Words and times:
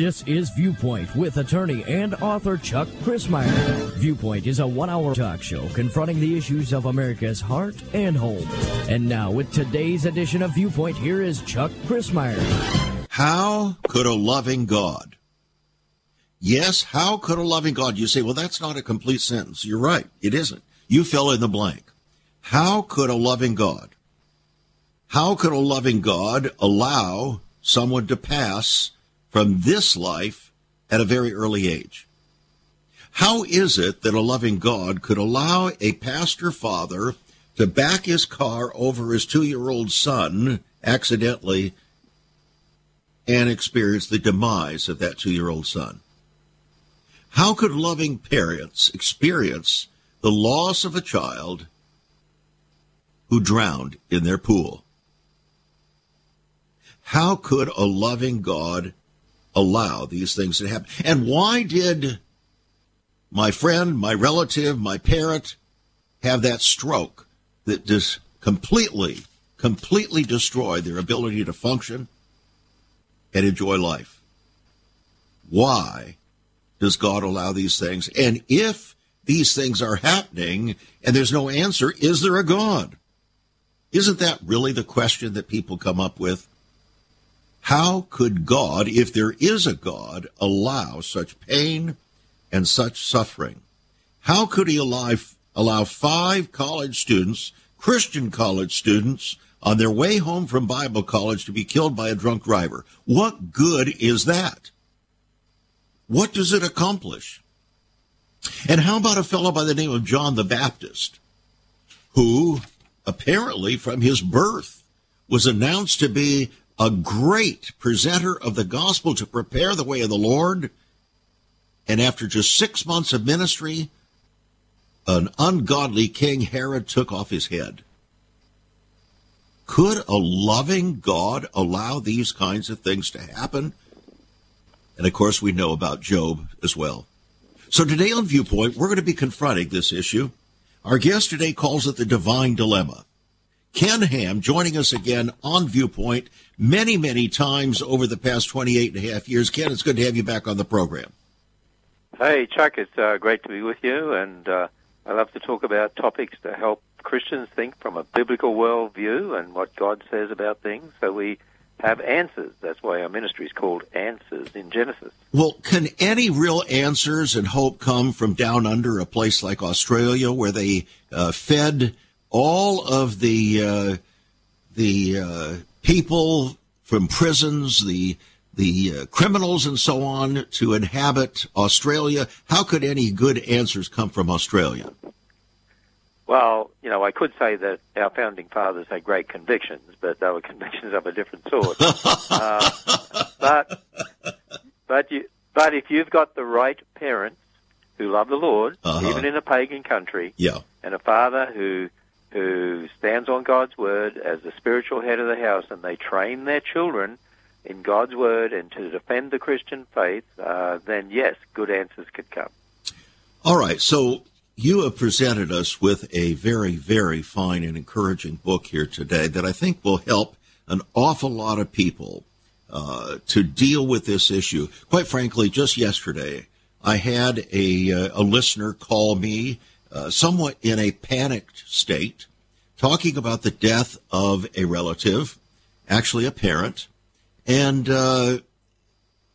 This 0.00 0.24
is 0.26 0.48
Viewpoint 0.48 1.14
with 1.14 1.36
attorney 1.36 1.84
and 1.86 2.14
author 2.22 2.56
Chuck 2.56 2.88
Crismier. 3.02 3.92
Viewpoint 3.96 4.46
is 4.46 4.58
a 4.58 4.66
one 4.66 4.88
hour 4.88 5.14
talk 5.14 5.42
show 5.42 5.68
confronting 5.74 6.18
the 6.18 6.38
issues 6.38 6.72
of 6.72 6.86
America's 6.86 7.38
heart 7.38 7.74
and 7.92 8.16
home. 8.16 8.48
And 8.88 9.06
now, 9.06 9.30
with 9.30 9.52
today's 9.52 10.06
edition 10.06 10.40
of 10.40 10.54
Viewpoint, 10.54 10.96
here 10.96 11.20
is 11.20 11.42
Chuck 11.42 11.70
Crismier. 11.84 12.40
How 13.10 13.76
could 13.88 14.06
a 14.06 14.14
loving 14.14 14.64
God? 14.64 15.16
Yes, 16.40 16.82
how 16.82 17.18
could 17.18 17.38
a 17.38 17.42
loving 17.42 17.74
God? 17.74 17.98
You 17.98 18.06
say, 18.06 18.22
well, 18.22 18.32
that's 18.32 18.58
not 18.58 18.78
a 18.78 18.82
complete 18.82 19.20
sentence. 19.20 19.66
You're 19.66 19.78
right. 19.78 20.06
It 20.22 20.32
isn't. 20.32 20.62
You 20.88 21.04
fill 21.04 21.30
in 21.30 21.40
the 21.40 21.46
blank. 21.46 21.84
How 22.40 22.80
could 22.80 23.10
a 23.10 23.14
loving 23.14 23.54
God, 23.54 23.90
how 25.08 25.34
could 25.34 25.52
a 25.52 25.58
loving 25.58 26.00
God 26.00 26.52
allow 26.58 27.42
someone 27.60 28.06
to 28.06 28.16
pass 28.16 28.92
from 29.30 29.60
this 29.60 29.96
life 29.96 30.52
at 30.90 31.00
a 31.00 31.04
very 31.04 31.32
early 31.32 31.68
age? 31.68 32.06
How 33.12 33.44
is 33.44 33.78
it 33.78 34.02
that 34.02 34.14
a 34.14 34.20
loving 34.20 34.58
God 34.58 35.02
could 35.02 35.18
allow 35.18 35.70
a 35.80 35.92
pastor 35.92 36.50
father 36.50 37.14
to 37.56 37.66
back 37.66 38.04
his 38.04 38.24
car 38.24 38.72
over 38.74 39.12
his 39.12 39.26
two 39.26 39.42
year 39.42 39.68
old 39.68 39.90
son 39.90 40.60
accidentally 40.82 41.74
and 43.26 43.48
experience 43.48 44.06
the 44.06 44.18
demise 44.18 44.88
of 44.88 44.98
that 45.00 45.18
two 45.18 45.32
year 45.32 45.48
old 45.48 45.66
son? 45.66 46.00
How 47.30 47.54
could 47.54 47.72
loving 47.72 48.18
parents 48.18 48.90
experience 48.90 49.86
the 50.20 50.32
loss 50.32 50.84
of 50.84 50.96
a 50.96 51.00
child 51.00 51.66
who 53.28 53.40
drowned 53.40 53.98
in 54.10 54.24
their 54.24 54.38
pool? 54.38 54.84
How 57.02 57.36
could 57.36 57.68
a 57.68 57.84
loving 57.84 58.40
God 58.40 58.94
allow 59.54 60.06
these 60.06 60.34
things 60.34 60.58
to 60.58 60.68
happen? 60.68 60.88
And 61.04 61.26
why 61.26 61.62
did 61.62 62.18
my 63.30 63.50
friend, 63.50 63.96
my 63.96 64.14
relative, 64.14 64.78
my 64.78 64.98
parent 64.98 65.56
have 66.22 66.42
that 66.42 66.60
stroke 66.60 67.26
that 67.64 67.86
just 67.86 68.20
completely, 68.40 69.18
completely 69.56 70.22
destroyed 70.22 70.84
their 70.84 70.98
ability 70.98 71.44
to 71.44 71.52
function 71.52 72.08
and 73.32 73.46
enjoy 73.46 73.76
life? 73.76 74.20
Why 75.48 76.16
does 76.78 76.96
God 76.96 77.22
allow 77.22 77.52
these 77.52 77.78
things? 77.78 78.08
And 78.18 78.42
if 78.48 78.94
these 79.24 79.54
things 79.54 79.82
are 79.82 79.96
happening 79.96 80.76
and 81.04 81.14
there's 81.14 81.32
no 81.32 81.48
answer, 81.48 81.92
is 81.98 82.22
there 82.22 82.36
a 82.36 82.44
God? 82.44 82.96
Isn't 83.92 84.18
that 84.20 84.38
really 84.44 84.72
the 84.72 84.84
question 84.84 85.34
that 85.34 85.48
people 85.48 85.76
come 85.76 86.00
up 86.00 86.20
with? 86.20 86.46
How 87.62 88.06
could 88.10 88.46
God, 88.46 88.88
if 88.88 89.12
there 89.12 89.34
is 89.38 89.66
a 89.66 89.74
God, 89.74 90.26
allow 90.40 91.00
such 91.00 91.38
pain 91.40 91.96
and 92.50 92.66
such 92.66 93.04
suffering? 93.04 93.60
How 94.20 94.46
could 94.46 94.68
he 94.68 94.76
allow, 94.76 95.14
allow 95.54 95.84
five 95.84 96.52
college 96.52 97.00
students, 97.00 97.52
Christian 97.78 98.30
college 98.30 98.76
students, 98.76 99.36
on 99.62 99.76
their 99.76 99.90
way 99.90 100.16
home 100.16 100.46
from 100.46 100.66
Bible 100.66 101.02
college 101.02 101.44
to 101.44 101.52
be 101.52 101.64
killed 101.64 101.94
by 101.94 102.08
a 102.08 102.14
drunk 102.14 102.44
driver? 102.44 102.84
What 103.04 103.52
good 103.52 103.94
is 104.00 104.24
that? 104.24 104.70
What 106.06 106.32
does 106.32 106.52
it 106.52 106.64
accomplish? 106.64 107.42
And 108.68 108.80
how 108.80 108.96
about 108.96 109.18
a 109.18 109.22
fellow 109.22 109.52
by 109.52 109.64
the 109.64 109.74
name 109.74 109.90
of 109.90 110.04
John 110.04 110.34
the 110.34 110.44
Baptist, 110.44 111.20
who 112.14 112.60
apparently 113.06 113.76
from 113.76 114.00
his 114.00 114.20
birth 114.20 114.82
was 115.28 115.46
announced 115.46 116.00
to 116.00 116.08
be 116.08 116.50
a 116.80 116.90
great 116.90 117.78
presenter 117.78 118.34
of 118.34 118.54
the 118.54 118.64
gospel 118.64 119.14
to 119.14 119.26
prepare 119.26 119.74
the 119.74 119.84
way 119.84 120.00
of 120.00 120.08
the 120.08 120.16
Lord. 120.16 120.70
And 121.86 122.00
after 122.00 122.26
just 122.26 122.56
six 122.56 122.86
months 122.86 123.12
of 123.12 123.26
ministry, 123.26 123.90
an 125.06 125.28
ungodly 125.38 126.08
king 126.08 126.40
Herod 126.40 126.88
took 126.88 127.12
off 127.12 127.28
his 127.28 127.48
head. 127.48 127.82
Could 129.66 129.98
a 130.08 130.16
loving 130.16 131.00
God 131.00 131.46
allow 131.52 132.00
these 132.00 132.32
kinds 132.32 132.70
of 132.70 132.80
things 132.80 133.10
to 133.10 133.20
happen? 133.20 133.74
And 134.96 135.06
of 135.06 135.12
course, 135.12 135.42
we 135.42 135.52
know 135.52 135.72
about 135.72 136.00
Job 136.00 136.48
as 136.62 136.76
well. 136.76 137.06
So 137.68 137.84
today 137.84 138.10
on 138.10 138.24
Viewpoint, 138.24 138.76
we're 138.76 138.88
going 138.88 138.96
to 138.96 139.02
be 139.02 139.12
confronting 139.12 139.68
this 139.68 139.92
issue. 139.92 140.30
Our 140.84 140.98
guest 140.98 141.30
today 141.30 141.52
calls 141.52 141.86
it 141.86 141.96
the 141.96 142.06
divine 142.06 142.54
dilemma. 142.54 143.04
Ken 143.72 144.02
Ham 144.02 144.40
joining 144.40 144.76
us 144.76 144.92
again 144.92 145.30
on 145.42 145.68
Viewpoint 145.68 146.28
many, 146.58 146.96
many 146.96 147.28
times 147.28 147.80
over 147.82 148.06
the 148.06 148.16
past 148.16 148.48
28 148.48 148.94
and 148.94 149.04
a 149.04 149.12
half 149.12 149.28
years. 149.28 149.50
Ken, 149.50 149.72
it's 149.72 149.82
good 149.82 149.96
to 149.96 150.04
have 150.04 150.16
you 150.16 150.22
back 150.22 150.48
on 150.48 150.56
the 150.56 150.64
program. 150.64 151.12
Hey, 152.18 152.46
Chuck, 152.46 152.76
it's 152.76 152.98
uh, 152.98 153.16
great 153.18 153.42
to 153.44 153.48
be 153.48 153.62
with 153.62 153.78
you, 153.82 154.12
and 154.12 154.46
uh, 154.46 154.68
I 155.06 155.12
love 155.14 155.32
to 155.32 155.40
talk 155.40 155.62
about 155.62 155.96
topics 155.96 156.36
to 156.42 156.52
help 156.52 156.82
Christians 157.02 157.48
think 157.48 157.78
from 157.78 157.96
a 157.96 158.04
biblical 158.04 158.54
worldview 158.54 159.38
and 159.38 159.54
what 159.54 159.74
God 159.74 160.02
says 160.10 160.30
about 160.30 160.60
things 160.60 160.92
so 161.00 161.12
we 161.12 161.38
have 161.78 162.00
answers. 162.00 162.52
That's 162.60 162.82
why 162.82 163.02
our 163.02 163.08
ministry 163.08 163.46
is 163.46 163.52
called 163.52 163.84
Answers 163.94 164.54
in 164.54 164.70
Genesis. 164.70 165.12
Well, 165.32 165.52
can 165.62 165.88
any 165.98 166.28
real 166.28 166.62
answers 166.68 167.36
and 167.36 167.46
hope 167.46 167.78
come 167.78 168.12
from 168.12 168.34
down 168.34 168.66
under 168.66 168.98
a 168.98 169.06
place 169.06 169.42
like 169.42 169.62
Australia 169.62 170.30
where 170.30 170.52
they 170.52 170.86
uh, 171.10 171.32
fed 171.32 171.94
all 172.30 172.86
of 172.86 173.20
the 173.20 173.62
uh, 173.62 173.96
the 174.74 175.20
uh, 175.20 175.56
people 175.82 176.56
from 176.82 177.08
prisons, 177.08 177.84
the 177.84 178.16
the 178.54 178.92
uh, 179.00 179.06
criminals 179.06 179.66
and 179.66 179.78
so 179.78 180.02
on 180.02 180.46
to 180.52 180.74
inhabit 180.74 181.46
Australia? 181.56 182.26
How 182.48 182.64
could 182.64 182.84
any 182.84 183.10
good 183.10 183.38
answers 183.38 183.88
come 183.88 184.08
from 184.08 184.30
Australia? 184.30 184.92
Well, 186.26 186.70
you 186.80 186.90
know, 186.90 187.02
I 187.04 187.10
could 187.10 187.32
say 187.40 187.56
that 187.56 187.80
our 187.96 188.10
founding 188.10 188.46
fathers 188.46 188.86
had 188.88 189.02
great 189.02 189.28
convictions, 189.28 189.82
but 190.00 190.20
they 190.20 190.28
were 190.28 190.40
convictions 190.40 190.94
of 190.94 191.04
a 191.06 191.12
different 191.12 191.48
sort. 191.48 191.76
uh, 192.30 192.70
but 193.40 193.82
but 194.86 195.10
you 195.10 195.24
but 195.54 195.74
if 195.74 195.90
you've 195.90 196.10
got 196.10 196.36
the 196.36 196.44
right 196.44 196.78
parents 196.94 197.40
who 197.98 198.10
love 198.10 198.28
the 198.28 198.36
Lord, 198.36 198.78
uh-huh. 198.84 199.10
even 199.10 199.24
in 199.24 199.36
a 199.36 199.42
pagan 199.42 199.82
country, 199.82 200.32
yeah. 200.36 200.58
and 200.82 200.94
a 200.94 200.98
father 200.98 201.50
who 201.52 201.90
who 202.30 202.88
stands 202.98 203.28
on 203.28 203.42
God's 203.42 203.76
word 203.76 204.16
as 204.16 204.40
the 204.42 204.52
spiritual 204.56 205.00
head 205.00 205.18
of 205.18 205.26
the 205.26 205.42
house, 205.42 205.64
and 205.70 205.82
they 205.82 205.96
train 205.96 206.44
their 206.44 206.60
children 206.60 207.18
in 207.64 207.82
God's 207.82 208.14
word 208.14 208.52
and 208.52 208.70
to 208.72 208.90
defend 208.90 209.30
the 209.30 209.38
Christian 209.38 209.86
faith, 209.94 210.24
uh, 210.38 210.78
then 210.84 211.10
yes, 211.10 211.36
good 211.54 211.70
answers 211.70 212.06
could 212.12 212.30
come. 212.30 212.48
All 213.44 213.58
right, 213.58 213.80
so 213.80 214.22
you 214.56 214.82
have 214.82 214.96
presented 214.96 215.50
us 215.50 215.80
with 215.80 216.06
a 216.14 216.34
very, 216.34 216.76
very 216.76 217.22
fine 217.22 217.64
and 217.64 217.76
encouraging 217.76 218.36
book 218.36 218.66
here 218.66 218.86
today 218.86 219.26
that 219.26 219.44
I 219.44 219.52
think 219.52 219.84
will 219.84 219.98
help 219.98 220.36
an 220.68 220.82
awful 220.94 221.30
lot 221.30 221.58
of 221.58 221.72
people 221.72 222.24
uh, 222.70 223.18
to 223.28 223.42
deal 223.42 223.86
with 223.86 224.06
this 224.06 224.30
issue. 224.30 224.68
Quite 224.88 225.06
frankly, 225.06 225.50
just 225.50 225.76
yesterday, 225.76 226.46
I 226.82 226.96
had 226.96 227.46
a, 227.52 227.92
uh, 227.92 228.20
a 228.20 228.22
listener 228.22 228.72
call 228.72 229.16
me 229.16 229.58
uh, 229.92 230.10
somewhat 230.10 230.56
in 230.62 230.78
a 230.78 230.92
panicked 230.92 231.64
state, 231.66 232.26
talking 232.76 233.16
about 233.16 233.42
the 233.42 233.50
death 233.50 233.98
of 234.10 234.46
a 234.56 234.64
relative, 234.64 235.38
actually 235.88 236.26
a 236.26 236.30
parent, 236.30 236.86
and 237.46 237.88
uh, 237.88 238.38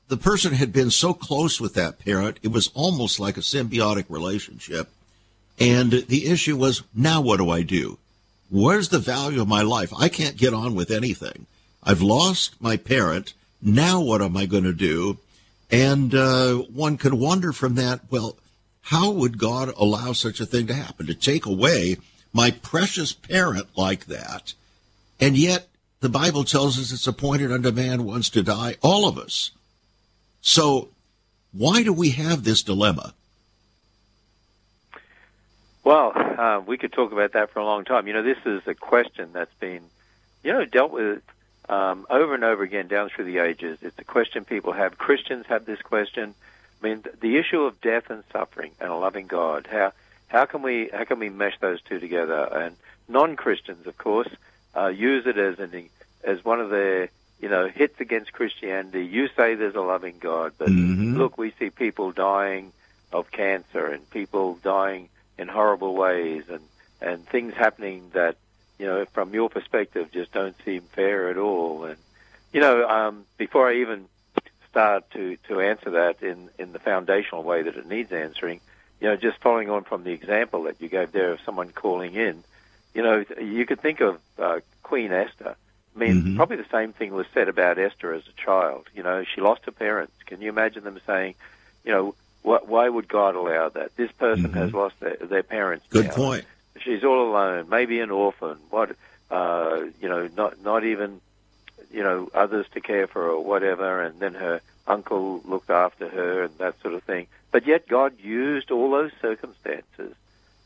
the 0.08 0.18
person 0.18 0.54
had 0.54 0.72
been 0.72 0.92
so 0.92 1.14
close 1.14 1.60
with 1.60 1.74
that 1.74 2.00
parent, 2.00 2.40
it 2.44 2.50
was 2.50 2.72
almost 2.74 3.20
like 3.20 3.38
a 3.38 3.42
symbiotic 3.42 4.06
relationship. 4.10 4.90
And 5.60 5.92
the 5.92 6.28
issue 6.28 6.58
was, 6.58 6.84
now 6.94 7.22
what 7.22 7.38
do 7.38 7.50
I 7.50 7.62
do? 7.62 7.98
Where's 8.50 8.90
the 8.90 9.00
value 9.00 9.42
of 9.42 9.48
my 9.48 9.64
life? 9.64 9.92
I 9.98 10.10
can't 10.10 10.38
get 10.38 10.54
on 10.54 10.76
with 10.76 10.92
anything. 10.92 11.48
I've 11.84 12.02
lost 12.02 12.62
my 12.62 12.78
parent. 12.78 13.34
Now 13.62 14.00
what 14.02 14.22
am 14.22 14.38
I 14.38 14.46
going 14.46 14.64
to 14.64 14.74
do? 14.74 15.18
And 15.72 16.14
uh, 16.14 16.56
one 16.56 16.98
can 16.98 17.20
wonder 17.20 17.52
from 17.52 17.76
that, 17.76 18.02
well, 18.12 18.38
how 18.86 19.10
would 19.10 19.40
God 19.40 19.74
allow 19.78 20.14
such 20.14 20.40
a 20.40 20.46
thing 20.46 20.68
to 20.68 20.74
happen? 20.74 21.08
To 21.08 21.16
take 21.16 21.48
away 21.48 21.98
my 22.32 22.52
precious 22.52 23.14
parent 23.14 23.68
like 23.76 24.06
that. 24.06 24.54
And 25.20 25.36
yet 25.36 25.68
the 26.02 26.10
Bible 26.10 26.44
tells 26.44 26.78
us 26.78 26.92
it's 26.92 27.08
appointed 27.08 27.52
unto 27.52 27.72
man 27.72 28.04
once 28.06 28.30
to 28.30 28.44
die, 28.44 28.76
all 28.84 29.08
of 29.08 29.18
us. 29.18 29.50
So 30.42 30.90
why 31.52 31.82
do 31.82 31.92
we 31.94 32.12
have 32.12 32.44
this 32.44 32.62
dilemma? 32.62 33.16
Well, 35.84 36.12
uh, 36.16 36.62
we 36.66 36.78
could 36.78 36.94
talk 36.94 37.12
about 37.12 37.34
that 37.34 37.50
for 37.50 37.60
a 37.60 37.66
long 37.66 37.86
time. 37.86 38.06
You 38.06 38.14
know, 38.14 38.24
this 38.24 38.38
is 38.46 38.62
a 38.68 38.76
question 38.76 39.30
that's 39.34 39.54
been, 39.60 39.82
you 40.44 40.54
know, 40.54 40.64
dealt 40.66 40.92
with 40.92 41.24
um, 41.70 42.06
over 42.12 42.36
and 42.36 42.44
over 42.44 42.62
again 42.62 42.88
down 42.88 43.10
through 43.10 43.26
the 43.26 43.40
ages. 43.40 43.80
It's 43.82 43.98
a 43.98 44.04
question 44.04 44.46
people 44.46 44.74
have. 44.74 45.00
Christians 45.00 45.48
have 45.48 45.66
this 45.66 45.82
question. 45.82 46.36
I 46.86 46.90
mean, 46.90 47.04
the 47.20 47.38
issue 47.38 47.62
of 47.62 47.82
death 47.82 48.10
and 48.10 48.24
suffering 48.32 48.72
and 48.80 48.92
a 48.92 48.96
loving 48.96 49.28
God. 49.28 49.68
How 49.70 49.92
how 50.28 50.46
can 50.46 50.62
we 50.62 50.90
how 50.94 51.04
can 51.06 51.20
we 51.20 51.30
mesh 51.30 51.58
those 51.60 51.82
two 51.82 52.00
together? 52.00 52.48
And 52.52 52.76
non 53.08 53.36
Christians, 53.36 53.88
of 53.88 53.98
course, 53.98 54.30
uh, 54.76 54.88
use 54.88 55.26
it 55.26 55.38
as 55.38 55.58
an 55.60 55.90
as 56.24 56.46
one 56.46 56.60
of 56.60 56.70
their 56.70 57.10
you 57.40 57.50
know, 57.50 57.68
hits 57.68 58.00
against 58.00 58.32
Christianity. 58.32 59.06
You 59.06 59.28
say 59.36 59.56
there's 59.56 59.76
a 59.76 59.82
loving 59.82 60.20
God, 60.20 60.54
but 60.58 60.72
Mhm. 60.72 61.18
look, 61.18 61.38
we 61.38 61.52
see 61.60 61.70
people 61.70 62.12
dying 62.12 62.72
of 63.12 63.30
cancer 63.32 63.88
and 63.88 64.10
people 64.10 64.56
dying 64.64 65.10
in 65.38 65.48
horrible 65.50 65.96
ways 65.96 66.44
and, 66.50 66.70
and 67.02 67.28
things 67.28 67.54
happening 67.54 68.10
that, 68.14 68.38
you 68.80 68.86
know, 68.86 69.06
from 69.06 69.34
your 69.34 69.50
perspective 69.50 70.12
just 70.12 70.32
don't 70.32 70.56
seem 70.64 70.84
fair 70.94 71.30
at 71.30 71.38
all. 71.38 71.84
And, 71.84 71.98
you 72.54 72.62
know, 72.62 72.88
um, 72.88 73.26
before 73.38 73.70
I 73.70 73.76
even 73.76 74.08
start 74.76 75.10
to, 75.12 75.38
to 75.48 75.62
answer 75.62 75.92
that 75.92 76.22
in, 76.22 76.50
in 76.60 76.74
the 76.74 76.80
foundational 76.80 77.44
way 77.44 77.62
that 77.64 77.78
it 77.78 77.88
needs 77.88 78.12
answering, 78.12 78.60
you 79.00 79.08
know, 79.08 79.16
just 79.16 79.38
following 79.40 79.70
on 79.70 79.86
from 79.86 80.04
the 80.04 80.12
example 80.12 80.64
that 80.64 80.76
you 80.82 80.90
gave 80.90 81.14
there 81.14 81.32
of 81.32 81.40
someone 81.46 81.70
calling 81.72 82.14
in, 82.14 82.44
you 82.94 83.02
know, 83.02 83.24
you 83.42 83.66
could 83.66 83.80
think 83.80 84.02
of 84.02 84.20
uh, 84.38 84.60
Queen 84.84 85.14
Esther. 85.14 85.56
I 85.96 85.98
mean, 86.00 86.24
Mhm. 86.24 86.36
probably 86.36 86.58
the 86.58 86.66
same 86.74 86.92
thing 86.92 87.14
was 87.14 87.26
said 87.34 87.48
about 87.48 87.80
Esther 87.80 88.12
as 88.14 88.24
a 88.28 88.34
child. 88.46 88.88
You 88.94 89.04
know, 89.04 89.24
she 89.24 89.40
lost 89.40 89.62
her 89.64 89.72
parents. 89.72 90.12
Can 90.26 90.42
you 90.42 90.50
imagine 90.50 90.84
them 90.84 91.00
saying, 91.08 91.36
you 91.86 91.94
know, 91.94 92.16
wh- 92.42 92.68
why 92.70 92.90
would 92.90 93.08
God 93.08 93.36
allow 93.36 93.70
that? 93.70 93.96
This 93.96 94.12
person 94.12 94.52
Mhm. 94.52 94.56
has 94.56 94.74
lost 94.74 95.00
their, 95.00 95.16
their 95.22 95.44
parents. 95.44 95.86
Good 95.90 96.08
now. 96.08 96.16
point. 96.16 96.46
She's 96.82 97.06
all 97.06 97.30
alone, 97.30 97.70
maybe 97.70 98.02
an 98.02 98.12
orphan. 98.12 98.58
What, 98.70 98.98
uh, 99.32 99.86
you 100.02 100.10
know, 100.10 100.28
not 100.36 100.62
not 100.62 100.84
even, 100.84 101.22
you 101.96 102.04
know, 102.04 102.30
others 102.34 102.66
to 102.74 102.82
care 102.82 103.08
for 103.08 103.30
or 103.30 103.42
whatever. 103.44 104.02
And 104.04 104.20
then 104.20 104.34
her 104.34 104.60
uncle 104.86 105.42
looked 105.46 105.70
after 105.70 106.10
her 106.10 106.44
and 106.44 106.58
that 106.58 106.80
sort 106.82 106.94
of 106.94 107.04
thing. 107.04 107.28
But 107.52 107.66
yet 107.66 107.88
God 107.88 108.20
used 108.20 108.70
all 108.70 108.92
those 108.92 109.12
circumstances 109.22 110.14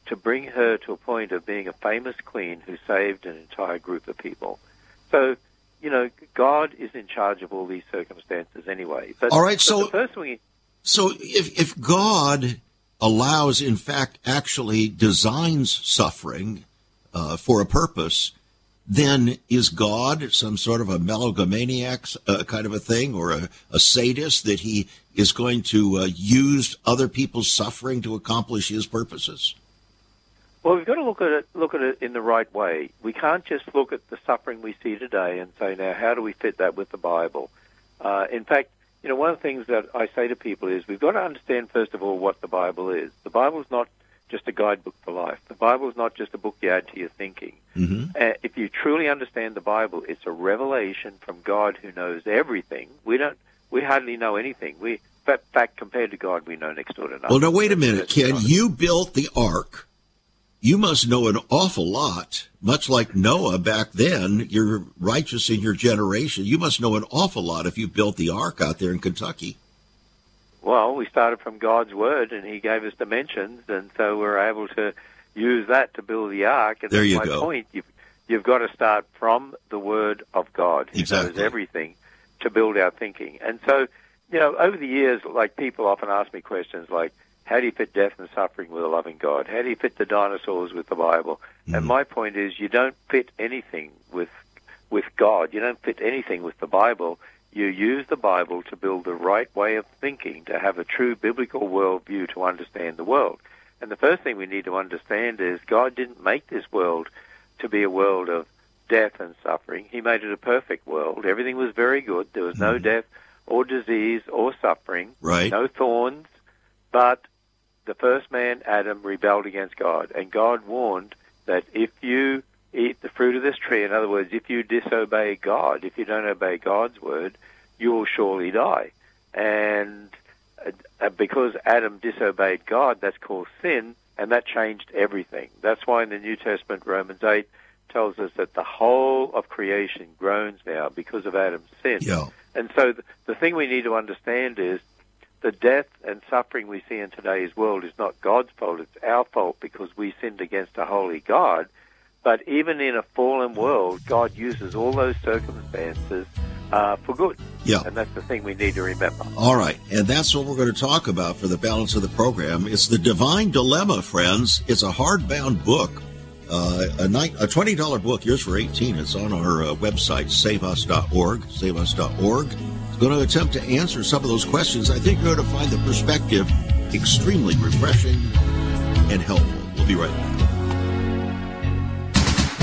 to 0.08 0.16
bring 0.16 0.46
her 0.46 0.78
to 0.78 0.94
a 0.94 0.98
point 0.98 1.32
of 1.32 1.46
being 1.46 1.68
a 1.68 1.74
famous 1.74 2.16
queen 2.26 2.62
who 2.66 2.78
saved 2.88 3.28
an 3.28 3.38
entire 3.38 3.78
group 3.78 4.08
of 4.08 4.18
people. 4.18 4.60
So, 5.12 5.36
you 5.84 5.92
know, 5.92 6.10
God 6.34 6.74
is 6.80 6.96
in 6.96 7.06
charge 7.06 7.44
of 7.44 7.54
all 7.54 7.68
these 7.68 7.84
circumstances 7.92 8.68
anyway. 8.68 9.14
But, 9.20 9.32
All 9.32 9.42
right, 9.44 9.62
so- 9.62 9.84
the 9.84 9.92
first 9.92 10.16
thing, 10.16 10.40
So 10.82 11.12
if 11.20 11.60
if 11.60 11.80
God 11.80 12.60
allows, 13.00 13.62
in 13.62 13.76
fact, 13.76 14.18
actually 14.26 14.88
designs 14.88 15.70
suffering 15.72 16.64
uh, 17.14 17.38
for 17.38 17.62
a 17.62 17.66
purpose, 17.66 18.32
then 18.90 19.38
is 19.48 19.70
God 19.70 20.34
some 20.34 20.58
sort 20.58 20.82
of 20.82 20.90
a 20.90 20.98
megalomaniac 20.98 22.06
uh, 22.28 22.44
kind 22.44 22.66
of 22.66 22.74
a 22.74 22.80
thing, 22.80 23.14
or 23.14 23.32
a, 23.32 23.50
a 23.72 23.80
sadist 23.80 24.46
that 24.46 24.62
he 24.62 24.90
is 25.16 25.32
going 25.32 25.62
to 25.62 26.00
uh, 26.00 26.06
use 26.06 26.76
other 26.86 27.08
people's 27.08 27.52
suffering 27.52 28.02
to 28.02 28.16
accomplish 28.16 28.70
his 28.70 28.88
purposes? 28.88 29.54
Well, 30.64 30.76
we've 30.76 30.86
got 30.86 30.96
to 30.96 31.04
look 31.04 31.22
at 31.22 31.32
it 31.32 31.48
look 31.54 31.74
at 31.74 31.82
it 31.82 32.00
in 32.02 32.14
the 32.14 32.22
right 32.22 32.52
way. 32.54 32.90
We 33.02 33.14
can't 33.14 33.46
just 33.46 33.74
look 33.74 33.94
at 33.94 34.08
the 34.10 34.18
suffering 34.26 34.62
we 34.62 34.76
see 34.84 34.98
today 34.98 35.40
and 35.40 35.52
say, 35.60 35.76
now, 35.76 35.94
how 35.94 36.16
do 36.16 36.22
we 36.22 36.34
fit 36.34 36.58
that 36.58 36.76
with 36.76 36.90
the 36.90 36.98
Bible? 36.98 37.50
Uh, 38.02 38.26
in 38.32 38.44
fact, 38.44 38.70
you 39.04 39.10
know, 39.10 39.16
one 39.16 39.30
of 39.30 39.38
the 39.38 39.42
things 39.42 39.68
that 39.68 39.90
I 39.96 40.08
say 40.08 40.28
to 40.28 40.36
people 40.36 40.68
is 40.68 40.88
we've 40.88 41.00
got 41.00 41.12
to 41.12 41.22
understand 41.22 41.70
first 41.70 41.94
of 41.94 42.04
all 42.04 42.18
what 42.18 42.42
the 42.42 42.48
Bible 42.48 42.90
is. 42.90 43.12
The 43.24 43.30
Bible 43.30 43.62
is 43.62 43.72
not 43.72 43.88
just 44.30 44.48
a 44.48 44.52
guidebook 44.52 44.96
for 45.02 45.12
life. 45.12 45.40
The 45.48 45.56
Bible 45.56 45.90
is 45.90 45.98
not 45.98 46.16
just 46.16 46.34
a 46.34 46.38
book 46.38 46.56
you 46.62 46.70
add 46.70 46.88
to 46.90 47.00
your 47.00 47.10
thinking. 47.10 47.54
Mm-hmm. 47.76 48.12
Uh, 48.20 48.34
if 48.44 48.58
you 48.58 48.70
truly 48.70 49.10
understand 49.10 49.56
the 49.56 49.62
Bible, 49.62 50.04
it's 50.08 50.26
a 50.26 50.32
revelation 50.32 51.16
from 51.20 51.42
God 51.44 51.78
who 51.78 51.92
knows 51.92 52.26
everything. 52.26 52.90
We 53.04 53.18
don't. 53.18 53.38
We 53.72 53.84
hardly 53.84 54.18
know 54.18 54.36
anything. 54.36 54.78
We, 54.80 54.94
in 55.28 55.38
fact, 55.54 55.78
compared 55.78 56.12
to 56.12 56.18
God, 56.18 56.48
we 56.48 56.56
know 56.56 56.72
next 56.72 56.96
door 56.96 57.08
to 57.08 57.14
nothing. 57.14 57.30
Well, 57.30 57.40
now 57.40 57.52
wait 57.52 57.72
a 57.72 57.76
minute, 57.76 58.10
Ken. 58.10 58.36
You 58.40 58.70
built 58.70 59.14
the 59.14 59.30
ark. 59.36 59.88
You 60.62 60.78
must 60.78 61.08
know 61.08 61.28
an 61.28 61.38
awful 61.50 61.90
lot, 61.90 62.50
much 62.62 62.90
like 62.90 63.16
Noah 63.16 63.60
back 63.60 63.92
then. 63.94 64.48
You're 64.50 64.84
righteous 65.00 65.50
in 65.50 65.62
your 65.62 65.74
generation. 65.74 66.46
You 66.46 66.58
must 66.58 66.82
know 66.82 66.96
an 66.96 67.06
awful 67.12 67.44
lot 67.44 67.66
if 67.66 67.78
you 67.78 67.88
built 67.88 68.18
the 68.18 68.30
ark 68.30 68.60
out 68.60 68.80
there 68.80 68.92
in 68.92 69.00
Kentucky. 69.00 69.58
Well, 70.62 70.96
we 70.96 71.06
started 71.08 71.40
from 71.40 71.58
God's 71.58 71.94
word, 71.94 72.32
and 72.32 72.46
He 72.46 72.60
gave 72.60 72.84
us 72.84 72.94
dimensions, 72.98 73.62
and 73.70 73.90
so 73.96 74.18
we're 74.18 74.40
able 74.50 74.68
to 74.70 74.94
use 75.36 75.68
that 75.68 75.94
to 75.96 76.02
build 76.02 76.32
the 76.32 76.46
ark. 76.46 76.80
And 76.84 76.92
There 76.92 77.02
that's 77.02 77.10
you 77.12 77.18
my 77.18 77.26
go. 77.26 77.42
point. 77.42 77.68
You've, 77.72 77.86
you've 78.28 78.44
got 78.44 78.60
to 78.60 78.74
start 78.74 79.06
from 79.14 79.56
the 79.70 79.80
word 79.80 80.24
of 80.34 80.52
God, 80.54 80.90
who 80.92 81.00
Exactly. 81.00 81.32
knows 81.34 81.40
everything, 81.40 81.96
to 82.42 82.50
build 82.50 82.78
our 82.78 82.92
thinking. 82.92 83.40
And 83.42 83.60
so, 83.66 83.88
you 84.32 84.40
know, 84.40 84.56
over 84.58 84.76
the 84.78 84.88
years, 84.88 85.22
like 85.26 85.56
people 85.56 85.88
often 85.88 86.10
ask 86.10 86.34
me 86.34 86.42
questions 86.42 86.90
like, 86.90 87.14
"How 87.46 87.60
do 87.60 87.66
you 87.66 87.72
fit 87.72 87.94
death 87.94 88.14
and 88.20 88.28
suffering 88.36 88.70
with 88.70 88.84
a 88.84 88.88
loving 88.88 89.18
God? 89.18 89.48
How 89.48 89.62
do 89.62 89.70
you 89.70 89.76
fit 89.76 89.98
the 89.98 90.06
dinosaurs 90.06 90.74
with 90.74 90.88
the 90.88 90.96
Bible?" 90.96 91.40
Mm-hmm. 91.64 91.76
And 91.76 91.86
my 91.86 92.04
point 92.04 92.36
is, 92.36 92.60
you 92.60 92.68
don't 92.68 92.96
fit 93.10 93.30
anything 93.40 93.92
with 94.12 94.30
with 94.90 95.06
God. 95.16 95.54
You 95.54 95.60
don't 95.62 95.80
fit 95.82 96.00
anything 96.02 96.44
with 96.44 96.58
the 96.60 96.68
Bible. 96.68 97.20
You 97.52 97.66
use 97.66 98.06
the 98.08 98.16
Bible 98.16 98.64
to 98.64 98.76
build 98.76 99.06
the 99.06 99.14
right 99.14 99.54
way 99.56 99.76
of 99.76 99.86
thinking, 99.86 100.46
to 100.46 100.60
have 100.60 100.78
a 100.78 100.84
true 100.84 101.16
biblical 101.16 101.62
worldview 101.62 102.30
to 102.34 102.44
understand 102.44 102.98
the 102.98 103.04
world. 103.04 103.40
And 103.82 103.90
the 103.90 103.96
first 103.96 104.24
thing 104.24 104.38
we 104.38 104.46
need 104.46 104.66
to 104.66 104.78
understand 104.78 105.40
is 105.40 105.60
God 105.66 105.96
didn't 105.96 106.24
make 106.24 106.48
this 106.48 106.72
world 106.72 107.08
to 107.60 107.70
be 107.70 107.84
a 107.84 107.90
world 107.90 108.30
of 108.30 108.46
death 108.88 109.20
and 109.20 109.36
suffering. 109.44 109.86
He 109.90 110.02
made 110.02 110.24
it 110.24 110.32
a 110.32 110.38
perfect 110.38 110.86
world. 110.86 111.26
Everything 111.26 111.56
was 111.56 111.74
very 111.74 112.02
good. 112.02 112.28
There 112.34 112.44
was 112.44 112.60
no 112.60 112.74
mm-hmm. 112.74 112.84
death 112.84 113.06
or 113.48 113.64
disease 113.64 114.22
or 114.32 114.54
suffering, 114.62 115.12
Right. 115.22 115.52
no 115.52 115.68
thorns. 115.68 116.28
But 116.92 117.22
the 117.86 117.94
first 117.96 118.32
man, 118.32 118.62
Adam, 118.66 119.02
rebelled 119.02 119.46
against 119.46 119.76
God. 119.76 120.12
And 120.14 120.30
God 120.30 120.68
warned 120.68 121.16
that 121.46 121.64
if 121.74 121.92
you 122.04 122.44
eat 122.74 123.02
the 123.02 123.10
fruit 123.10 123.36
of 123.36 123.44
this 123.44 123.58
tree, 123.58 123.84
in 123.84 123.92
other 123.92 124.08
words, 124.08 124.30
if 124.32 124.50
you 124.50 124.64
disobey 124.64 125.36
God, 125.36 125.84
if 125.84 125.98
you 125.98 126.06
don't 126.06 126.26
obey 126.26 126.58
God's 126.58 127.02
word, 127.02 127.38
you 127.78 127.92
will 127.92 128.06
surely 128.06 128.52
die. 128.52 128.92
And 129.34 130.10
uh, 131.00 131.10
because 131.10 131.56
Adam 131.66 132.00
disobeyed 132.00 132.66
God, 132.66 133.00
that's 133.02 133.18
called 133.18 133.48
sin, 133.62 133.96
and 134.18 134.32
that 134.32 134.46
changed 134.46 134.92
everything. 134.94 135.50
That's 135.62 135.86
why 135.88 136.04
in 136.04 136.10
the 136.10 136.20
New 136.20 136.36
Testament, 136.36 136.84
Romans 136.86 137.24
8 137.24 137.48
tells 137.90 138.20
us 138.20 138.32
that 138.36 138.54
the 138.54 138.64
whole 138.64 139.32
of 139.34 139.50
creation 139.50 140.08
groans 140.18 140.60
now 140.66 140.90
because 140.90 141.26
of 141.26 141.36
Adam's 141.36 141.70
sin. 141.82 142.00
Yeah. 142.02 142.28
And 142.54 142.70
so 142.76 142.94
the, 142.94 143.04
the 143.26 143.36
thing 143.36 143.56
we 143.56 143.68
need 143.68 143.86
to 143.86 143.96
understand 143.96 144.60
is 144.60 144.80
the 145.42 145.52
death 145.52 145.88
and 146.04 146.22
suffering 146.30 146.68
we 146.68 146.84
see 146.90 147.00
in 147.00 147.10
today's 147.10 147.56
world 147.56 147.84
is 147.84 147.94
not 147.98 148.20
God's 148.22 148.52
fault, 148.52 148.82
it's 148.82 149.04
our 149.04 149.26
fault 149.26 149.58
because 149.60 149.96
we 149.96 150.14
sinned 150.20 150.42
against 150.42 150.78
a 150.78 150.86
holy 150.86 151.22
God. 151.22 151.68
But 152.30 152.48
even 152.48 152.80
in 152.80 152.96
a 152.96 153.02
fallen 153.02 153.56
world, 153.56 154.06
God 154.06 154.38
uses 154.38 154.76
all 154.76 154.92
those 154.92 155.16
circumstances 155.24 156.28
uh, 156.72 156.96
for 156.98 157.16
good. 157.16 157.36
Yeah. 157.66 157.82
And 157.84 157.98
that's 157.98 158.14
the 158.14 158.22
thing 158.22 158.44
we 158.44 158.54
need 158.54 158.76
to 158.76 158.84
remember. 158.84 159.26
All 159.36 159.56
right. 159.56 159.80
And 159.92 160.06
that's 160.06 160.36
what 160.36 160.46
we're 160.46 160.56
going 160.56 160.72
to 160.72 160.80
talk 160.80 161.08
about 161.08 161.38
for 161.38 161.48
the 161.48 161.58
balance 161.58 161.96
of 161.96 162.04
the 162.04 162.08
program. 162.10 162.68
It's 162.68 162.88
the 162.88 163.00
Divine 163.00 163.50
Dilemma, 163.50 164.04
friends. 164.04 164.62
It's 164.68 164.84
a 164.84 164.92
hardbound 164.92 165.66
book, 165.66 166.04
uh, 166.52 166.90
a, 167.00 167.08
ni- 167.08 167.34
a 167.40 167.48
$20 167.48 168.04
book. 168.04 168.24
Yours 168.26 168.44
for 168.44 168.60
18 168.60 168.98
It's 168.98 169.16
on 169.16 169.34
our 169.34 169.64
uh, 169.64 169.74
website, 169.74 170.30
saveus.org. 170.30 171.42
Saveus.org. 171.50 172.46
It's 172.90 172.98
going 172.98 173.12
to 173.12 173.22
attempt 173.22 173.54
to 173.54 173.62
answer 173.64 174.04
some 174.04 174.24
of 174.24 174.30
those 174.30 174.46
questions. 174.46 174.92
I 174.92 175.00
think 175.00 175.18
you're 175.24 175.34
going 175.34 175.48
to 175.48 175.52
find 175.52 175.72
the 175.72 175.80
perspective 175.80 176.48
extremely 176.94 177.56
refreshing 177.56 178.22
and 179.10 179.20
helpful. 179.20 179.50
We'll 179.78 179.88
be 179.88 179.96
right 179.96 180.12
back. 180.12 180.49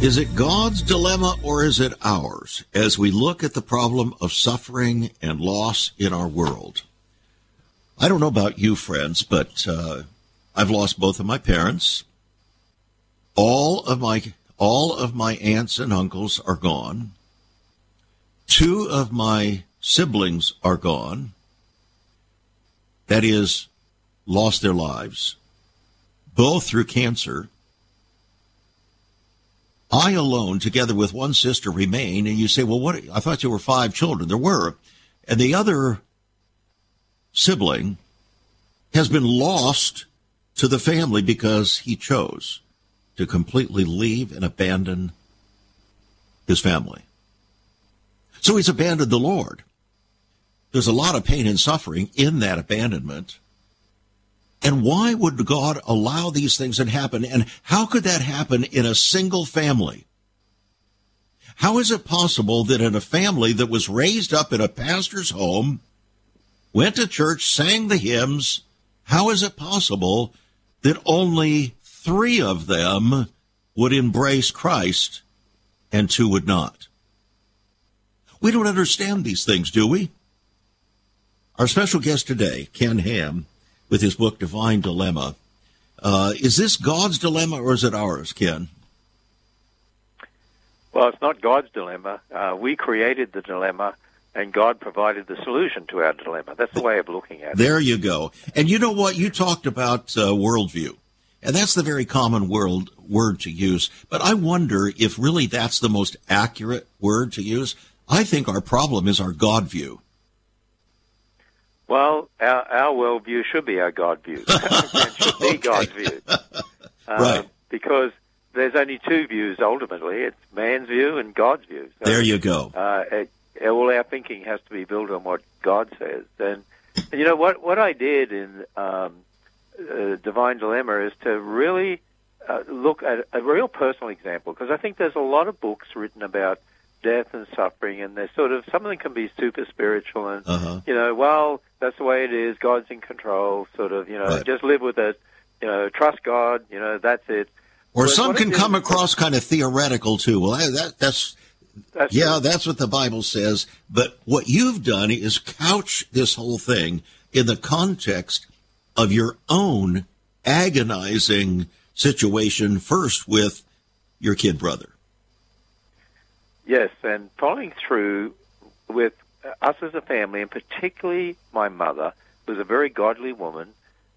Is 0.00 0.16
it 0.16 0.36
God's 0.36 0.80
dilemma 0.80 1.34
or 1.42 1.64
is 1.64 1.80
it 1.80 1.92
ours 2.04 2.62
as 2.72 2.96
we 2.96 3.10
look 3.10 3.42
at 3.42 3.54
the 3.54 3.60
problem 3.60 4.14
of 4.20 4.32
suffering 4.32 5.10
and 5.20 5.40
loss 5.40 5.90
in 5.98 6.12
our 6.12 6.28
world? 6.28 6.82
I 7.98 8.06
don't 8.06 8.20
know 8.20 8.28
about 8.28 8.60
you, 8.60 8.76
friends, 8.76 9.24
but 9.24 9.66
uh, 9.68 10.04
I've 10.54 10.70
lost 10.70 11.00
both 11.00 11.18
of 11.18 11.26
my 11.26 11.36
parents. 11.36 12.04
All 13.34 13.80
of 13.80 13.98
my 13.98 14.22
all 14.56 14.94
of 14.94 15.16
my 15.16 15.34
aunts 15.34 15.80
and 15.80 15.92
uncles 15.92 16.38
are 16.46 16.54
gone. 16.54 17.10
Two 18.46 18.88
of 18.88 19.10
my 19.10 19.64
siblings 19.80 20.52
are 20.62 20.76
gone. 20.76 21.32
That 23.08 23.24
is, 23.24 23.66
lost 24.26 24.62
their 24.62 24.72
lives, 24.72 25.34
both 26.36 26.68
through 26.68 26.84
cancer 26.84 27.48
I 29.90 30.12
alone, 30.12 30.58
together 30.58 30.94
with 30.94 31.14
one 31.14 31.34
sister, 31.34 31.70
remain. 31.70 32.26
And 32.26 32.36
you 32.36 32.48
say, 32.48 32.62
well, 32.62 32.80
what? 32.80 32.96
I 33.12 33.20
thought 33.20 33.40
there 33.40 33.50
were 33.50 33.58
five 33.58 33.94
children. 33.94 34.28
There 34.28 34.36
were. 34.36 34.76
And 35.26 35.40
the 35.40 35.54
other 35.54 36.00
sibling 37.32 37.96
has 38.92 39.08
been 39.08 39.24
lost 39.24 40.04
to 40.56 40.68
the 40.68 40.78
family 40.78 41.22
because 41.22 41.78
he 41.78 41.96
chose 41.96 42.60
to 43.16 43.26
completely 43.26 43.84
leave 43.84 44.34
and 44.34 44.44
abandon 44.44 45.12
his 46.46 46.60
family. 46.60 47.02
So 48.40 48.56
he's 48.56 48.68
abandoned 48.68 49.10
the 49.10 49.18
Lord. 49.18 49.62
There's 50.72 50.86
a 50.86 50.92
lot 50.92 51.14
of 51.14 51.24
pain 51.24 51.46
and 51.46 51.58
suffering 51.58 52.10
in 52.14 52.40
that 52.40 52.58
abandonment. 52.58 53.38
And 54.62 54.82
why 54.82 55.14
would 55.14 55.44
God 55.46 55.80
allow 55.86 56.30
these 56.30 56.56
things 56.56 56.78
to 56.78 56.88
happen? 56.88 57.24
And 57.24 57.46
how 57.62 57.86
could 57.86 58.04
that 58.04 58.20
happen 58.20 58.64
in 58.64 58.84
a 58.84 58.94
single 58.94 59.44
family? 59.44 60.06
How 61.56 61.78
is 61.78 61.90
it 61.90 62.04
possible 62.04 62.64
that 62.64 62.80
in 62.80 62.94
a 62.94 63.00
family 63.00 63.52
that 63.52 63.68
was 63.68 63.88
raised 63.88 64.32
up 64.32 64.52
in 64.52 64.60
a 64.60 64.68
pastor's 64.68 65.30
home, 65.30 65.80
went 66.72 66.96
to 66.96 67.06
church, 67.06 67.52
sang 67.52 67.88
the 67.88 67.96
hymns, 67.96 68.62
how 69.04 69.30
is 69.30 69.42
it 69.42 69.56
possible 69.56 70.34
that 70.82 71.00
only 71.04 71.74
three 71.82 72.40
of 72.40 72.66
them 72.66 73.28
would 73.74 73.92
embrace 73.92 74.50
Christ 74.50 75.22
and 75.90 76.10
two 76.10 76.28
would 76.28 76.46
not? 76.46 76.88
We 78.40 78.50
don't 78.50 78.66
understand 78.66 79.24
these 79.24 79.44
things, 79.44 79.70
do 79.70 79.86
we? 79.86 80.10
Our 81.56 81.66
special 81.66 82.00
guest 82.00 82.26
today, 82.26 82.68
Ken 82.72 82.98
Ham, 82.98 83.46
with 83.88 84.00
his 84.00 84.14
book 84.14 84.38
Divine 84.38 84.80
Dilemma. 84.80 85.34
Uh, 86.00 86.32
is 86.40 86.56
this 86.56 86.76
God's 86.76 87.18
dilemma 87.18 87.60
or 87.60 87.72
is 87.72 87.84
it 87.84 87.94
ours, 87.94 88.32
Ken? 88.32 88.68
Well, 90.92 91.08
it's 91.08 91.20
not 91.20 91.40
God's 91.40 91.70
dilemma. 91.72 92.20
Uh, 92.32 92.56
we 92.58 92.74
created 92.74 93.32
the 93.32 93.42
dilemma, 93.42 93.94
and 94.34 94.52
God 94.52 94.80
provided 94.80 95.26
the 95.26 95.36
solution 95.44 95.86
to 95.88 95.98
our 96.00 96.12
dilemma. 96.12 96.54
That's 96.56 96.72
the 96.72 96.82
way 96.82 96.98
of 96.98 97.08
looking 97.08 97.42
at 97.42 97.52
it. 97.52 97.56
There 97.56 97.80
you 97.80 97.98
go. 97.98 98.32
And 98.54 98.68
you 98.70 98.78
know 98.78 98.92
what? 98.92 99.16
You 99.16 99.30
talked 99.30 99.66
about 99.66 100.16
uh, 100.16 100.32
worldview, 100.32 100.96
and 101.42 101.54
that's 101.54 101.74
the 101.74 101.82
very 101.82 102.04
common 102.04 102.48
world 102.48 102.90
word 103.08 103.40
to 103.40 103.50
use. 103.50 103.90
But 104.08 104.22
I 104.22 104.34
wonder 104.34 104.90
if 104.98 105.18
really 105.18 105.46
that's 105.46 105.78
the 105.78 105.88
most 105.88 106.16
accurate 106.28 106.86
word 107.00 107.32
to 107.34 107.42
use. 107.42 107.76
I 108.08 108.24
think 108.24 108.48
our 108.48 108.60
problem 108.60 109.06
is 109.06 109.20
our 109.20 109.32
God 109.32 109.64
view. 109.64 110.00
Well, 111.88 112.28
our, 112.38 112.62
our 112.70 112.94
worldview 112.94 113.44
should 113.50 113.64
be 113.64 113.80
our 113.80 113.90
God 113.90 114.22
view. 114.22 114.44
it 114.48 115.12
should 115.14 115.38
be. 115.40 115.56
God's 115.56 115.90
view. 115.92 116.20
Uh, 116.28 116.36
right. 117.08 117.48
Because 117.70 118.12
there's 118.52 118.74
only 118.74 119.00
two 119.08 119.26
views 119.26 119.58
ultimately. 119.60 120.22
It's 120.22 120.36
man's 120.54 120.88
view 120.88 121.18
and 121.18 121.34
God's 121.34 121.64
view. 121.64 121.88
So, 121.98 122.10
there 122.10 122.22
you 122.22 122.38
go. 122.38 122.70
Uh, 122.74 123.04
it, 123.10 123.30
all 123.66 123.90
our 123.90 124.02
thinking 124.04 124.44
has 124.44 124.60
to 124.68 124.70
be 124.70 124.84
built 124.84 125.10
on 125.10 125.24
what 125.24 125.40
God 125.62 125.88
says. 125.98 126.24
And, 126.38 126.62
and 127.10 127.20
you 127.20 127.24
know 127.24 127.36
what? 127.36 127.62
What 127.62 127.78
I 127.78 127.94
did 127.94 128.32
in 128.32 128.64
um, 128.76 129.14
uh, 129.78 130.16
Divine 130.16 130.58
Dilemma 130.58 131.06
is 131.06 131.12
to 131.22 131.40
really 131.40 132.00
uh, 132.46 132.64
look 132.68 133.02
at 133.02 133.26
a 133.32 133.40
real 133.40 133.68
personal 133.68 134.10
example 134.10 134.52
because 134.52 134.70
I 134.70 134.76
think 134.76 134.98
there's 134.98 135.16
a 135.16 135.20
lot 135.20 135.48
of 135.48 135.60
books 135.60 135.88
written 135.94 136.22
about 136.22 136.60
death 137.02 137.32
and 137.32 137.46
suffering, 137.54 138.00
and 138.02 138.16
they're 138.16 138.30
sort 138.34 138.52
of 138.52 138.64
some 138.70 138.84
of 138.84 138.90
them 138.90 138.98
can 138.98 139.12
be 139.12 139.30
super 139.38 139.64
spiritual, 139.66 140.28
and 140.28 140.42
uh-huh. 140.46 140.80
you 140.86 140.94
know, 140.94 141.14
well, 141.14 141.60
that's 141.80 141.96
the 141.98 142.04
way 142.04 142.24
it 142.24 142.32
is. 142.32 142.56
God's 142.58 142.90
in 142.90 143.00
control. 143.00 143.66
Sort 143.76 143.92
of, 143.92 144.08
you 144.08 144.18
know, 144.18 144.26
right. 144.26 144.44
just 144.44 144.64
live 144.64 144.80
with 144.80 144.98
it. 144.98 145.20
You 145.60 145.68
know, 145.68 145.88
trust 145.88 146.22
God. 146.22 146.64
You 146.70 146.78
know, 146.78 146.98
that's 146.98 147.28
it. 147.28 147.48
Or 147.94 148.04
but 148.04 148.10
some 148.10 148.34
can 148.34 148.50
come 148.50 148.74
across 148.74 149.14
kind 149.14 149.34
of 149.34 149.42
theoretical 149.42 150.18
too. 150.18 150.40
Well, 150.40 150.52
that, 150.52 150.98
that's, 150.98 151.36
that's 151.92 152.14
yeah, 152.14 152.32
true. 152.32 152.40
that's 152.40 152.66
what 152.66 152.78
the 152.78 152.86
Bible 152.86 153.22
says. 153.22 153.66
But 153.90 154.18
what 154.24 154.48
you've 154.48 154.84
done 154.84 155.10
is 155.10 155.38
couch 155.38 156.04
this 156.12 156.34
whole 156.34 156.58
thing 156.58 157.02
in 157.32 157.46
the 157.46 157.56
context 157.56 158.46
of 158.96 159.10
your 159.10 159.36
own 159.48 160.06
agonizing 160.44 161.66
situation. 161.94 162.78
First 162.78 163.26
with 163.26 163.62
your 164.20 164.34
kid 164.34 164.58
brother. 164.58 164.90
Yes, 166.68 166.90
and 167.02 167.30
following 167.38 167.72
through 167.86 168.34
with 168.90 169.14
us 169.62 169.76
as 169.80 169.94
a 169.94 170.02
family, 170.02 170.42
and 170.42 170.50
particularly 170.50 171.38
my 171.50 171.70
mother, 171.70 172.12
was 172.46 172.58
a 172.58 172.64
very 172.64 172.90
godly 172.90 173.32
woman. 173.32 173.68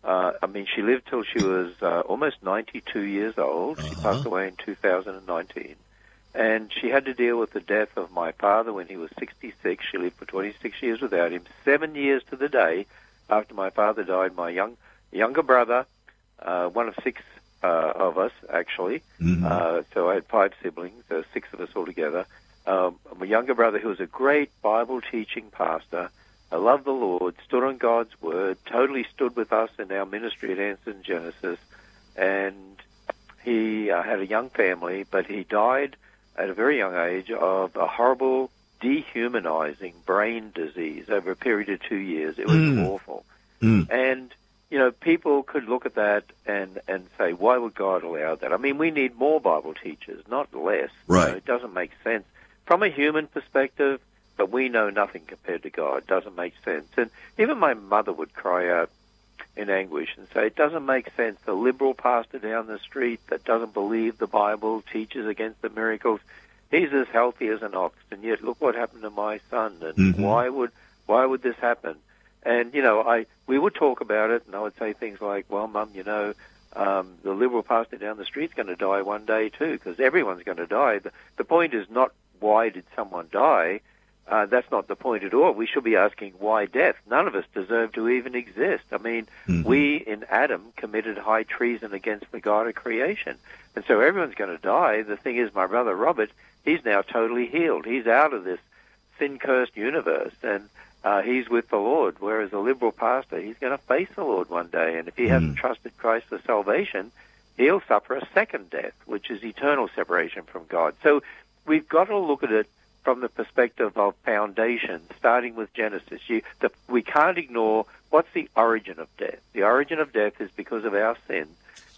Uh, 0.04 0.34
I 0.44 0.48
mean, 0.48 0.68
she 0.76 0.82
lived 0.82 1.04
till 1.10 1.24
she 1.24 1.40
was 1.40 1.72
uh, 1.82 2.02
almost 2.02 2.44
92 2.44 3.00
years 3.00 3.36
old. 3.38 3.80
She 3.88 3.96
Uh-huh. 3.96 4.16
passed 4.16 4.26
away 4.26 4.50
in 4.50 4.58
2019. 4.58 5.76
And 6.34 6.72
she 6.74 6.90
had 6.90 7.06
to 7.06 7.14
deal 7.14 7.38
with 7.40 7.52
the 7.52 7.62
death 7.62 7.96
of 7.96 8.12
my 8.12 8.34
father 8.34 8.74
when 8.74 8.88
he 8.88 8.98
was 8.98 9.12
66. 9.18 9.86
She 9.90 9.98
lived 9.98 10.18
for 10.18 10.26
26 10.26 10.82
years 10.82 11.00
without 11.00 11.32
him. 11.32 11.44
Seven 11.64 11.96
years 11.96 12.22
to 12.32 12.36
the 12.36 12.50
day 12.50 12.86
after 13.30 13.54
my 13.54 13.70
father 13.70 14.04
died, 14.04 14.36
my 14.36 14.50
young 14.50 14.76
younger 15.14 15.44
brother, 15.44 15.86
uh, 16.42 16.68
one 16.68 16.90
of 16.90 16.96
six 17.02 17.22
uh, 17.64 17.94
of 17.96 18.18
us 18.18 18.32
actually. 18.52 19.04
Mhm. 19.22 19.44
Uh, 19.46 19.84
so 19.94 20.10
I 20.10 20.16
had 20.16 20.26
five 20.28 20.52
siblings, 20.62 21.04
uh, 21.10 21.22
six 21.34 21.48
of 21.54 21.62
us 21.62 21.70
altogether. 21.76 22.26
Um, 22.66 23.00
my 23.18 23.26
younger 23.26 23.56
brother, 23.56 23.80
who 23.80 23.90
was 23.90 24.00
a 24.00 24.06
great 24.06 24.50
Bible 24.62 25.02
teaching 25.02 25.50
pastor, 25.52 26.12
I 26.52 26.58
loved 26.58 26.86
the 26.86 26.92
Lord, 26.92 27.36
stood 27.46 27.64
on 27.64 27.78
God's 27.78 28.20
word, 28.22 28.58
totally 28.66 29.06
stood 29.16 29.36
with 29.36 29.52
us 29.54 29.70
in 29.80 29.92
our 29.92 30.06
ministry 30.06 30.52
at 30.52 30.60
Answers 30.60 30.96
in 30.96 31.04
Genesis, 31.04 31.58
and 32.16 32.78
he 33.44 33.90
uh, 33.90 34.04
had 34.04 34.20
a 34.20 34.26
young 34.26 34.50
family, 34.50 35.06
but 35.10 35.26
he 35.26 35.44
died 35.44 35.96
at 36.36 36.50
a 36.50 36.54
very 36.54 36.78
young 36.78 36.96
age 36.96 37.32
of 37.32 37.76
a 37.76 37.88
horrible, 37.88 38.52
dehumanizing 38.80 39.94
brain 40.06 40.52
disease 40.54 41.06
over 41.10 41.32
a 41.32 41.36
period 41.36 41.70
of 41.70 41.82
two 41.82 41.96
years. 41.96 42.38
It 42.38 42.48
was 42.48 42.60
Mm. 42.60 42.78
awful. 42.86 43.26
Mm. 43.62 43.90
And 43.90 44.34
you 44.70 44.80
know, 44.80 44.90
people 44.90 45.44
could 45.44 45.66
look 45.68 45.86
at 45.86 45.96
that 45.96 46.24
and 46.46 46.80
and 46.88 47.06
say, 47.18 47.34
why 47.34 47.58
would 47.58 47.76
God 47.76 48.04
allow 48.04 48.36
that? 48.36 48.54
I 48.54 48.58
mean, 48.58 48.78
we 48.78 48.90
need 48.90 49.16
more 49.18 49.42
Bible 49.42 49.74
teachers, 49.74 50.24
not 50.30 50.54
less. 50.54 50.90
You 51.08 51.16
Right. 51.16 51.32
know, 51.32 51.36
it 51.36 51.46
doesn't 51.46 51.74
make 51.74 51.92
sense 52.06 52.24
from 52.72 52.84
a 52.84 52.88
human 52.90 53.28
perspective. 53.28 54.00
But 54.38 54.50
we 54.50 54.70
know 54.70 54.90
nothing 54.90 55.24
compared 55.28 55.64
to 55.64 55.70
God. 55.70 55.98
It 55.98 56.08
doesn't 56.08 56.38
make 56.38 56.54
sense. 56.64 56.88
And 56.96 57.10
even 57.38 57.60
my 57.60 57.74
mother 57.74 58.14
would 58.14 58.34
cry 58.34 58.72
out 58.72 58.90
in 59.58 59.70
anguish 59.70 60.08
and 60.18 60.26
say, 60.34 60.48
it 60.48 60.56
doesn't 60.56 60.86
make 60.86 61.10
sense. 61.18 61.38
The 61.46 61.52
liberal 61.52 61.94
pastor 61.94 62.40
down 62.40 62.68
the 62.68 62.80
street 62.80 63.20
that 63.30 63.44
doesn't 63.44 63.74
believe 63.74 64.18
the 64.18 64.26
Bible 64.26 64.84
teaches 64.90 65.28
against 65.28 65.62
the 65.62 65.70
miracles. 65.70 66.22
He's 66.72 66.94
as 66.94 67.08
healthy 67.12 67.50
as 67.50 67.62
an 67.62 67.76
ox, 67.76 67.98
and 68.10 68.24
yet 68.24 68.42
look 68.42 68.62
what 68.62 68.76
happened 68.76 69.02
to 69.02 69.10
my 69.10 69.42
son. 69.50 69.76
And 69.82 70.16
Mhm. 70.16 70.20
why 70.20 70.48
would 70.48 70.72
why 71.08 71.26
would 71.26 71.42
this 71.42 71.58
happen? 71.58 71.98
And 72.42 72.74
you 72.74 72.82
know, 72.82 73.02
I 73.02 73.26
we 73.48 73.60
would 73.60 73.76
talk 73.76 74.00
about 74.00 74.30
it, 74.30 74.44
and 74.46 74.56
I 74.56 74.62
would 74.62 74.78
say 74.78 74.94
things 74.94 75.20
like, 75.20 75.46
"Well, 75.50 75.68
Mum, 75.68 75.90
you 75.94 76.06
know, 76.06 76.34
um, 76.74 77.18
the 77.22 77.34
liberal 77.34 77.64
pastor 77.64 77.98
down 77.98 78.16
the 78.16 78.24
street's 78.24 78.54
going 78.54 78.68
to 78.68 78.78
die 78.78 79.02
one 79.02 79.26
day 79.26 79.50
too, 79.50 79.74
because 79.74 80.00
everyone's 80.00 80.44
going 80.44 80.58
to 80.66 80.68
die." 80.68 81.00
The, 81.00 81.12
the 81.36 81.44
point 81.44 81.74
is 81.74 81.90
not 81.90 82.14
why 82.42 82.68
did 82.70 82.84
someone 82.96 83.28
die. 83.32 83.80
Uh, 84.28 84.46
that's 84.46 84.70
not 84.72 84.88
the 84.88 84.96
point 84.96 85.24
at 85.24 85.34
all. 85.34 85.52
We 85.52 85.68
should 85.68 85.84
be 85.84 85.96
asking 85.96 86.34
why 86.40 86.66
death. 86.66 86.96
None 87.10 87.28
of 87.28 87.36
us 87.36 87.46
deserve 87.54 87.92
to 87.94 88.08
even 88.08 88.36
exist. 88.36 88.84
I 88.92 88.98
mean, 88.98 89.28
Mhm. 89.48 89.64
we 89.66 89.96
in 89.96 90.24
Adam 90.30 90.74
committed 90.78 91.18
high 91.18 91.44
treason 91.44 91.94
against 91.94 92.32
the 92.32 92.40
God 92.40 92.68
of 92.68 92.76
creation, 92.76 93.38
and 93.76 93.84
so 93.86 94.00
everyone's 94.00 94.36
going 94.36 94.56
to 94.56 94.62
die. 94.62 95.02
The 95.02 95.18
thing 95.18 95.38
is, 95.38 95.54
my 95.54 95.66
brother 95.68 95.96
Robert, 95.96 96.30
he's 96.64 96.86
now 96.86 97.02
totally 97.02 97.48
healed. 97.48 97.86
He's 97.86 98.08
out 98.08 98.34
of 98.34 98.44
this 98.44 98.60
sin-cursed 99.20 99.76
universe, 99.76 100.34
and 100.44 100.70
uh, 101.04 101.22
he's 101.24 101.50
with 101.50 101.70
the 101.70 101.78
Lord. 101.78 102.18
Whereas 102.20 102.54
a 102.54 102.60
liberal 102.60 102.92
pastor, 102.92 103.40
he's 103.40 103.58
going 103.58 103.78
to 103.78 103.84
face 103.84 104.10
the 104.16 104.24
Lord 104.24 104.50
one 104.50 104.68
day, 104.68 104.98
and 104.98 105.08
if 105.08 105.18
he 105.18 105.28
hasn't 105.28 105.58
trusted 105.58 105.98
Christ 105.98 106.28
for 106.28 106.40
salvation, 106.46 107.12
he'll 107.58 107.82
suffer 107.82 108.16
a 108.16 108.28
second 108.34 108.70
death, 108.70 108.94
which 109.06 109.30
is 109.30 109.44
eternal 109.44 109.90
separation 109.96 110.44
from 110.44 110.64
God. 110.70 110.96
So 111.04 111.22
we've 111.66 111.88
got 111.88 112.06
to 112.06 112.18
look 112.18 112.44
at 112.44 112.52
it 112.52 112.68
from 113.04 113.22
the 113.22 113.30
perspective 113.30 113.98
of 113.98 114.16
foundation, 114.24 115.02
starting 115.18 115.56
with 115.56 115.74
Genesis. 115.74 116.22
You, 116.28 116.42
the, 116.60 116.72
we 116.88 117.02
can't 117.02 117.38
ignore 117.38 117.86
what's 118.10 118.32
the 118.34 118.50
origin 118.56 119.00
of 119.00 119.08
death. 119.18 119.40
The 119.54 119.64
origin 119.64 120.00
of 120.00 120.14
death 120.14 120.40
is 120.40 120.52
because 120.56 120.86
of 120.86 120.94
our 120.94 121.18
sin. 121.28 121.48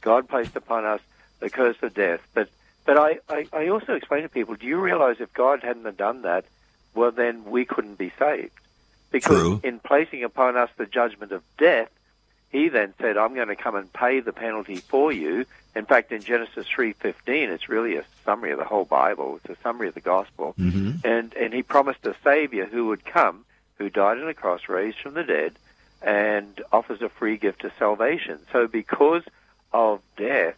God 0.01 0.29
placed 0.29 0.55
upon 0.55 0.85
us 0.85 1.01
the 1.39 1.49
curse 1.49 1.77
of 1.81 1.93
death. 1.93 2.21
But 2.33 2.49
but 2.85 2.97
I, 2.97 3.19
I, 3.29 3.47
I 3.53 3.67
also 3.69 3.93
explain 3.93 4.23
to 4.23 4.29
people, 4.29 4.55
do 4.55 4.67
you 4.67 4.77
realize 4.77 5.17
if 5.19 5.33
God 5.33 5.63
hadn't 5.63 5.95
done 5.97 6.23
that, 6.23 6.45
well 6.93 7.11
then 7.11 7.45
we 7.45 7.65
couldn't 7.65 7.97
be 7.97 8.11
saved. 8.19 8.51
Because 9.11 9.41
True. 9.41 9.61
in 9.63 9.79
placing 9.79 10.23
upon 10.23 10.57
us 10.57 10.69
the 10.75 10.85
judgment 10.85 11.31
of 11.31 11.43
death, 11.57 11.89
he 12.53 12.69
then 12.69 12.93
said, 13.01 13.17
I'm 13.17 13.33
going 13.33 13.47
to 13.49 13.55
come 13.55 13.75
and 13.75 13.91
pay 13.91 14.19
the 14.21 14.31
penalty 14.31 14.75
for 14.77 15.11
you. 15.11 15.45
In 15.75 15.85
fact, 15.85 16.11
in 16.11 16.21
Genesis 16.21 16.67
3.15, 16.67 17.13
it's 17.49 17.67
really 17.67 17.97
a 17.97 18.05
summary 18.23 18.51
of 18.51 18.59
the 18.59 18.63
whole 18.63 18.85
Bible. 18.85 19.39
It's 19.43 19.59
a 19.59 19.61
summary 19.63 19.87
of 19.87 19.95
the 19.95 20.01
gospel. 20.01 20.53
Mhm. 20.59 21.03
And, 21.03 21.33
and 21.33 21.51
he 21.53 21.63
promised 21.63 22.05
a 22.05 22.15
Savior 22.23 22.65
who 22.65 22.85
would 22.87 23.03
come, 23.03 23.43
who 23.79 23.89
died 23.89 24.19
on 24.19 24.29
a 24.29 24.35
cross, 24.35 24.69
raised 24.69 24.99
from 24.99 25.15
the 25.15 25.23
dead, 25.23 25.53
and 26.01 26.61
offers 26.71 27.01
a 27.01 27.09
free 27.09 27.37
gift 27.37 27.63
of 27.63 27.71
salvation. 27.79 28.37
So 28.51 28.67
because 28.67 29.23
of 29.73 30.01
death, 30.15 30.55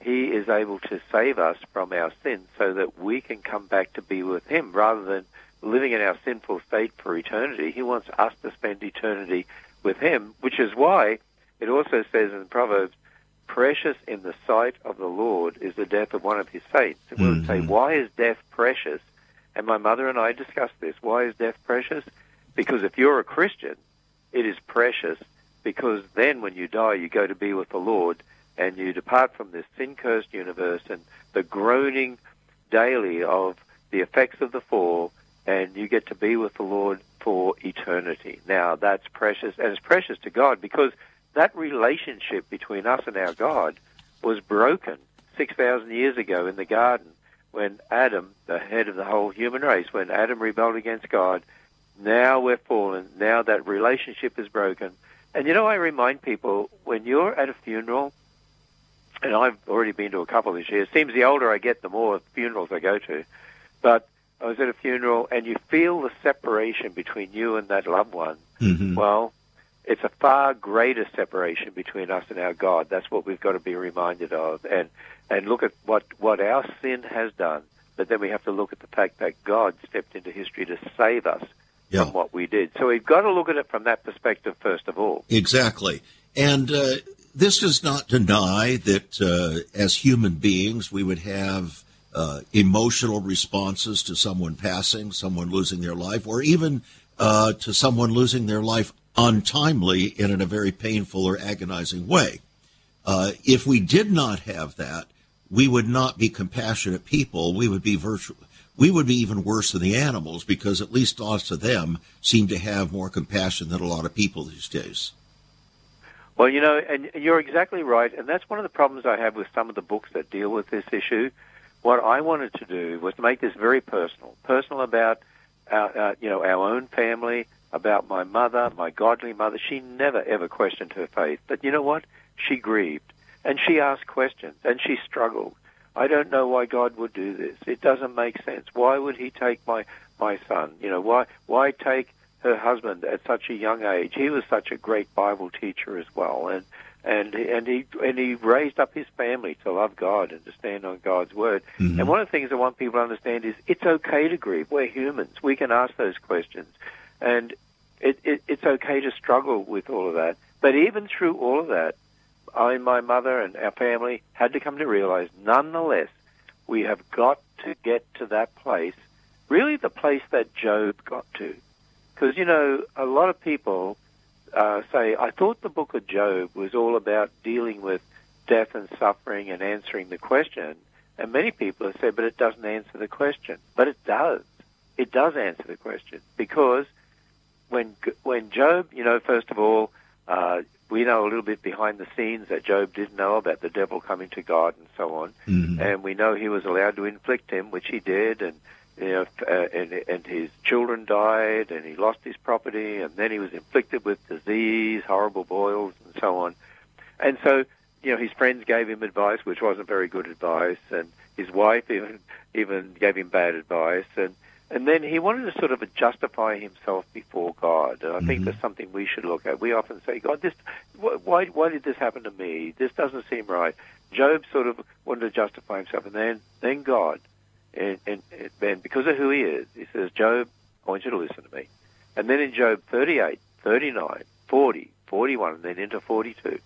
He 0.00 0.26
is 0.26 0.48
able 0.48 0.78
to 0.80 1.00
save 1.10 1.38
us 1.38 1.56
from 1.72 1.92
our 1.92 2.12
sins 2.22 2.46
so 2.58 2.74
that 2.74 2.98
we 2.98 3.20
can 3.20 3.38
come 3.38 3.66
back 3.66 3.92
to 3.94 4.02
be 4.02 4.22
with 4.22 4.46
Him 4.46 4.72
rather 4.72 5.02
than 5.02 5.24
living 5.60 5.92
in 5.92 6.00
our 6.00 6.16
sinful 6.24 6.60
state 6.68 6.92
for 6.98 7.16
eternity. 7.16 7.70
He 7.72 7.82
wants 7.82 8.08
us 8.18 8.32
to 8.42 8.52
spend 8.52 8.82
eternity 8.82 9.46
with 9.82 9.98
Him, 9.98 10.34
which 10.40 10.58
is 10.60 10.74
why 10.74 11.18
it 11.62 11.68
also 11.68 12.04
says 12.10 12.32
in 12.32 12.46
Proverbs, 12.46 12.94
precious 13.46 13.96
in 14.08 14.22
the 14.22 14.34
sight 14.46 14.74
of 14.84 14.96
the 14.96 15.06
Lord 15.06 15.58
is 15.60 15.74
the 15.76 15.86
death 15.86 16.12
of 16.12 16.24
one 16.24 16.40
of 16.40 16.48
his 16.48 16.62
saints. 16.72 17.00
And 17.10 17.20
we 17.20 17.28
would 17.28 17.46
say, 17.46 17.60
Mhm. 17.60 17.66
why 17.66 17.94
is 17.94 18.10
death 18.16 18.38
precious? 18.50 19.00
And 19.54 19.64
my 19.66 19.78
mother 19.78 20.08
and 20.08 20.18
I 20.18 20.32
discussed 20.32 20.78
this. 20.80 20.96
Why 21.02 21.24
is 21.24 21.36
death 21.36 21.56
precious? 21.64 22.04
Because 22.56 22.82
if 22.82 22.98
you're 22.98 23.20
a 23.20 23.24
Christian, 23.24 23.76
it 24.32 24.44
is 24.44 24.58
precious 24.66 25.18
because 25.62 26.02
then 26.14 26.40
when 26.40 26.54
you 26.54 26.66
die, 26.66 26.94
you 26.94 27.08
go 27.08 27.26
to 27.26 27.34
be 27.34 27.52
with 27.52 27.68
the 27.68 27.78
Lord 27.78 28.22
and 28.58 28.76
you 28.76 28.92
depart 28.92 29.34
from 29.34 29.50
this 29.50 29.66
sin 29.76 29.94
cursed 29.94 30.32
universe 30.32 30.82
and 30.90 31.00
the 31.32 31.42
groaning 31.42 32.18
daily 32.70 33.22
of 33.22 33.56
the 33.90 34.00
effects 34.00 34.40
of 34.40 34.52
the 34.52 34.60
fall, 34.60 35.12
and 35.46 35.76
you 35.76 35.86
get 35.86 36.06
to 36.06 36.14
be 36.14 36.36
with 36.36 36.54
the 36.54 36.62
Lord 36.62 37.00
for 37.20 37.54
eternity. 37.62 38.40
Now, 38.48 38.76
that's 38.76 39.06
precious, 39.08 39.54
and 39.58 39.68
it's 39.68 39.80
precious 39.80 40.18
to 40.20 40.30
God 40.30 40.60
because 40.60 40.92
that 41.34 41.56
relationship 41.56 42.48
between 42.50 42.86
us 42.86 43.02
and 43.06 43.16
our 43.16 43.32
God 43.32 43.76
was 44.22 44.40
broken 44.40 44.98
6,000 45.36 45.90
years 45.90 46.16
ago 46.16 46.46
in 46.46 46.56
the 46.56 46.64
garden 46.64 47.06
when 47.50 47.80
Adam, 47.90 48.34
the 48.46 48.58
head 48.58 48.88
of 48.88 48.96
the 48.96 49.04
whole 49.04 49.30
human 49.30 49.62
race, 49.62 49.92
when 49.92 50.10
Adam 50.10 50.38
rebelled 50.38 50.76
against 50.76 51.08
God. 51.08 51.42
Now 52.00 52.40
we're 52.40 52.56
fallen. 52.56 53.08
Now 53.18 53.42
that 53.42 53.66
relationship 53.66 54.38
is 54.38 54.48
broken. 54.48 54.92
And 55.34 55.46
you 55.46 55.54
know, 55.54 55.66
I 55.66 55.74
remind 55.74 56.22
people 56.22 56.70
when 56.84 57.04
you're 57.04 57.34
at 57.34 57.48
a 57.48 57.54
funeral, 57.54 58.12
and 59.22 59.34
I've 59.34 59.56
already 59.68 59.92
been 59.92 60.12
to 60.12 60.20
a 60.20 60.26
couple 60.26 60.52
this 60.52 60.68
year. 60.70 60.82
It 60.82 60.90
seems 60.92 61.14
the 61.14 61.24
older 61.24 61.50
I 61.50 61.58
get, 61.58 61.82
the 61.82 61.88
more 61.88 62.20
funerals 62.34 62.72
I 62.72 62.80
go 62.80 62.98
to. 62.98 63.24
But 63.80 64.08
I 64.40 64.46
was 64.46 64.58
at 64.58 64.68
a 64.68 64.72
funeral, 64.72 65.28
and 65.30 65.46
you 65.46 65.56
feel 65.68 66.00
the 66.00 66.10
separation 66.22 66.92
between 66.92 67.32
you 67.32 67.56
and 67.56 67.68
that 67.68 67.86
loved 67.86 68.14
one. 68.14 68.38
Mhm. 68.60 68.94
Well, 68.96 69.32
it's 69.84 70.04
a 70.04 70.08
far 70.08 70.54
greater 70.54 71.06
separation 71.16 71.72
between 71.74 72.10
us 72.10 72.24
and 72.28 72.38
our 72.38 72.52
God. 72.54 72.88
That's 72.88 73.10
what 73.10 73.26
we've 73.26 73.40
got 73.40 73.52
to 73.52 73.60
be 73.60 73.74
reminded 73.74 74.32
of, 74.32 74.64
and 74.64 74.88
and 75.30 75.46
look 75.46 75.62
at 75.62 75.72
what 75.86 76.04
what 76.18 76.40
our 76.40 76.64
sin 76.80 77.02
has 77.02 77.32
done. 77.32 77.62
But 77.96 78.08
then 78.08 78.20
we 78.20 78.30
have 78.30 78.44
to 78.44 78.52
look 78.52 78.72
at 78.72 78.78
the 78.80 78.86
fact 78.86 79.18
that 79.18 79.34
God 79.44 79.74
stepped 79.88 80.14
into 80.16 80.30
history 80.30 80.64
to 80.66 80.78
save 80.96 81.26
us 81.26 81.44
Yeah. 81.90 82.04
from 82.04 82.12
what 82.14 82.32
we 82.32 82.46
did. 82.46 82.70
So 82.78 82.86
we've 82.88 83.04
got 83.04 83.20
to 83.22 83.32
look 83.32 83.48
at 83.48 83.56
it 83.56 83.68
from 83.68 83.84
that 83.84 84.02
perspective 84.02 84.56
first 84.60 84.88
of 84.88 84.98
all. 84.98 85.24
Exactly. 85.28 86.00
And 86.34 86.70
uh, 86.70 86.94
this 87.34 87.58
does 87.58 87.82
not 87.82 88.08
deny 88.08 88.76
that 88.84 89.20
uh, 89.20 89.68
as 89.78 89.96
human 89.96 90.34
beings, 90.34 90.90
we 90.90 91.02
would 91.02 91.18
have 91.20 91.82
uh, 92.14 92.40
emotional 92.52 93.20
responses 93.20 94.02
to 94.04 94.14
someone 94.14 94.54
passing, 94.54 95.12
someone 95.12 95.50
losing 95.50 95.80
their 95.82 95.94
life, 95.94 96.26
or 96.26 96.40
even 96.42 96.82
uh, 97.18 97.52
to 97.54 97.72
someone 97.74 98.10
losing 98.10 98.46
their 98.46 98.62
life 98.62 98.92
untimely 99.16 100.14
and 100.18 100.32
in 100.32 100.40
a 100.40 100.46
very 100.46 100.72
painful 100.72 101.24
or 101.24 101.38
agonizing 101.38 102.06
way. 102.06 102.40
Uh, 103.04 103.32
if 103.44 103.66
we 103.66 103.80
did 103.80 104.10
not 104.10 104.40
have 104.40 104.76
that, 104.76 105.06
we 105.50 105.68
would 105.68 105.88
not 105.88 106.18
be 106.18 106.28
compassionate 106.28 107.04
people. 107.04 107.54
We 107.54 107.68
would 107.68 107.82
be 107.82 107.96
virtual. 107.96 108.36
We 108.76 108.90
would 108.90 109.06
be 109.06 109.16
even 109.16 109.44
worse 109.44 109.72
than 109.72 109.82
the 109.82 109.96
animals 109.96 110.44
because 110.44 110.80
at 110.80 110.92
least 110.92 111.20
lots 111.20 111.50
of 111.50 111.60
them 111.60 111.98
seem 112.22 112.48
to 112.48 112.58
have 112.58 112.92
more 112.92 113.10
compassion 113.10 113.68
than 113.68 113.82
a 113.82 113.86
lot 113.86 114.06
of 114.06 114.14
people 114.14 114.44
these 114.44 114.68
days. 114.68 115.12
Well, 116.36 116.48
you 116.48 116.62
know, 116.62 116.78
and 116.78 117.10
you're 117.14 117.38
exactly 117.38 117.82
right, 117.82 118.16
and 118.16 118.26
that's 118.26 118.48
one 118.48 118.58
of 118.58 118.62
the 118.62 118.70
problems 118.70 119.04
I 119.04 119.18
have 119.18 119.36
with 119.36 119.46
some 119.54 119.68
of 119.68 119.74
the 119.74 119.82
books 119.82 120.10
that 120.14 120.30
deal 120.30 120.48
with 120.48 120.70
this 120.70 120.84
issue. 120.90 121.30
What 121.82 122.02
I 122.02 122.22
wanted 122.22 122.54
to 122.54 122.64
do 122.64 122.98
was 123.00 123.14
to 123.16 123.22
make 123.22 123.40
this 123.40 123.54
very 123.54 123.82
personal, 123.82 124.34
personal 124.42 124.80
about 124.80 125.20
our, 125.70 125.98
uh, 125.98 126.14
you 126.20 126.30
know, 126.30 126.42
our 126.42 126.74
own 126.74 126.86
family, 126.86 127.46
about 127.72 128.08
my 128.08 128.24
mother, 128.24 128.70
my 128.76 128.90
godly 128.90 129.32
mother. 129.32 129.58
She 129.58 129.80
never 129.80 130.22
ever 130.22 130.48
questioned 130.48 130.92
her 130.94 131.06
faith, 131.06 131.40
but 131.46 131.64
you 131.64 131.70
know 131.70 131.82
what? 131.82 132.04
She 132.36 132.56
grieved, 132.56 133.12
and 133.44 133.58
she 133.60 133.80
asked 133.80 134.06
questions, 134.06 134.54
and 134.64 134.80
she 134.80 134.98
struggled. 135.04 135.54
I 135.94 136.06
don't 136.06 136.30
know 136.30 136.48
why 136.48 136.66
God 136.66 136.96
would 136.96 137.12
do 137.12 137.34
this. 137.36 137.56
It 137.66 137.80
doesn't 137.80 138.14
make 138.14 138.42
sense. 138.44 138.66
Why 138.72 138.96
would 138.98 139.16
He 139.16 139.30
take 139.30 139.66
my 139.66 139.84
my 140.20 140.38
son? 140.48 140.72
You 140.80 140.90
know, 140.90 141.00
why 141.00 141.26
why 141.46 141.72
take 141.72 142.08
her 142.40 142.56
husband 142.56 143.04
at 143.04 143.24
such 143.26 143.50
a 143.50 143.54
young 143.54 143.84
age? 143.84 144.12
He 144.14 144.30
was 144.30 144.44
such 144.48 144.72
a 144.72 144.76
great 144.76 145.14
Bible 145.14 145.50
teacher 145.50 145.98
as 145.98 146.06
well, 146.14 146.48
and 146.48 146.64
and 147.04 147.34
and 147.34 147.66
he 147.66 147.84
and 148.02 148.18
he 148.18 148.34
raised 148.34 148.80
up 148.80 148.94
his 148.94 149.06
family 149.16 149.56
to 149.64 149.72
love 149.72 149.96
God 149.96 150.32
and 150.32 150.44
to 150.44 150.52
stand 150.52 150.84
on 150.84 150.98
God's 151.02 151.34
word. 151.34 151.62
Mhm. 151.78 151.98
And 151.98 152.08
one 152.08 152.20
of 152.20 152.26
the 152.28 152.30
things 152.30 152.52
I 152.52 152.54
want 152.54 152.78
people 152.78 152.94
to 152.94 153.02
understand 153.02 153.44
is 153.44 153.54
it's 153.66 153.84
okay 153.84 154.28
to 154.28 154.36
grieve. 154.36 154.70
We're 154.70 154.86
humans. 154.86 155.42
We 155.42 155.56
can 155.56 155.72
ask 155.72 155.94
those 155.96 156.16
questions, 156.18 156.68
and 157.20 157.52
it, 158.02 158.18
it, 158.24 158.42
it's 158.48 158.64
okay 158.64 159.00
to 159.00 159.10
struggle 159.12 159.62
with 159.62 159.88
all 159.88 160.08
of 160.08 160.14
that. 160.14 160.36
But 160.60 160.74
even 160.74 161.08
through 161.08 161.36
all 161.36 161.60
of 161.60 161.68
that, 161.68 161.94
I 162.54 162.74
and 162.74 162.84
my 162.84 163.00
mother 163.00 163.40
and 163.40 163.56
our 163.56 163.70
family 163.70 164.22
had 164.32 164.52
to 164.52 164.60
come 164.60 164.78
to 164.78 164.86
realize, 164.86 165.28
nonetheless, 165.42 166.08
we 166.66 166.82
have 166.82 167.08
got 167.10 167.40
to 167.64 167.74
get 167.82 168.04
to 168.14 168.26
that 168.26 168.54
place, 168.56 168.94
really 169.48 169.76
the 169.76 169.90
place 169.90 170.22
that 170.30 170.54
Job 170.54 171.02
got 171.04 171.26
to. 171.34 171.54
Because, 172.14 172.36
you 172.36 172.44
know, 172.44 172.84
a 172.96 173.06
lot 173.06 173.30
of 173.30 173.40
people 173.40 173.96
uh, 174.52 174.82
say, 174.92 175.16
I 175.16 175.30
thought 175.30 175.60
the 175.60 175.68
book 175.68 175.94
of 175.94 176.06
Job 176.06 176.50
was 176.54 176.74
all 176.74 176.96
about 176.96 177.30
dealing 177.42 177.80
with 177.80 178.02
death 178.46 178.74
and 178.74 178.88
suffering 178.98 179.50
and 179.50 179.62
answering 179.62 180.08
the 180.08 180.18
question. 180.18 180.76
And 181.18 181.32
many 181.32 181.50
people 181.50 181.86
have 181.86 181.96
said, 182.00 182.16
but 182.16 182.24
it 182.24 182.36
doesn't 182.36 182.64
answer 182.64 182.98
the 182.98 183.08
question. 183.08 183.58
But 183.76 183.88
it 183.88 184.04
does. 184.04 184.42
It 184.98 185.10
does 185.10 185.36
answer 185.36 185.64
the 185.66 185.76
question 185.76 186.20
because 186.36 186.86
when 187.72 187.94
when 188.22 188.50
Job, 188.50 188.88
you 188.92 189.02
know, 189.02 189.18
first 189.18 189.50
of 189.50 189.58
all, 189.58 189.90
uh, 190.28 190.62
we 190.90 191.04
know 191.04 191.22
a 191.24 191.28
little 191.28 191.42
bit 191.42 191.62
behind 191.62 191.96
the 191.98 192.06
scenes 192.16 192.48
that 192.48 192.64
Job 192.64 192.92
didn't 192.94 193.16
know 193.16 193.36
about 193.36 193.60
the 193.60 193.70
devil 193.70 194.00
coming 194.00 194.28
to 194.30 194.42
God 194.42 194.74
and 194.78 194.86
so 194.96 195.14
on, 195.14 195.32
Mhm. 195.48 195.80
and 195.80 196.02
we 196.02 196.14
know 196.14 196.34
he 196.34 196.50
was 196.50 196.64
allowed 196.66 196.96
to 196.96 197.06
inflict 197.06 197.50
him, 197.50 197.70
which 197.70 197.88
he 197.88 197.98
did, 197.98 198.42
and 198.42 198.54
you 198.98 199.08
know, 199.08 199.26
uh, 199.48 199.68
and 199.72 199.92
and 200.06 200.26
his 200.26 200.50
children 200.62 201.06
died, 201.06 201.70
and 201.70 201.84
he 201.86 201.96
lost 201.96 202.18
his 202.24 202.36
property, 202.36 202.98
and 202.98 203.16
then 203.16 203.30
he 203.30 203.38
was 203.38 203.52
inflicted 203.54 204.04
with 204.04 204.18
disease, 204.28 205.02
horrible 205.04 205.44
boils, 205.44 205.94
and 206.04 206.14
so 206.20 206.36
on, 206.38 206.54
and 207.18 207.38
so 207.42 207.64
you 208.02 208.12
know 208.12 208.18
his 208.18 208.32
friends 208.32 208.64
gave 208.66 208.86
him 208.88 209.02
advice, 209.02 209.40
which 209.46 209.62
wasn't 209.62 209.88
very 209.88 210.08
good 210.08 210.26
advice, 210.26 210.82
and 210.90 211.10
his 211.38 211.50
wife 211.50 211.90
even 211.90 212.18
even 212.54 212.92
gave 213.00 213.16
him 213.16 213.28
bad 213.28 213.54
advice, 213.54 214.04
and 214.16 214.34
and 214.72 214.88
then 214.88 215.02
he 215.02 215.18
wanted 215.18 215.52
to 215.52 215.58
sort 215.60 215.70
of 215.70 215.94
justify 215.94 216.58
himself 216.58 217.04
before 217.12 217.54
God. 217.60 218.02
And 218.02 218.14
I 218.16 218.20
think 218.20 218.40
Mhm. 218.40 218.44
that's 218.46 218.60
something 218.60 218.90
we 218.90 219.04
should 219.06 219.26
look 219.26 219.44
at. 219.44 219.60
We 219.60 219.72
often 219.72 220.00
say, 220.06 220.18
God, 220.18 220.40
this, 220.40 220.54
why, 220.96 221.44
why 221.46 221.68
did 221.68 221.82
this 221.82 221.96
happen 221.98 222.22
to 222.22 222.30
me? 222.30 222.72
This 222.78 222.90
doesn't 222.92 223.28
seem 223.28 223.44
right. 223.46 223.74
Job 224.12 224.44
sort 224.50 224.66
of 224.66 224.80
wanted 225.04 225.20
to 225.20 225.30
justify 225.30 225.76
himself, 225.76 226.06
and 226.06 226.14
then, 226.14 226.40
then 226.60 226.82
God, 226.82 227.20
and, 227.74 227.98
and, 228.06 228.22
and 228.62 228.82
because 228.82 229.06
of 229.06 229.16
who 229.16 229.28
he 229.28 229.42
is, 229.42 229.66
he 229.74 229.86
says, 229.92 230.10
Job, 230.12 230.48
I 230.86 230.90
want 230.90 231.04
you 231.04 231.10
to 231.10 231.18
listen 231.18 231.44
to 231.44 231.54
me. 231.54 231.68
And 232.16 232.28
then 232.28 232.40
in 232.40 232.54
Job 232.54 232.82
38, 232.90 233.38
39, 233.62 234.22
40, 234.48 234.90
41, 235.06 235.54
and 235.54 235.62
then 235.62 235.78
into 235.78 236.00
42, 236.00 236.58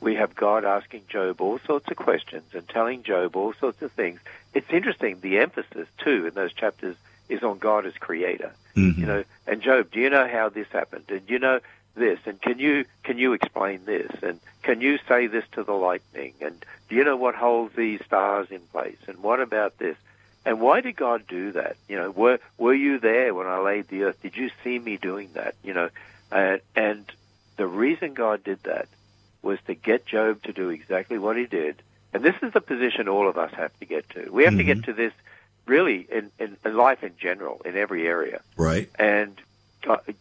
we 0.00 0.16
have 0.16 0.34
God 0.34 0.64
asking 0.64 1.02
Job 1.08 1.40
all 1.40 1.60
sorts 1.60 1.88
of 1.90 1.96
questions 1.96 2.54
and 2.54 2.68
telling 2.68 3.04
Job 3.04 3.36
all 3.36 3.52
sorts 3.52 3.82
of 3.82 3.92
things. 3.92 4.18
It's 4.52 4.70
interesting, 4.70 5.20
the 5.20 5.38
emphasis, 5.38 5.86
too, 5.98 6.26
in 6.26 6.34
those 6.34 6.52
chapters 6.52 6.96
is 7.30 7.42
on 7.42 7.58
God 7.58 7.86
as 7.86 7.94
creator. 7.94 8.52
Mhm. 8.76 8.98
You 8.98 9.06
know, 9.06 9.24
and 9.46 9.62
Job, 9.62 9.90
do 9.90 10.00
you 10.00 10.10
know 10.10 10.28
how 10.28 10.48
this 10.48 10.68
happened? 10.68 11.04
And 11.08 11.22
you 11.28 11.38
know 11.38 11.60
this, 11.94 12.18
and 12.26 12.40
can 12.40 12.58
you 12.58 12.84
can 13.02 13.18
you 13.18 13.32
explain 13.32 13.84
this? 13.84 14.10
And 14.22 14.40
can 14.62 14.80
you 14.80 14.98
say 15.08 15.26
this 15.26 15.44
to 15.52 15.62
the 15.64 15.72
lightning? 15.72 16.34
And 16.40 16.64
do 16.88 16.94
you 16.96 17.04
know 17.04 17.16
what 17.16 17.34
holds 17.34 17.74
these 17.74 18.00
stars 18.04 18.48
in 18.50 18.60
place? 18.72 18.98
And 19.08 19.18
what 19.22 19.40
about 19.40 19.78
this? 19.78 19.96
And 20.44 20.60
why 20.60 20.80
did 20.80 20.96
God 20.96 21.24
do 21.28 21.52
that? 21.52 21.76
You 21.88 21.96
know, 21.96 22.10
were 22.10 22.38
were 22.58 22.74
you 22.74 22.98
there 22.98 23.34
when 23.34 23.46
I 23.46 23.58
laid 23.58 23.88
the 23.88 24.04
earth? 24.04 24.22
Did 24.22 24.36
you 24.36 24.50
see 24.64 24.78
me 24.78 24.96
doing 24.96 25.30
that? 25.34 25.54
You 25.62 25.74
know, 25.74 25.88
uh, 26.32 26.58
and 26.76 27.04
the 27.56 27.66
reason 27.66 28.14
God 28.14 28.44
did 28.44 28.62
that 28.62 28.88
was 29.42 29.58
to 29.66 29.74
get 29.74 30.06
Job 30.06 30.42
to 30.44 30.52
do 30.52 30.70
exactly 30.70 31.18
what 31.18 31.36
he 31.36 31.46
did. 31.46 31.82
And 32.12 32.22
this 32.22 32.34
is 32.42 32.52
the 32.52 32.60
position 32.60 33.08
all 33.08 33.28
of 33.28 33.38
us 33.38 33.52
have 33.54 33.76
to 33.78 33.84
get 33.84 34.08
to. 34.10 34.30
We 34.30 34.44
have 34.44 34.56
to 34.56 34.64
get 34.64 34.84
to 34.84 34.92
this 34.92 35.12
really 35.70 36.06
in, 36.10 36.30
in, 36.38 36.56
in 36.64 36.76
life 36.76 37.02
in 37.02 37.12
general, 37.16 37.62
in 37.64 37.76
every 37.76 38.06
area. 38.06 38.42
Right. 38.56 38.90
And 38.98 39.40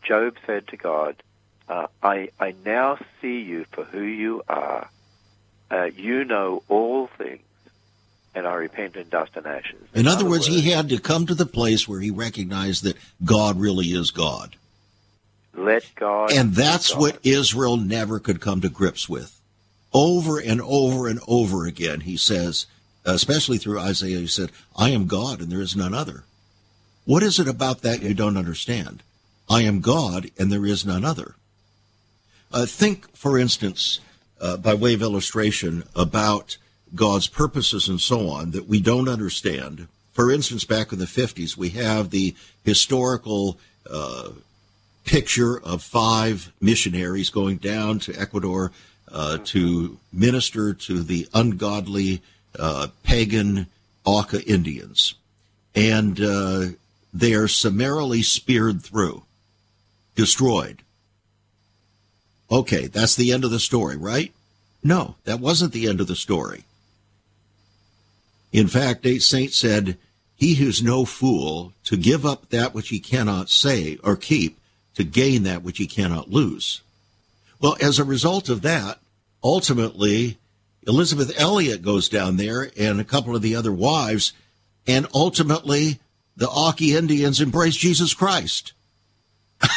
Job 0.03 0.37
said 0.45 0.67
to 0.67 0.77
God, 0.77 1.15
uh, 1.67 1.87
I, 2.01 2.29
I 2.39 2.53
now 2.63 2.99
see 3.21 3.41
you 3.41 3.65
for 3.71 3.83
who 3.83 4.01
you 4.01 4.43
are. 4.47 4.89
Uh, 5.71 5.89
you 5.95 6.23
know 6.23 6.63
all 6.67 7.07
things, 7.07 7.43
and 8.33 8.47
I 8.47 8.53
repent 8.53 8.95
in 8.95 9.09
dust 9.09 9.33
and 9.35 9.45
ashes. 9.45 9.81
In 9.93 10.07
other 10.07 10.25
words, 10.25 10.47
he 10.47 10.71
had 10.71 10.89
to 10.89 10.99
come 10.99 11.27
to 11.27 11.35
the 11.35 11.45
place 11.45 11.87
where 11.87 11.99
he 11.99 12.09
recognized 12.09 12.83
that 12.85 12.97
God 13.23 13.59
really 13.59 13.87
is 13.87 14.09
God. 14.09 14.55
let 15.53 15.85
God. 15.95 16.31
And 16.31 16.55
that's 16.55 16.91
God. 16.91 16.99
what 16.99 17.19
Israel 17.23 17.77
never 17.77 18.19
could 18.19 18.41
come 18.41 18.61
to 18.61 18.69
grips 18.69 19.07
with. 19.07 19.39
Over 19.93 20.39
and 20.39 20.61
over 20.61 21.07
and 21.07 21.19
over 21.27 21.65
again, 21.65 22.01
he 22.01 22.17
says, 22.17 22.65
especially 23.13 23.57
through 23.57 23.79
Isaiah, 23.79 24.19
he 24.19 24.27
said, 24.27 24.51
I 24.75 24.89
am 24.89 25.07
God 25.07 25.41
and 25.41 25.51
there 25.51 25.61
is 25.61 25.75
none 25.75 25.93
other. 25.93 26.23
What 27.05 27.23
is 27.23 27.39
it 27.39 27.47
about 27.47 27.81
that 27.81 28.01
you 28.01 28.13
don't 28.13 28.37
understand? 28.37 29.03
I 29.49 29.61
am 29.61 29.81
God 29.81 30.31
and 30.37 30.51
there 30.51 30.65
is 30.65 30.85
none 30.85 31.03
other. 31.03 31.35
Uh, 32.51 32.65
think, 32.65 33.15
for 33.15 33.37
instance, 33.37 33.99
uh, 34.41 34.57
by 34.57 34.73
way 34.73 34.93
of 34.93 35.01
illustration, 35.01 35.83
about 35.95 36.57
God's 36.95 37.27
purposes 37.27 37.87
and 37.87 38.01
so 38.01 38.29
on 38.29 38.51
that 38.51 38.67
we 38.67 38.79
don't 38.79 39.07
understand. 39.07 39.87
For 40.13 40.31
instance, 40.31 40.65
back 40.65 40.91
in 40.91 40.99
the 40.99 41.05
50s, 41.05 41.55
we 41.55 41.69
have 41.69 42.09
the 42.09 42.35
historical 42.63 43.59
uh, 43.89 44.29
picture 45.05 45.59
of 45.59 45.81
five 45.81 46.51
missionaries 46.61 47.29
going 47.29 47.57
down 47.57 47.99
to 47.99 48.19
Ecuador 48.19 48.71
uh, 49.11 49.39
to 49.43 49.97
minister 50.13 50.73
to 50.73 51.01
the 51.01 51.27
ungodly 51.33 52.21
uh, 52.57 52.87
pagan 53.03 53.67
Auca 54.05 54.43
Indians. 54.43 55.15
And 55.75 56.19
uh, 56.19 56.65
they 57.13 57.33
are 57.33 57.47
summarily 57.47 58.21
speared 58.21 58.81
through, 58.81 59.23
destroyed. 60.15 60.81
Okay, 62.51 62.87
that's 62.87 63.15
the 63.15 63.31
end 63.31 63.43
of 63.43 63.51
the 63.51 63.59
story, 63.59 63.95
right? 63.95 64.33
No, 64.83 65.15
that 65.25 65.39
wasn't 65.39 65.73
the 65.73 65.87
end 65.87 66.01
of 66.01 66.07
the 66.07 66.15
story. 66.15 66.63
In 68.51 68.67
fact, 68.67 69.05
Saint 69.21 69.53
said, 69.53 69.97
He 70.35 70.55
who's 70.55 70.81
no 70.81 71.05
fool 71.05 71.73
to 71.83 71.97
give 71.97 72.25
up 72.25 72.49
that 72.49 72.73
which 72.73 72.89
he 72.89 72.99
cannot 72.99 73.49
say 73.49 73.99
or 74.03 74.15
keep 74.15 74.59
to 74.95 75.03
gain 75.03 75.43
that 75.43 75.63
which 75.63 75.77
he 75.77 75.85
cannot 75.85 76.31
lose. 76.31 76.81
Well, 77.61 77.77
as 77.81 77.99
a 77.99 78.03
result 78.03 78.49
of 78.49 78.61
that, 78.63 78.99
ultimately, 79.43 80.37
Elisabeth 80.87 81.39
Elliot 81.39 81.81
goes 81.81 82.09
down 82.09 82.37
there 82.37 82.71
and 82.77 82.99
a 82.99 83.05
couple 83.05 83.35
of 83.35 83.41
the 83.41 83.55
other 83.55 83.71
wives, 83.71 84.33
and 84.87 85.07
ultimately, 85.13 85.99
the 86.35 86.47
Auca 86.47 86.85
Indians 86.85 87.41
embrace 87.41 87.75
Jesus 87.75 88.13
Christ. 88.13 88.73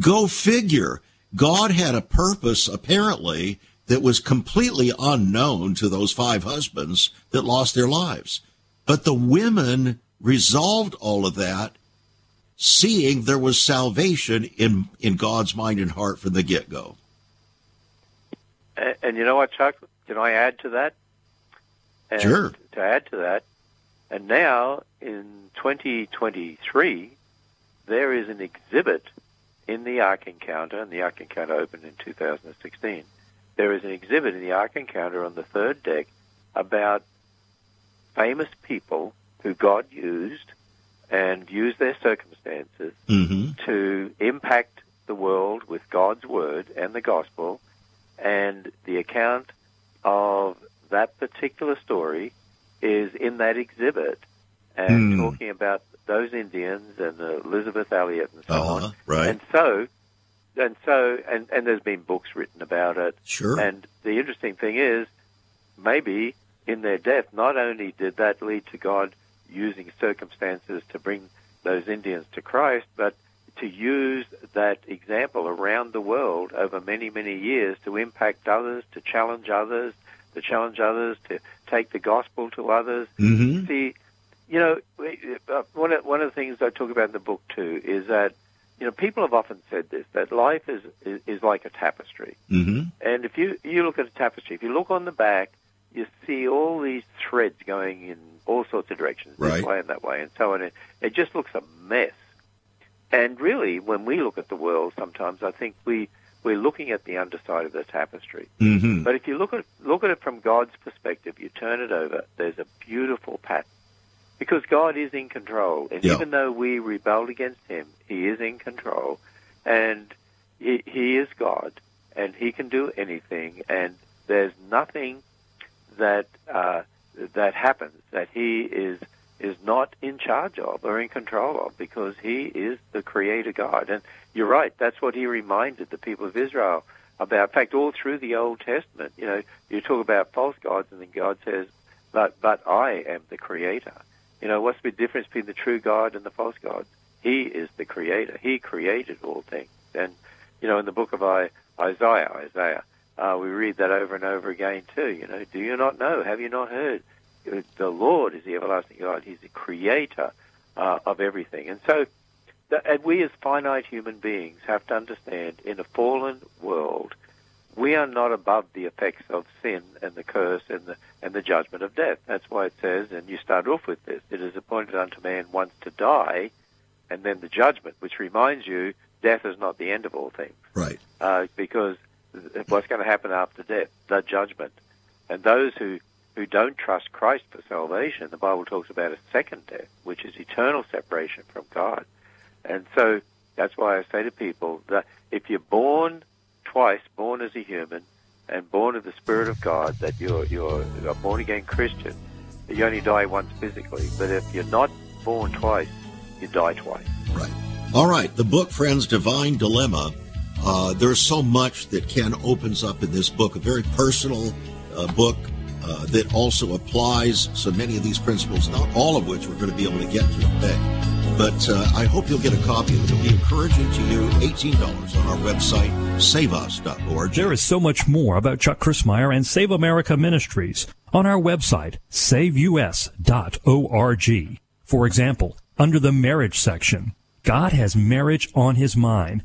Go 0.00 0.26
figure. 0.26 1.00
God 1.34 1.70
had 1.70 1.94
a 1.94 2.00
purpose, 2.00 2.66
apparently, 2.66 3.60
that 3.86 4.02
was 4.02 4.20
completely 4.20 4.92
unknown 4.98 5.74
to 5.74 5.88
those 5.88 6.12
five 6.12 6.44
husbands 6.44 7.10
that 7.30 7.44
lost 7.44 7.74
their 7.74 7.88
lives. 7.88 8.40
But 8.86 9.04
the 9.04 9.14
women 9.14 10.00
resolved 10.20 10.94
all 11.00 11.26
of 11.26 11.34
that, 11.36 11.72
seeing 12.56 13.22
there 13.22 13.38
was 13.38 13.60
salvation 13.60 14.44
in, 14.44 14.88
in 15.00 15.16
God's 15.16 15.56
mind 15.56 15.80
and 15.80 15.90
heart 15.90 16.18
from 16.18 16.32
the 16.32 16.42
get 16.42 16.68
go. 16.68 16.96
And, 18.76 18.94
and, 19.02 19.16
you 19.16 19.24
know 19.24 19.36
what, 19.36 19.52
Chuck? 19.52 19.76
Can 20.10 20.18
I 20.18 20.32
add 20.32 20.58
to 20.60 20.70
that? 20.70 20.94
And 22.10 22.20
sure. 22.20 22.52
To 22.72 22.80
add 22.80 23.06
to 23.06 23.18
that, 23.18 23.44
and 24.10 24.26
now 24.26 24.82
in 25.00 25.24
2023, 25.54 27.10
there 27.86 28.12
is 28.12 28.28
an 28.28 28.40
exhibit 28.40 29.04
in 29.68 29.84
the 29.84 30.00
Ark 30.00 30.26
Encounter, 30.26 30.82
and 30.82 30.90
the 30.90 31.02
Ark 31.02 31.20
Encounter 31.20 31.54
opened 31.54 31.84
in 31.84 31.94
2016 32.04 33.04
there 33.60 33.74
is 33.74 33.84
an 33.84 33.90
exhibit 33.90 34.34
in 34.34 34.40
the 34.40 34.52
Ark 34.52 34.74
Encounter 34.74 35.22
on 35.22 35.34
the 35.34 35.42
third 35.42 35.82
deck 35.82 36.06
about 36.54 37.02
famous 38.14 38.48
people 38.62 39.12
who 39.42 39.52
God 39.52 39.84
used 39.90 40.52
and 41.10 41.50
used 41.50 41.78
their 41.78 41.94
circumstances 42.02 42.94
mm-hmm. 43.06 43.50
to 43.66 44.12
impact 44.18 44.80
the 45.06 45.14
world 45.14 45.64
with 45.64 45.82
God's 45.90 46.24
word 46.24 46.68
and 46.74 46.94
the 46.94 47.02
gospel. 47.02 47.60
And 48.18 48.72
the 48.84 48.96
account 48.96 49.52
of 50.04 50.56
that 50.90 51.18
particular 51.18 51.78
story 51.80 52.32
is 52.82 53.14
in 53.14 53.38
that 53.38 53.56
exhibit 53.56 54.18
and 54.76 55.14
mm. 55.14 55.30
talking 55.30 55.50
about 55.50 55.82
those 56.06 56.32
Indians 56.32 56.98
and 56.98 57.20
Elisabeth 57.20 57.92
Elliot 57.92 58.30
and 58.34 58.44
so 58.44 58.54
uh-huh, 58.54 58.86
on. 58.86 58.94
Right. 59.06 59.28
And 59.28 59.40
so 59.52 59.86
and 60.56 60.76
so 60.84 61.18
and 61.28 61.48
and 61.50 61.66
there's 61.66 61.82
been 61.82 62.00
books 62.00 62.34
written 62.34 62.62
about 62.62 62.96
it. 62.96 63.16
Sure. 63.24 63.58
And 63.60 63.86
the 64.02 64.18
interesting 64.18 64.54
thing 64.54 64.76
is, 64.76 65.06
maybe 65.78 66.34
in 66.66 66.82
their 66.82 66.98
death, 66.98 67.32
not 67.32 67.56
only 67.56 67.94
did 67.96 68.16
that 68.16 68.42
lead 68.42 68.66
to 68.66 68.78
God 68.78 69.14
using 69.48 69.90
circumstances 70.00 70.82
to 70.90 70.98
bring 70.98 71.28
those 71.62 71.88
Indians 71.88 72.26
to 72.32 72.42
Christ, 72.42 72.86
but 72.96 73.14
to 73.56 73.66
use 73.66 74.26
that 74.52 74.78
example 74.86 75.48
around 75.48 75.92
the 75.92 76.00
world 76.00 76.52
over 76.52 76.80
many, 76.80 77.10
many 77.10 77.38
years 77.38 77.76
to 77.84 77.96
impact 77.96 78.48
others, 78.48 78.84
to 78.92 79.00
challenge 79.00 79.48
others, 79.50 79.94
to 80.34 80.40
challenge 80.40 80.80
others, 80.80 81.16
to 81.28 81.40
take 81.66 81.90
the 81.90 81.98
gospel 81.98 82.50
to 82.50 82.70
others. 82.70 83.08
Mm-hmm. 83.18 83.66
See, 83.66 83.94
you 84.48 84.58
know, 84.58 84.80
one 85.74 85.92
of, 85.92 86.04
one 86.04 86.20
of 86.20 86.28
the 86.28 86.34
things 86.34 86.60
I 86.60 86.70
talk 86.70 86.90
about 86.90 87.06
in 87.06 87.12
the 87.12 87.18
book 87.18 87.42
too 87.54 87.80
is 87.84 88.06
that 88.08 88.34
you 88.80 88.86
know, 88.86 88.92
people 88.92 89.22
have 89.22 89.34
often 89.34 89.60
said 89.68 89.90
this 89.90 90.06
that 90.12 90.32
life 90.32 90.68
is 90.68 90.82
is, 91.04 91.20
is 91.26 91.42
like 91.42 91.66
a 91.66 91.70
tapestry. 91.70 92.36
Mm-hmm. 92.50 92.88
And 93.02 93.24
if 93.26 93.36
you 93.36 93.58
you 93.62 93.84
look 93.84 93.98
at 93.98 94.06
a 94.06 94.10
tapestry, 94.10 94.56
if 94.56 94.62
you 94.62 94.72
look 94.72 94.90
on 94.90 95.04
the 95.04 95.12
back, 95.12 95.52
you 95.94 96.06
see 96.26 96.48
all 96.48 96.80
these 96.80 97.02
threads 97.18 97.56
going 97.66 98.08
in 98.08 98.18
all 98.46 98.64
sorts 98.64 98.90
of 98.90 98.96
directions, 98.96 99.38
right. 99.38 99.56
this 99.56 99.64
way 99.64 99.78
and 99.80 99.88
that 99.88 100.02
way, 100.02 100.22
and 100.22 100.30
so 100.38 100.54
on. 100.54 100.62
It, 100.62 100.72
it 101.02 101.14
just 101.14 101.34
looks 101.34 101.54
a 101.54 101.62
mess. 101.82 102.12
And 103.12 103.40
really, 103.40 103.80
when 103.80 104.04
we 104.04 104.22
look 104.22 104.38
at 104.38 104.48
the 104.48 104.56
world, 104.56 104.92
sometimes 104.96 105.42
I 105.42 105.50
think 105.50 105.74
we 105.84 106.08
we're 106.42 106.58
looking 106.58 106.90
at 106.90 107.04
the 107.04 107.18
underside 107.18 107.66
of 107.66 107.72
the 107.72 107.84
tapestry. 107.84 108.48
Mm-hmm. 108.60 109.02
But 109.02 109.14
if 109.14 109.28
you 109.28 109.36
look 109.36 109.52
at 109.52 109.64
look 109.82 110.04
at 110.04 110.10
it 110.10 110.20
from 110.20 110.40
God's 110.40 110.74
perspective, 110.82 111.38
you 111.38 111.48
turn 111.48 111.80
it 111.80 111.92
over. 111.92 112.24
There's 112.36 112.58
a 112.58 112.66
beautiful 112.80 113.38
pattern 113.38 113.70
because 114.38 114.62
God 114.66 114.96
is 114.96 115.12
in 115.12 115.28
control. 115.28 115.88
And 115.90 116.02
yeah. 116.02 116.14
even 116.14 116.30
though 116.30 116.50
we 116.50 116.78
rebelled 116.78 117.30
against 117.30 117.60
Him, 117.68 117.86
He 118.08 118.26
is 118.26 118.40
in 118.40 118.58
control, 118.58 119.20
and 119.64 120.12
He, 120.58 120.82
he 120.86 121.16
is 121.16 121.28
God, 121.38 121.72
and 122.16 122.34
He 122.34 122.52
can 122.52 122.68
do 122.68 122.90
anything. 122.96 123.62
And 123.68 123.94
there's 124.26 124.52
nothing 124.70 125.22
that 125.98 126.26
uh, 126.52 126.82
that 127.34 127.54
happens 127.54 128.00
that 128.12 128.28
He 128.32 128.62
is 128.62 128.98
is 129.40 129.56
not 129.64 129.94
in 130.02 130.18
charge 130.18 130.58
of 130.58 130.84
or 130.84 131.00
in 131.00 131.08
control 131.08 131.60
of, 131.60 131.76
because 131.78 132.14
He 132.22 132.42
is 132.42 132.78
the 132.92 133.02
Creator 133.02 133.52
God. 133.52 133.90
And 133.90 134.02
you're 134.34 134.46
right. 134.46 134.72
That's 134.78 135.00
what 135.00 135.14
He 135.14 135.26
reminded 135.26 135.90
the 135.90 135.98
people 135.98 136.26
of 136.26 136.36
Israel 136.36 136.84
about. 137.18 137.48
In 137.48 137.54
fact, 137.54 137.74
all 137.74 137.92
through 137.92 138.18
the 138.18 138.36
Old 138.36 138.60
Testament, 138.60 139.12
you 139.16 139.26
know, 139.26 139.42
you 139.68 139.80
talk 139.80 140.02
about 140.02 140.32
false 140.32 140.56
gods, 140.62 140.88
and 140.92 141.00
then 141.00 141.08
God 141.12 141.38
says, 141.44 141.66
"But 142.12 142.40
but 142.40 142.66
I 142.66 143.04
am 143.06 143.22
the 143.28 143.38
Creator." 143.38 144.02
You 144.40 144.48
know, 144.48 144.60
what's 144.60 144.80
the 144.82 144.90
difference 144.90 145.26
between 145.26 145.46
the 145.46 145.52
true 145.52 145.80
God 145.80 146.14
and 146.14 146.24
the 146.24 146.30
false 146.30 146.56
God? 146.62 146.86
He 147.22 147.42
is 147.42 147.68
the 147.76 147.84
creator. 147.84 148.38
He 148.40 148.58
created 148.58 149.18
all 149.22 149.42
things. 149.42 149.68
And, 149.94 150.14
you 150.62 150.68
know, 150.68 150.78
in 150.78 150.86
the 150.86 150.92
book 150.92 151.12
of 151.12 151.22
Isaiah, 151.22 152.30
Isaiah, 152.34 152.82
uh, 153.18 153.36
we 153.38 153.48
read 153.48 153.76
that 153.76 153.90
over 153.90 154.14
and 154.14 154.24
over 154.24 154.48
again 154.48 154.82
too. 154.94 155.10
You 155.10 155.26
know, 155.26 155.44
do 155.52 155.58
you 155.58 155.76
not 155.76 155.98
know? 155.98 156.22
Have 156.22 156.40
you 156.40 156.48
not 156.48 156.70
heard? 156.70 157.02
The 157.44 157.90
Lord 157.90 158.34
is 158.34 158.44
the 158.44 158.56
everlasting 158.56 158.98
God. 159.00 159.22
He's 159.24 159.40
the 159.40 159.48
creator 159.48 160.32
uh, 160.76 160.98
of 161.06 161.20
everything. 161.20 161.68
And 161.68 161.80
so, 161.86 162.06
and 162.84 163.02
we 163.02 163.22
as 163.22 163.30
finite 163.40 163.86
human 163.86 164.18
beings 164.18 164.58
have 164.66 164.86
to 164.88 164.94
understand 164.94 165.60
in 165.64 165.80
a 165.80 165.84
fallen 165.84 166.40
world, 166.62 167.14
we 167.76 167.94
are 167.94 168.06
not 168.06 168.32
above 168.32 168.66
the 168.72 168.84
effects 168.84 169.24
of 169.30 169.46
sin 169.62 169.82
and 170.02 170.14
the 170.14 170.24
curse 170.24 170.62
and 170.68 170.84
the 170.86 170.96
and 171.22 171.32
the 171.32 171.42
judgment 171.42 171.82
of 171.82 171.94
death. 171.94 172.18
That's 172.26 172.48
why 172.50 172.66
it 172.66 172.74
says, 172.80 173.12
and 173.12 173.28
you 173.28 173.38
start 173.38 173.66
off 173.68 173.86
with 173.86 174.04
this: 174.04 174.22
it 174.30 174.40
is 174.40 174.56
appointed 174.56 174.94
unto 174.94 175.20
man 175.22 175.46
once 175.52 175.72
to 175.82 175.90
die, 175.90 176.50
and 177.08 177.22
then 177.22 177.40
the 177.40 177.48
judgment, 177.48 177.96
which 178.00 178.18
reminds 178.18 178.66
you, 178.66 178.94
death 179.22 179.44
is 179.44 179.58
not 179.58 179.78
the 179.78 179.90
end 179.90 180.06
of 180.06 180.14
all 180.14 180.30
things. 180.30 180.54
Right. 180.74 180.98
Uh, 181.20 181.46
because 181.56 181.96
what's 182.68 182.86
going 182.86 183.02
to 183.02 183.08
happen 183.08 183.32
after 183.32 183.62
death? 183.62 183.88
The 184.08 184.22
judgment. 184.22 184.72
And 185.28 185.42
those 185.42 185.72
who 185.74 186.00
who 186.36 186.46
don't 186.46 186.78
trust 186.78 187.12
Christ 187.12 187.44
for 187.50 187.62
salvation, 187.68 188.28
the 188.30 188.36
Bible 188.36 188.64
talks 188.64 188.90
about 188.90 189.12
a 189.12 189.18
second 189.32 189.66
death, 189.66 189.88
which 190.04 190.24
is 190.24 190.36
eternal 190.36 190.84
separation 190.90 191.44
from 191.48 191.64
God. 191.70 192.04
And 192.64 192.86
so 192.94 193.20
that's 193.56 193.76
why 193.76 193.98
I 193.98 194.04
say 194.10 194.22
to 194.22 194.30
people 194.30 194.82
that 194.88 195.06
if 195.30 195.50
you're 195.50 195.58
born 195.58 196.22
twice, 196.64 197.00
born 197.16 197.40
as 197.40 197.54
a 197.56 197.62
human 197.62 198.02
and 198.48 198.70
born 198.70 198.96
of 198.96 199.04
the 199.04 199.12
Spirit 199.12 199.48
of 199.48 199.60
God, 199.60 199.94
that 199.96 200.20
you're, 200.20 200.44
you're 200.46 200.84
a 201.06 201.14
born 201.14 201.40
again 201.40 201.64
Christian, 201.64 202.14
you 202.68 202.84
only 202.84 203.00
die 203.00 203.26
once 203.26 203.50
physically. 203.58 204.08
But 204.18 204.30
if 204.30 204.54
you're 204.54 204.64
not 204.64 204.90
born 205.24 205.52
twice, 205.52 205.88
you 206.40 206.48
die 206.48 206.74
twice. 206.74 207.06
Right. 207.32 207.52
All 207.94 208.08
right. 208.08 208.34
The 208.36 208.44
book, 208.44 208.70
friends, 208.70 209.06
Divine 209.06 209.56
Dilemma. 209.56 210.12
Uh, 210.62 210.94
there's 210.94 211.18
so 211.18 211.42
much 211.42 211.88
that 211.88 212.06
Ken 212.06 212.34
opens 212.44 212.84
up 212.84 213.02
in 213.02 213.10
this 213.12 213.28
book, 213.28 213.56
a 213.56 213.58
very 213.58 213.82
personal 213.82 214.52
uh, 214.94 215.06
book 215.12 215.36
uh, 215.82 216.06
that 216.06 216.32
also 216.34 216.74
applies 216.74 217.48
so 217.54 217.70
many 217.70 217.96
of 217.96 218.02
these 218.02 218.18
principles, 218.18 218.68
not 218.68 218.88
all 218.94 219.16
of 219.16 219.26
which 219.26 219.46
we're 219.46 219.54
going 219.54 219.70
to 219.70 219.76
be 219.76 219.84
able 219.84 219.98
to 219.98 220.06
get 220.12 220.22
to 220.22 220.40
today. 220.40 220.78
but 221.38 221.68
uh, 221.68 221.86
I 221.94 222.04
hope 222.04 222.28
you'll 222.28 222.38
get 222.38 222.52
a 222.52 222.62
copy. 222.66 222.94
It'll 222.94 223.22
be 223.22 223.30
encouraging 223.30 223.90
to 223.90 224.02
you. 224.04 224.28
$18 224.40 225.16
on 225.16 225.26
our 225.26 225.36
website, 225.38 225.90
saveus.org. 226.20 227.32
There 227.32 227.52
is 227.52 227.62
so 227.62 227.80
much 227.80 228.06
more 228.06 228.36
about 228.36 228.60
Chuck 228.60 228.78
Crismier 228.78 229.34
and 229.34 229.46
Save 229.46 229.70
America 229.70 230.16
Ministries 230.16 230.86
on 231.12 231.26
our 231.26 231.40
website, 231.40 231.96
saveus.org. 232.10 233.20
For 234.84 235.06
example, 235.06 235.56
under 235.78 235.98
the 235.98 236.12
marriage 236.12 236.58
section, 236.58 237.14
God 237.42 237.72
has 237.72 237.96
marriage 237.96 238.50
on 238.54 238.74
his 238.74 238.96
mind. 238.96 239.44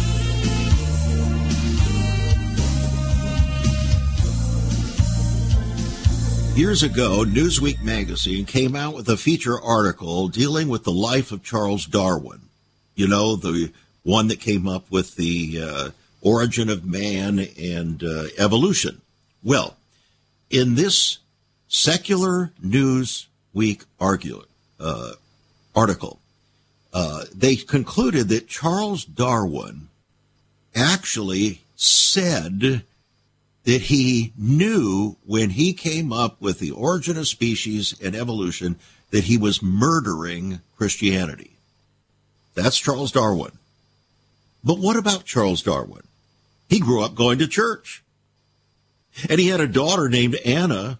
Years 6.55 6.83
ago, 6.83 7.23
Newsweek 7.25 7.81
magazine 7.81 8.43
came 8.45 8.75
out 8.75 8.93
with 8.93 9.07
a 9.07 9.15
feature 9.15 9.59
article 9.59 10.27
dealing 10.27 10.67
with 10.67 10.83
the 10.83 10.91
life 10.91 11.31
of 11.31 11.43
Charles 11.43 11.85
Darwin. 11.85 12.41
You 12.93 13.07
know, 13.07 13.37
the 13.37 13.71
one 14.03 14.27
that 14.27 14.41
came 14.41 14.67
up 14.67 14.91
with 14.91 15.15
the 15.15 15.61
uh, 15.63 15.89
origin 16.21 16.69
of 16.69 16.85
man 16.85 17.39
and 17.57 18.03
uh, 18.03 18.25
evolution. 18.37 19.01
Well, 19.41 19.77
in 20.49 20.75
this 20.75 21.19
secular 21.69 22.51
Newsweek 22.61 23.85
argue, 23.97 24.43
uh, 24.77 25.13
article, 25.73 26.19
uh, 26.93 27.25
they 27.33 27.55
concluded 27.55 28.27
that 28.27 28.49
Charles 28.49 29.05
Darwin 29.05 29.87
actually 30.75 31.61
said 31.77 32.83
that 33.63 33.81
he 33.83 34.33
knew 34.37 35.17
when 35.25 35.51
he 35.51 35.73
came 35.73 36.11
up 36.11 36.41
with 36.41 36.59
the 36.59 36.71
origin 36.71 37.17
of 37.17 37.27
species 37.27 37.99
and 38.01 38.15
evolution 38.15 38.77
that 39.11 39.25
he 39.25 39.37
was 39.37 39.61
murdering 39.61 40.61
Christianity. 40.77 41.57
That's 42.55 42.77
Charles 42.77 43.11
Darwin. 43.11 43.51
But 44.63 44.79
what 44.79 44.97
about 44.97 45.25
Charles 45.25 45.61
Darwin? 45.61 46.03
He 46.69 46.79
grew 46.79 47.03
up 47.03 47.15
going 47.15 47.39
to 47.39 47.47
church. 47.47 48.03
And 49.29 49.39
he 49.39 49.49
had 49.49 49.59
a 49.59 49.67
daughter 49.67 50.07
named 50.07 50.35
Anna, 50.45 50.99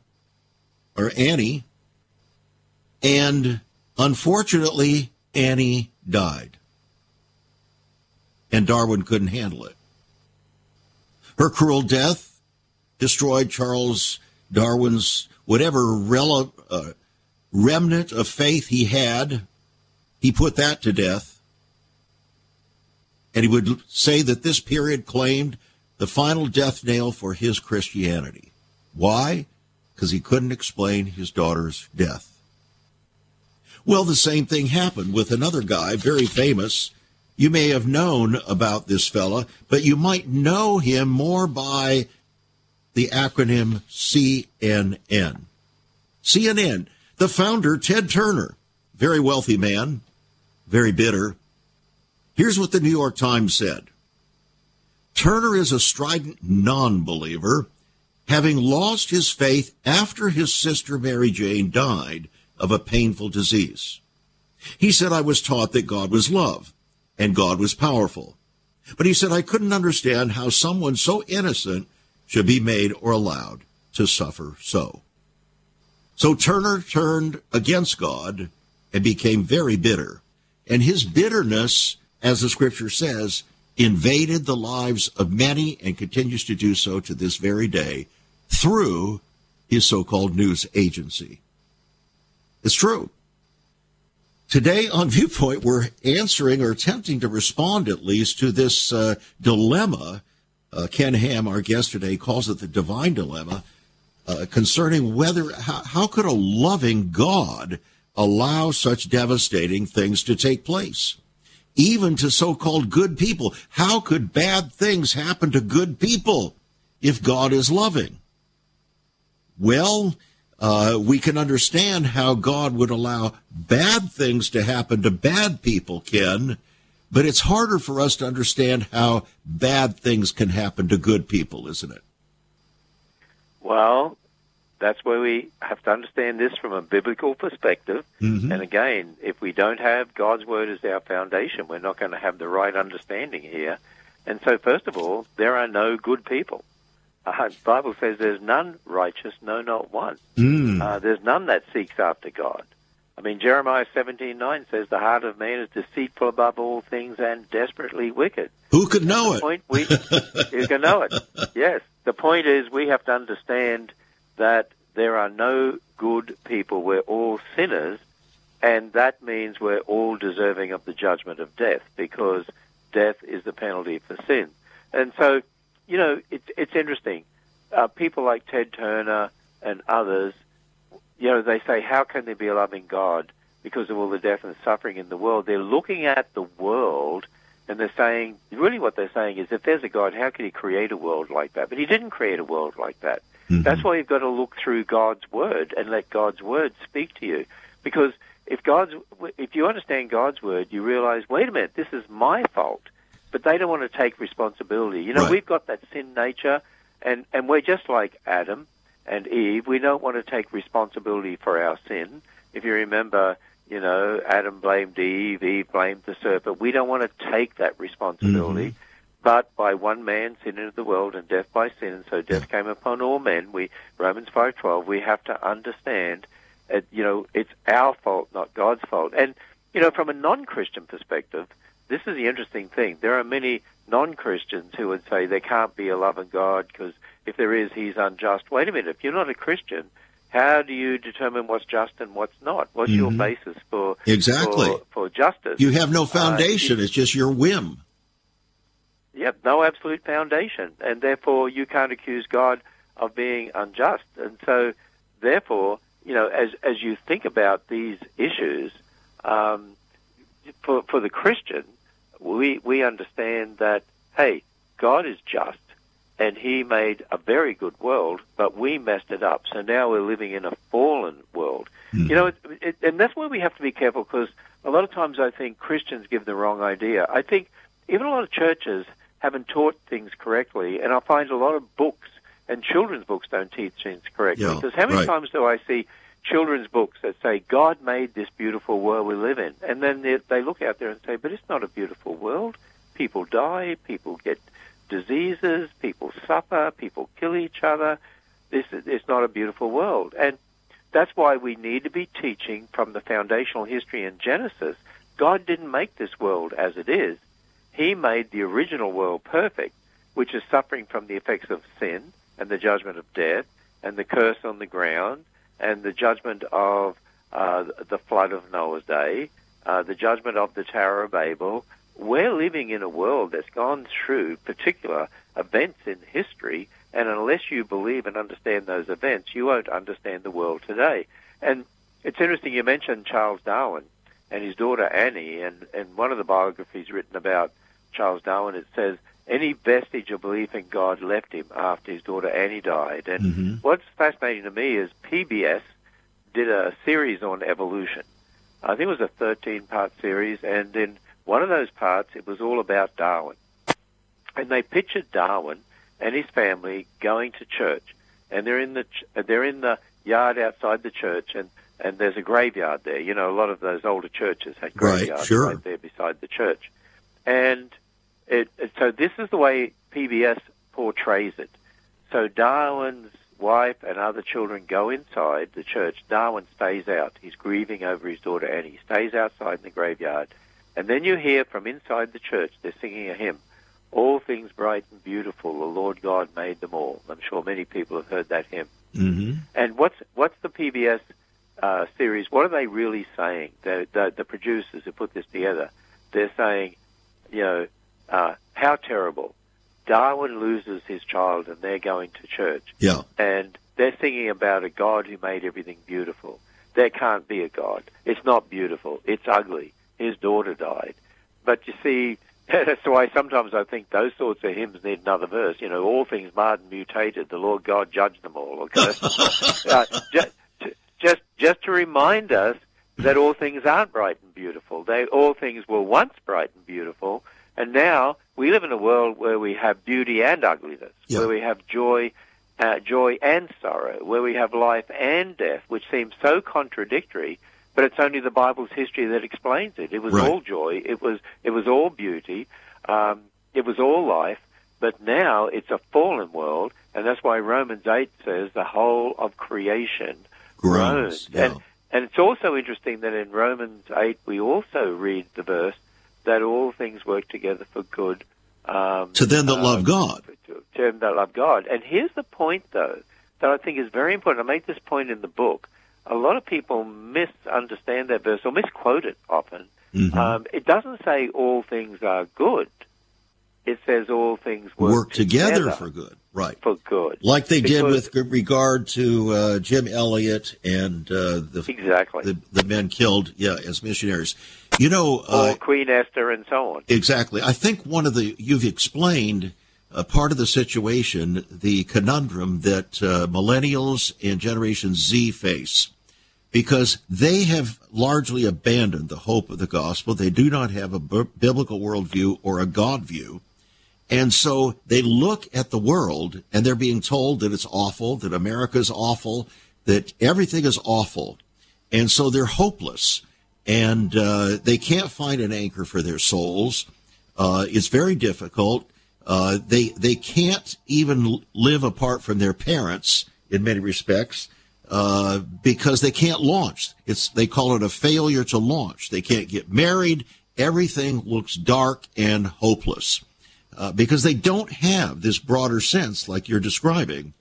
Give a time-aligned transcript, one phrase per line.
[0.98, 1.64] or Annie,
[3.02, 3.62] and
[3.98, 6.58] unfortunately, Annie died.
[8.52, 9.76] And Darwin couldn't handle it.
[11.38, 12.31] Her cruel death
[13.02, 14.20] destroyed Charles
[14.52, 16.94] Darwin's whatever rele- uh,
[17.52, 19.42] remnant of faith he had.
[20.22, 21.42] He put that to death.
[23.34, 25.58] And he would say that this period claimed
[25.98, 28.52] the final death nail for his Christianity.
[28.94, 29.48] Why?
[29.96, 32.28] Because he couldn't explain his daughter's death.
[33.84, 36.92] Well, the same thing happened with another guy, very famous.
[37.36, 42.08] You may have known about this fella, but you might know him more by
[42.94, 45.42] the acronym CNN.
[46.24, 48.56] CNN, the founder, Ted Turner,
[48.96, 50.02] very wealthy man,
[50.68, 51.36] very bitter.
[52.34, 53.88] Here's what the New York Times said
[55.14, 57.68] Turner is a strident non believer,
[58.28, 64.00] having lost his faith after his sister Mary Jane died of a painful disease.
[64.78, 66.74] He said, I was taught that God was love
[67.18, 68.38] and God was powerful.
[68.98, 71.88] But he said, I couldn't understand how someone so innocent
[72.32, 73.60] should be made or allowed
[73.92, 75.02] to suffer so.
[76.16, 78.48] So Turner turned against God
[78.94, 80.22] and became very bitter.
[80.66, 83.44] And his bitterness, as the scripture says,
[83.76, 88.08] invaded the lives of many and continues to do so to this very day
[88.48, 89.20] through
[89.68, 91.42] his so called news agency.
[92.64, 93.10] It's true.
[94.50, 100.22] Today on Viewpoint, we're answering or attempting to respond at least to this uh, dilemma
[100.74, 103.64] uh, Ken Ham, our guest today, calls it the divine dilemma
[104.28, 107.80] uh, concerning whether how, how could a loving God
[108.16, 111.18] allow such devastating things to take place,
[111.76, 113.54] even to so-called good people.
[113.70, 116.56] How could bad things happen to good people
[117.02, 118.20] if God is loving?
[119.60, 120.16] Well,
[120.60, 126.02] uh, we can understand how God would allow bad things to happen to bad people,
[126.02, 126.58] Ken,
[127.12, 131.68] but it's harder for us to understand how bad things can happen to good people,
[131.68, 132.02] isn't it?
[133.60, 134.18] Well,
[134.80, 138.04] that's where we have to understand this from a biblical perspective.
[138.20, 138.52] Mm-hmm.
[138.52, 142.18] And again, if we don't have God's word as our foundation, we're not going to
[142.18, 143.78] have the right understanding here.
[144.26, 146.64] And so, first of all, there are no good people.
[147.26, 150.18] Uh, the Bible says there's none righteous, no, not one.
[150.38, 150.82] Mm.
[150.82, 152.64] Uh, there's none that seeks after God.
[153.22, 157.48] I mean, Jeremiah 17:9 says the heart of man is deceitful above all things and
[157.52, 158.50] desperately wicked.
[158.72, 159.42] Who could know it?
[159.42, 159.84] Point we,
[160.52, 161.14] who can know it?
[161.54, 161.82] Yes.
[162.04, 163.94] The point is we have to understand
[164.38, 166.82] that there are no good people.
[166.82, 168.00] We're all sinners,
[168.60, 172.46] and that means we're all deserving of the judgment of death because
[172.92, 174.50] death is the penalty for sin.
[174.94, 175.44] And so,
[175.88, 177.26] you know, it's it's interesting.
[177.72, 179.30] Uh, people like Ted Turner
[179.62, 180.34] and others
[181.22, 183.32] you know, they say, how can there be a loving God
[183.62, 185.46] because of all the death and suffering in the world?
[185.46, 187.28] They're looking at the world
[187.70, 190.52] and they're saying, really what they're saying is, if there's a God, how could he
[190.52, 191.70] create a world like that?
[191.70, 193.22] But he didn't create a world like that.
[193.52, 193.62] Mm-hmm.
[193.62, 197.28] That's why you've got to look through God's word and let God's word speak to
[197.28, 197.46] you.
[197.84, 198.14] Because
[198.48, 198.94] if God's,
[199.38, 202.82] if you understand God's word, you realize, wait a minute, this is my fault.
[203.32, 205.04] But they don't want to take responsibility.
[205.04, 205.32] You know, right.
[205.32, 206.64] we've got that sin nature,
[207.04, 208.66] and, and we're just like Adam
[209.12, 209.68] and Eve.
[209.68, 212.24] We don't want to take responsibility for our sin.
[212.54, 213.38] If you remember,
[213.70, 216.60] you know, Adam blamed Eve, Eve blamed the serpent.
[216.60, 218.70] We don't want to take that responsibility.
[218.70, 218.78] Mm-hmm.
[219.24, 222.50] But by one man sin into the world and death by sin, and so death
[222.50, 223.52] came upon all men.
[223.52, 223.70] We
[224.00, 224.88] Romans five twelve.
[224.88, 226.26] We have to understand,
[226.70, 229.14] that, you know, it's our fault, not God's fault.
[229.16, 229.36] And
[229.74, 231.48] you know, from a non-Christian perspective,
[231.88, 232.98] this is the interesting thing.
[233.00, 236.94] There are many non-Christians who would say there can't be a loving God because
[237.26, 238.52] if there is, He's unjust.
[238.52, 238.96] Wait a minute.
[238.96, 239.90] If you're not a Christian,
[240.30, 242.70] how do you determine what's just and what's not?
[242.74, 243.00] What's mm-hmm.
[243.00, 245.60] your basis for exactly for, for, justice?
[245.60, 246.80] You have no uh, foundation.
[246.80, 247.82] Uh, it's just your whim.
[249.14, 252.62] Yep, no absolute foundation, and therefore you can't accuse God
[252.96, 254.06] of being unjust.
[254.18, 254.74] And so,
[255.20, 258.72] therefore, you know, as as you think about these issues,
[259.26, 259.74] um,
[260.64, 261.66] for for the Christian,
[262.20, 263.84] we we understand that
[264.16, 264.44] hey,
[264.78, 265.60] God is just,
[266.22, 269.46] and he made a very good world, but we messed it up.
[269.52, 271.68] So now we're living in a fallen world.
[271.92, 272.10] Mm.
[272.10, 274.30] You know, it, it, and that's where we have to be careful because
[274.64, 277.08] a lot of times I think Christians give the wrong idea.
[277.10, 277.50] I think
[277.90, 278.86] even a lot of churches
[279.18, 282.08] haven't taught things correctly, and I find a lot of books
[282.48, 284.46] and children's books don't teach things correctly.
[284.46, 285.08] Yeah, because how many right.
[285.08, 285.88] times do I see
[286.24, 290.18] children's books that say God made this beautiful world we live in, and then they,
[290.28, 292.58] they look out there and say, but it's not a beautiful world.
[292.94, 294.38] People die, people get
[294.92, 297.98] diseases, people suffer, people kill each other.
[298.52, 300.14] This is not a beautiful world.
[300.20, 300.38] And
[300.92, 304.76] that's why we need to be teaching from the foundational history in Genesis.
[305.18, 307.18] God didn't make this world as it is.
[307.72, 309.74] He made the original world perfect,
[310.14, 313.46] which is suffering from the effects of sin and the judgment of death
[313.82, 315.24] and the curse on the ground
[315.60, 316.98] and the judgment of
[317.32, 319.30] uh, the flood of Noah's day,
[319.66, 321.66] uh, the judgment of the Tower of Babel,
[322.02, 327.64] we're living in a world that's gone through particular events in history, and unless you
[327.64, 331.06] believe and understand those events, you won't understand the world today.
[331.42, 331.64] And
[332.04, 333.84] it's interesting you mentioned Charles Darwin
[334.32, 337.52] and his daughter Annie, and, and one of the biographies written about
[337.94, 342.30] Charles Darwin, it says any vestige of belief in God left him after his daughter
[342.30, 343.08] Annie died.
[343.08, 343.54] And mm-hmm.
[343.62, 345.62] what's fascinating to me is PBS
[346.34, 348.04] did a series on evolution.
[348.64, 352.26] I think it was a 13 part series, and in one of those parts, it
[352.26, 353.38] was all about Darwin.
[354.36, 355.60] And they pictured Darwin
[356.00, 357.96] and his family going to church.
[358.30, 361.98] And they're in the, ch- uh, they're in the yard outside the church, and, and
[361.98, 363.00] there's a graveyard there.
[363.00, 365.48] You know, a lot of those older churches had graveyards right, sure.
[365.48, 366.72] right there beside the church.
[367.26, 367.70] And
[368.28, 370.40] it, so this is the way PBS
[370.72, 371.50] portrays it.
[372.12, 376.04] So Darwin's wife and other children go inside the church.
[376.10, 377.14] Darwin stays out.
[377.22, 378.72] He's grieving over his daughter Annie.
[378.72, 380.30] He stays outside in the graveyard.
[380.76, 383.40] And then you hear from inside the church, they're singing a hymn,
[383.92, 387.02] All things bright and beautiful, the Lord God made them all.
[387.10, 388.68] I'm sure many people have heard that hymn.
[388.96, 389.34] Mm-hmm.
[389.54, 391.02] And what's, what's the PBS
[391.62, 392.32] uh, series?
[392.32, 393.52] What are they really saying?
[393.64, 395.72] The, the, the producers who put this together,
[396.12, 396.76] they're saying,
[397.32, 397.68] you know,
[398.08, 399.36] uh, how terrible.
[399.88, 402.64] Darwin loses his child and they're going to church.
[402.80, 403.02] Yeah.
[403.18, 406.40] And they're singing about a God who made everything beautiful.
[406.76, 407.84] There can't be a God.
[408.06, 409.02] It's not beautiful.
[409.06, 410.96] It's ugly his daughter died.
[411.46, 415.58] But you see, that's why sometimes I think those sorts of hymns need another verse.
[415.60, 418.64] You know, all things marred and mutated, the Lord God judged them all.
[418.64, 418.92] Okay,
[419.70, 420.32] uh, just,
[421.00, 422.58] just just to remind us
[422.98, 424.84] that all things aren't bright and beautiful.
[424.84, 427.24] They all things were once bright and beautiful,
[427.56, 431.20] and now we live in a world where we have beauty and ugliness, yeah.
[431.20, 432.12] where we have joy,
[432.60, 437.40] uh, joy and sorrow, where we have life and death, which seems so contradictory
[437.76, 439.94] but it's only the Bible's history that explains it.
[439.94, 440.30] It was right.
[440.30, 440.82] all joy.
[440.84, 442.48] It was it was all beauty.
[442.88, 443.22] Um,
[443.54, 444.40] it was all life.
[444.80, 449.38] But now it's a fallen world, and that's why Romans eight says the whole of
[449.38, 450.18] creation
[450.58, 451.30] groans.
[451.32, 451.46] Yeah.
[451.46, 451.58] And,
[451.92, 455.76] and it's also interesting that in Romans eight we also read the verse
[456.24, 458.24] that all things work together for good
[458.66, 460.24] um, to them that um, love God.
[460.48, 461.68] To, to them that love God.
[461.68, 463.02] And here's the point, though,
[463.40, 464.46] that I think is very important.
[464.46, 465.68] I make this point in the book
[466.06, 469.68] a lot of people misunderstand that verse or misquote it often.
[469.94, 470.18] Mm-hmm.
[470.18, 472.70] Um, it doesn't say all things are good.
[473.66, 476.16] It says all things work, work together, together, for good.
[476.34, 476.58] Right.
[476.62, 477.20] For good.
[477.22, 482.24] Like they because, did with regard to uh, Jim Elliot and uh, the, exactly.
[482.24, 484.36] the, the men killed yeah, as missionaries.
[484.80, 486.84] You know, uh, or Queen Esther, and so on.
[486.88, 487.42] Exactly.
[487.44, 489.52] I think one of the you've explained
[489.94, 495.90] uh, part of the situation, the conundrum that uh, millennials and Generation Z face,
[496.52, 500.14] because they have largely abandoned the hope of the gospel.
[500.14, 503.42] They do not have a b- biblical worldview or a God view.
[504.10, 508.34] And so they look at the world and they're being told that it's awful, that
[508.34, 509.48] America's awful,
[509.86, 511.38] that everything is awful.
[511.92, 513.22] And so they're hopeless
[513.66, 516.86] and uh, they can't find an anchor for their souls.
[517.38, 518.91] Uh, it's very difficult.
[519.26, 524.50] Uh, they they can't even live apart from their parents in many respects
[524.90, 526.92] uh, because they can't launch.
[527.06, 529.10] It's they call it a failure to launch.
[529.10, 530.26] They can't get married.
[530.58, 533.24] Everything looks dark and hopeless
[533.78, 537.34] uh, because they don't have this broader sense, like you're describing,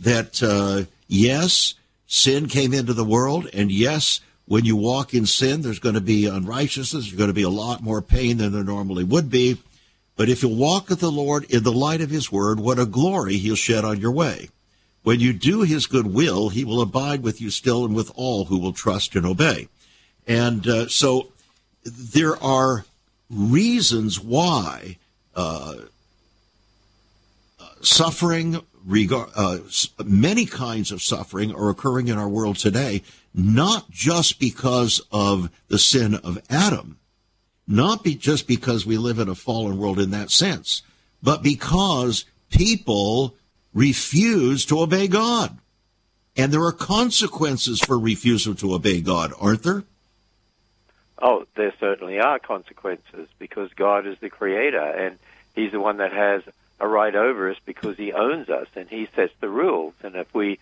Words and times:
that 0.00 0.42
uh, 0.42 0.90
yes, 1.06 1.74
sin 2.06 2.48
came 2.48 2.74
into 2.74 2.92
the 2.92 3.04
world, 3.04 3.48
and 3.52 3.70
yes, 3.70 4.20
when 4.46 4.64
you 4.64 4.76
walk 4.76 5.14
in 5.14 5.26
sin, 5.26 5.62
there's 5.62 5.78
going 5.78 5.94
to 5.94 6.00
be 6.00 6.26
unrighteousness. 6.26 7.04
There's 7.04 7.16
going 7.16 7.30
to 7.30 7.34
be 7.34 7.42
a 7.42 7.48
lot 7.48 7.82
more 7.82 8.02
pain 8.02 8.36
than 8.36 8.52
there 8.52 8.64
normally 8.64 9.04
would 9.04 9.30
be. 9.30 9.58
But 10.16 10.28
if 10.30 10.42
you 10.42 10.48
walk 10.48 10.88
with 10.88 11.00
the 11.00 11.10
Lord 11.10 11.44
in 11.44 11.62
the 11.62 11.72
light 11.72 12.00
of 12.00 12.10
His 12.10 12.32
Word, 12.32 12.58
what 12.58 12.78
a 12.78 12.86
glory 12.86 13.36
He'll 13.36 13.54
shed 13.54 13.84
on 13.84 14.00
your 14.00 14.12
way. 14.12 14.48
When 15.02 15.20
you 15.20 15.32
do 15.32 15.62
His 15.62 15.86
good 15.86 16.06
will, 16.06 16.48
He 16.48 16.64
will 16.64 16.80
abide 16.80 17.22
with 17.22 17.40
you 17.40 17.50
still 17.50 17.84
and 17.84 17.94
with 17.94 18.10
all 18.16 18.46
who 18.46 18.58
will 18.58 18.72
trust 18.72 19.14
and 19.14 19.26
obey. 19.26 19.68
And 20.26 20.66
uh, 20.66 20.88
so 20.88 21.28
there 21.84 22.42
are 22.42 22.86
reasons 23.30 24.18
why 24.18 24.96
uh, 25.34 25.74
suffering, 27.82 28.62
regard, 28.84 29.30
uh, 29.36 29.58
many 30.04 30.46
kinds 30.46 30.90
of 30.90 31.02
suffering 31.02 31.54
are 31.54 31.68
occurring 31.68 32.08
in 32.08 32.18
our 32.18 32.28
world 32.28 32.56
today, 32.56 33.02
not 33.34 33.90
just 33.90 34.40
because 34.40 35.00
of 35.12 35.50
the 35.68 35.78
sin 35.78 36.14
of 36.14 36.38
Adam, 36.48 36.98
not 37.66 38.04
be 38.04 38.14
just 38.14 38.46
because 38.46 38.86
we 38.86 38.96
live 38.96 39.18
in 39.18 39.28
a 39.28 39.34
fallen 39.34 39.78
world 39.78 39.98
in 39.98 40.10
that 40.10 40.30
sense, 40.30 40.82
but 41.22 41.42
because 41.42 42.24
people 42.50 43.34
refuse 43.74 44.64
to 44.66 44.80
obey 44.80 45.08
God. 45.08 45.56
And 46.36 46.52
there 46.52 46.64
are 46.64 46.72
consequences 46.72 47.80
for 47.80 47.98
refusal 47.98 48.54
to 48.56 48.74
obey 48.74 49.00
God, 49.00 49.32
aren't 49.40 49.62
there? 49.62 49.84
Oh, 51.20 51.46
there 51.54 51.72
certainly 51.80 52.20
are 52.20 52.38
consequences 52.38 53.28
because 53.38 53.72
God 53.72 54.06
is 54.06 54.18
the 54.18 54.28
creator 54.28 54.78
and 54.78 55.18
he's 55.54 55.72
the 55.72 55.80
one 55.80 55.96
that 55.96 56.12
has 56.12 56.42
a 56.78 56.86
right 56.86 57.14
over 57.14 57.50
us 57.50 57.56
because 57.64 57.96
he 57.96 58.12
owns 58.12 58.50
us 58.50 58.68
and 58.76 58.88
he 58.88 59.08
sets 59.16 59.32
the 59.40 59.48
rules. 59.48 59.94
And 60.02 60.14
if 60.14 60.32
we 60.34 60.58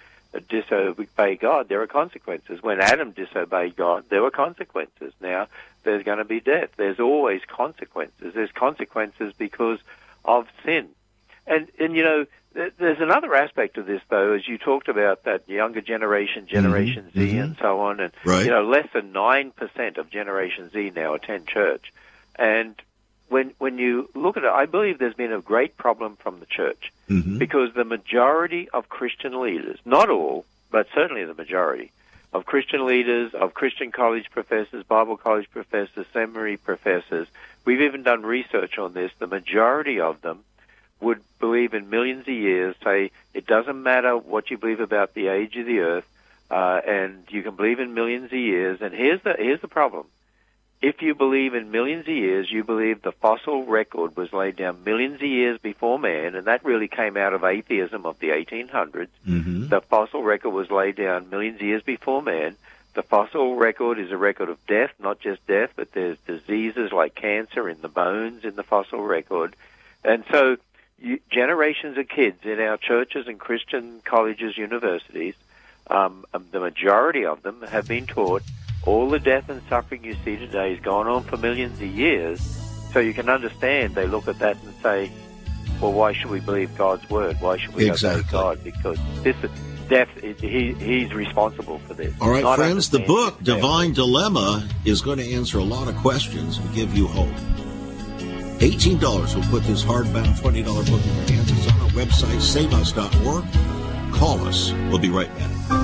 disobey 0.48 1.36
God, 1.36 1.68
there 1.68 1.82
are 1.82 1.88
consequences. 1.88 2.62
When 2.62 2.80
Adam 2.80 3.11
disobeyed 3.11 3.74
God, 3.74 4.05
there 4.09 4.22
were 4.22 4.30
consequences. 4.30 5.12
Now, 5.20 5.48
there's 5.85 6.03
going 6.03 6.18
to 6.18 6.24
be 6.24 6.41
death. 6.41 6.70
There's 6.76 7.01
always 7.01 7.43
consequences. 7.47 8.32
There's 8.35 8.53
consequences 8.53 9.32
because 9.37 9.78
of 10.24 10.47
sin. 10.64 10.89
And, 11.47 11.68
and 11.78 11.95
you 11.95 12.03
know, 12.03 12.26
there's 12.55 13.01
another 13.01 13.35
aspect 13.35 13.78
of 13.78 13.87
this, 13.87 14.01
though, 14.09 14.32
as 14.32 14.47
you 14.47 14.59
talked 14.59 14.89
about 14.89 15.24
that 15.24 15.49
younger 15.49 15.80
generation, 15.80 16.45
mm-hmm. 16.45 16.55
Generation 16.55 17.05
mm-hmm. 17.05 17.20
Z, 17.20 17.26
mm-hmm. 17.26 17.41
and 17.41 17.57
so 17.61 17.80
on. 17.80 18.01
And, 18.01 18.12
right. 18.24 18.45
you 18.45 18.51
know, 18.51 18.64
less 18.64 18.89
than 18.93 19.12
9% 19.12 19.99
of 19.99 20.11
Generation 20.11 20.70
Z 20.70 20.93
now 20.95 21.14
attend 21.14 21.49
church. 21.49 21.93
And 22.37 22.80
when 23.28 23.55
when 23.59 23.78
you 23.78 24.09
look 24.14 24.37
at 24.37 24.45
it, 24.45 24.51
I 24.51 24.66
believe 24.66 24.99
there's 24.99 25.14
been 25.14 25.32
a 25.32 25.41
great 25.41 25.76
problem 25.76 26.16
from 26.16 26.41
the 26.41 26.47
church 26.47 26.93
mm-hmm. 27.09 27.39
because 27.39 27.72
the 27.74 27.85
majority 27.85 28.68
of 28.70 28.89
Christian 28.89 29.41
leaders, 29.41 29.78
not 29.85 30.11
all, 30.11 30.45
but 30.70 30.87
certainly 30.95 31.24
the 31.24 31.35
majority 31.35 31.91
of 32.35 32.45
Christian 32.45 32.85
leaders, 32.85 33.32
of 33.32 33.55
Christian 33.55 33.93
college 33.93 34.28
professors, 34.32 34.85
Bible 34.85 35.16
college 35.16 35.49
professors, 35.51 36.05
seminary 36.12 36.57
professors, 36.57 37.28
we've 37.64 37.80
even 37.80 38.03
done 38.03 38.22
research 38.22 38.76
on 38.76 38.93
this. 38.93 39.12
The 39.20 39.28
majority 39.28 40.01
of 40.01 40.20
them 40.20 40.41
would 41.01 41.20
believe 41.39 41.74
in 41.74 41.91
millions 41.91 42.22
of 42.22 42.35
years. 42.35 42.74
Say 42.82 43.12
it 43.32 43.47
doesn't 43.47 43.80
matter 43.80 44.16
what 44.16 44.51
you 44.51 44.59
believe 44.59 44.80
about 44.80 45.14
the 45.14 45.28
age 45.28 45.57
of 45.57 45.66
the 45.66 45.78
earth, 45.78 46.07
uh, 46.51 46.80
and 46.85 47.24
you 47.28 47.43
can 47.45 47.55
believe 47.55 47.78
in 47.78 47.95
millions 47.95 48.26
of 48.26 48.39
years. 48.39 48.80
And 48.80 48.93
here's 48.93 49.22
the 49.22 49.37
here's 49.39 49.61
the 49.61 49.68
problem 49.68 50.07
if 50.82 51.00
you 51.00 51.14
believe 51.14 51.54
in 51.54 51.70
millions 51.70 52.06
of 52.06 52.14
years, 52.14 52.50
you 52.50 52.62
believe 52.62 53.00
the 53.00 53.12
fossil 53.12 53.64
record 53.64 54.16
was 54.16 54.32
laid 54.32 54.56
down 54.56 54.84
millions 54.84 55.16
of 55.16 55.22
years 55.22 55.58
before 55.58 55.98
man, 55.98 56.34
and 56.34 56.46
that 56.46 56.64
really 56.64 56.88
came 56.88 57.16
out 57.16 57.32
of 57.32 57.42
atheism 57.42 58.04
of 58.04 58.18
the 58.18 58.28
1800s. 58.28 59.08
Mm-hmm. 59.26 59.68
The 59.68 59.80
fossil 59.80 60.22
record 60.22 60.50
was 60.50 60.70
laid 60.70 60.96
down 60.96 61.30
millions 61.30 61.56
of 61.56 61.66
years 61.66 61.82
before 61.82 62.22
man. 62.22 62.56
The 62.94 63.02
fossil 63.02 63.56
record 63.56 63.98
is 63.98 64.12
a 64.12 64.16
record 64.16 64.48
of 64.50 64.64
death, 64.66 64.92
not 65.00 65.20
just 65.20 65.46
death, 65.46 65.70
but 65.74 65.92
there's 65.92 66.18
diseases 66.26 66.92
like 66.92 67.14
cancer 67.14 67.68
in 67.68 67.80
the 67.80 67.88
bones 67.88 68.44
in 68.44 68.54
the 68.54 68.62
fossil 68.62 69.00
record. 69.00 69.56
And 70.04 70.22
so 70.30 70.58
you, 70.98 71.18
generations 71.30 71.98
of 71.98 72.08
kids 72.08 72.44
in 72.44 72.60
our 72.60 72.76
churches 72.76 73.26
and 73.26 73.38
Christian 73.40 74.00
colleges, 74.04 74.56
universities, 74.56 75.34
um, 75.88 76.24
um 76.32 76.46
the 76.50 76.60
majority 76.60 77.26
of 77.26 77.42
them 77.42 77.62
have 77.62 77.88
been 77.88 78.06
taught 78.06 78.42
all 78.87 79.09
the 79.09 79.18
death 79.18 79.49
and 79.49 79.62
suffering 79.68 80.05
you 80.05 80.14
see 80.24 80.37
today 80.37 80.74
has 80.74 80.80
gone 80.80 81.07
on 81.07 81.22
for 81.24 81.37
millions 81.37 81.80
of 81.80 81.87
years. 81.87 82.41
So 82.93 83.01
you 83.01 83.14
can 83.14 83.28
understand 83.28 83.95
they 83.95 84.07
look 84.07 84.28
at 84.28 84.39
that 84.39 84.57
and 84.62 84.74
say, 84.82 85.11
well, 85.80 85.93
why 85.93 86.12
should 86.12 86.30
we 86.30 86.41
believe 86.41 86.76
God's 86.76 87.09
word? 87.11 87.37
Why 87.41 87.57
should 87.59 87.74
we 87.74 87.91
exactly. 87.91 88.20
obey 88.20 88.30
God? 88.30 88.64
Because 88.64 88.99
this 89.22 89.37
death, 89.89 90.09
he, 90.41 90.72
he's 90.74 91.12
responsible 91.12 91.78
for 91.80 91.95
this. 91.95 92.14
All 92.20 92.30
right, 92.30 92.57
friends, 92.57 92.91
the 92.91 93.01
book, 93.01 93.43
Divine 93.43 93.93
Dilemma, 93.93 94.68
is 94.85 95.01
going 95.01 95.18
to 95.18 95.32
answer 95.32 95.59
a 95.59 95.64
lot 95.64 95.89
of 95.89 95.97
questions 95.97 96.59
and 96.59 96.74
give 96.74 96.97
you 96.97 97.07
hope. 97.07 97.28
$18 98.59 99.35
will 99.35 99.43
put 99.51 99.64
this 99.64 99.85
hardbound 99.85 100.39
$20 100.41 100.64
book 100.64 101.05
in 101.05 101.14
your 101.16 101.26
hands. 101.26 101.51
It's 101.51 101.72
on 101.72 101.80
our 101.80 101.89
website, 101.91 102.41
saveus.org. 102.41 104.14
Call 104.14 104.47
us. 104.47 104.72
We'll 104.89 104.99
be 104.99 105.11
right 105.11 105.28
back. 105.37 105.84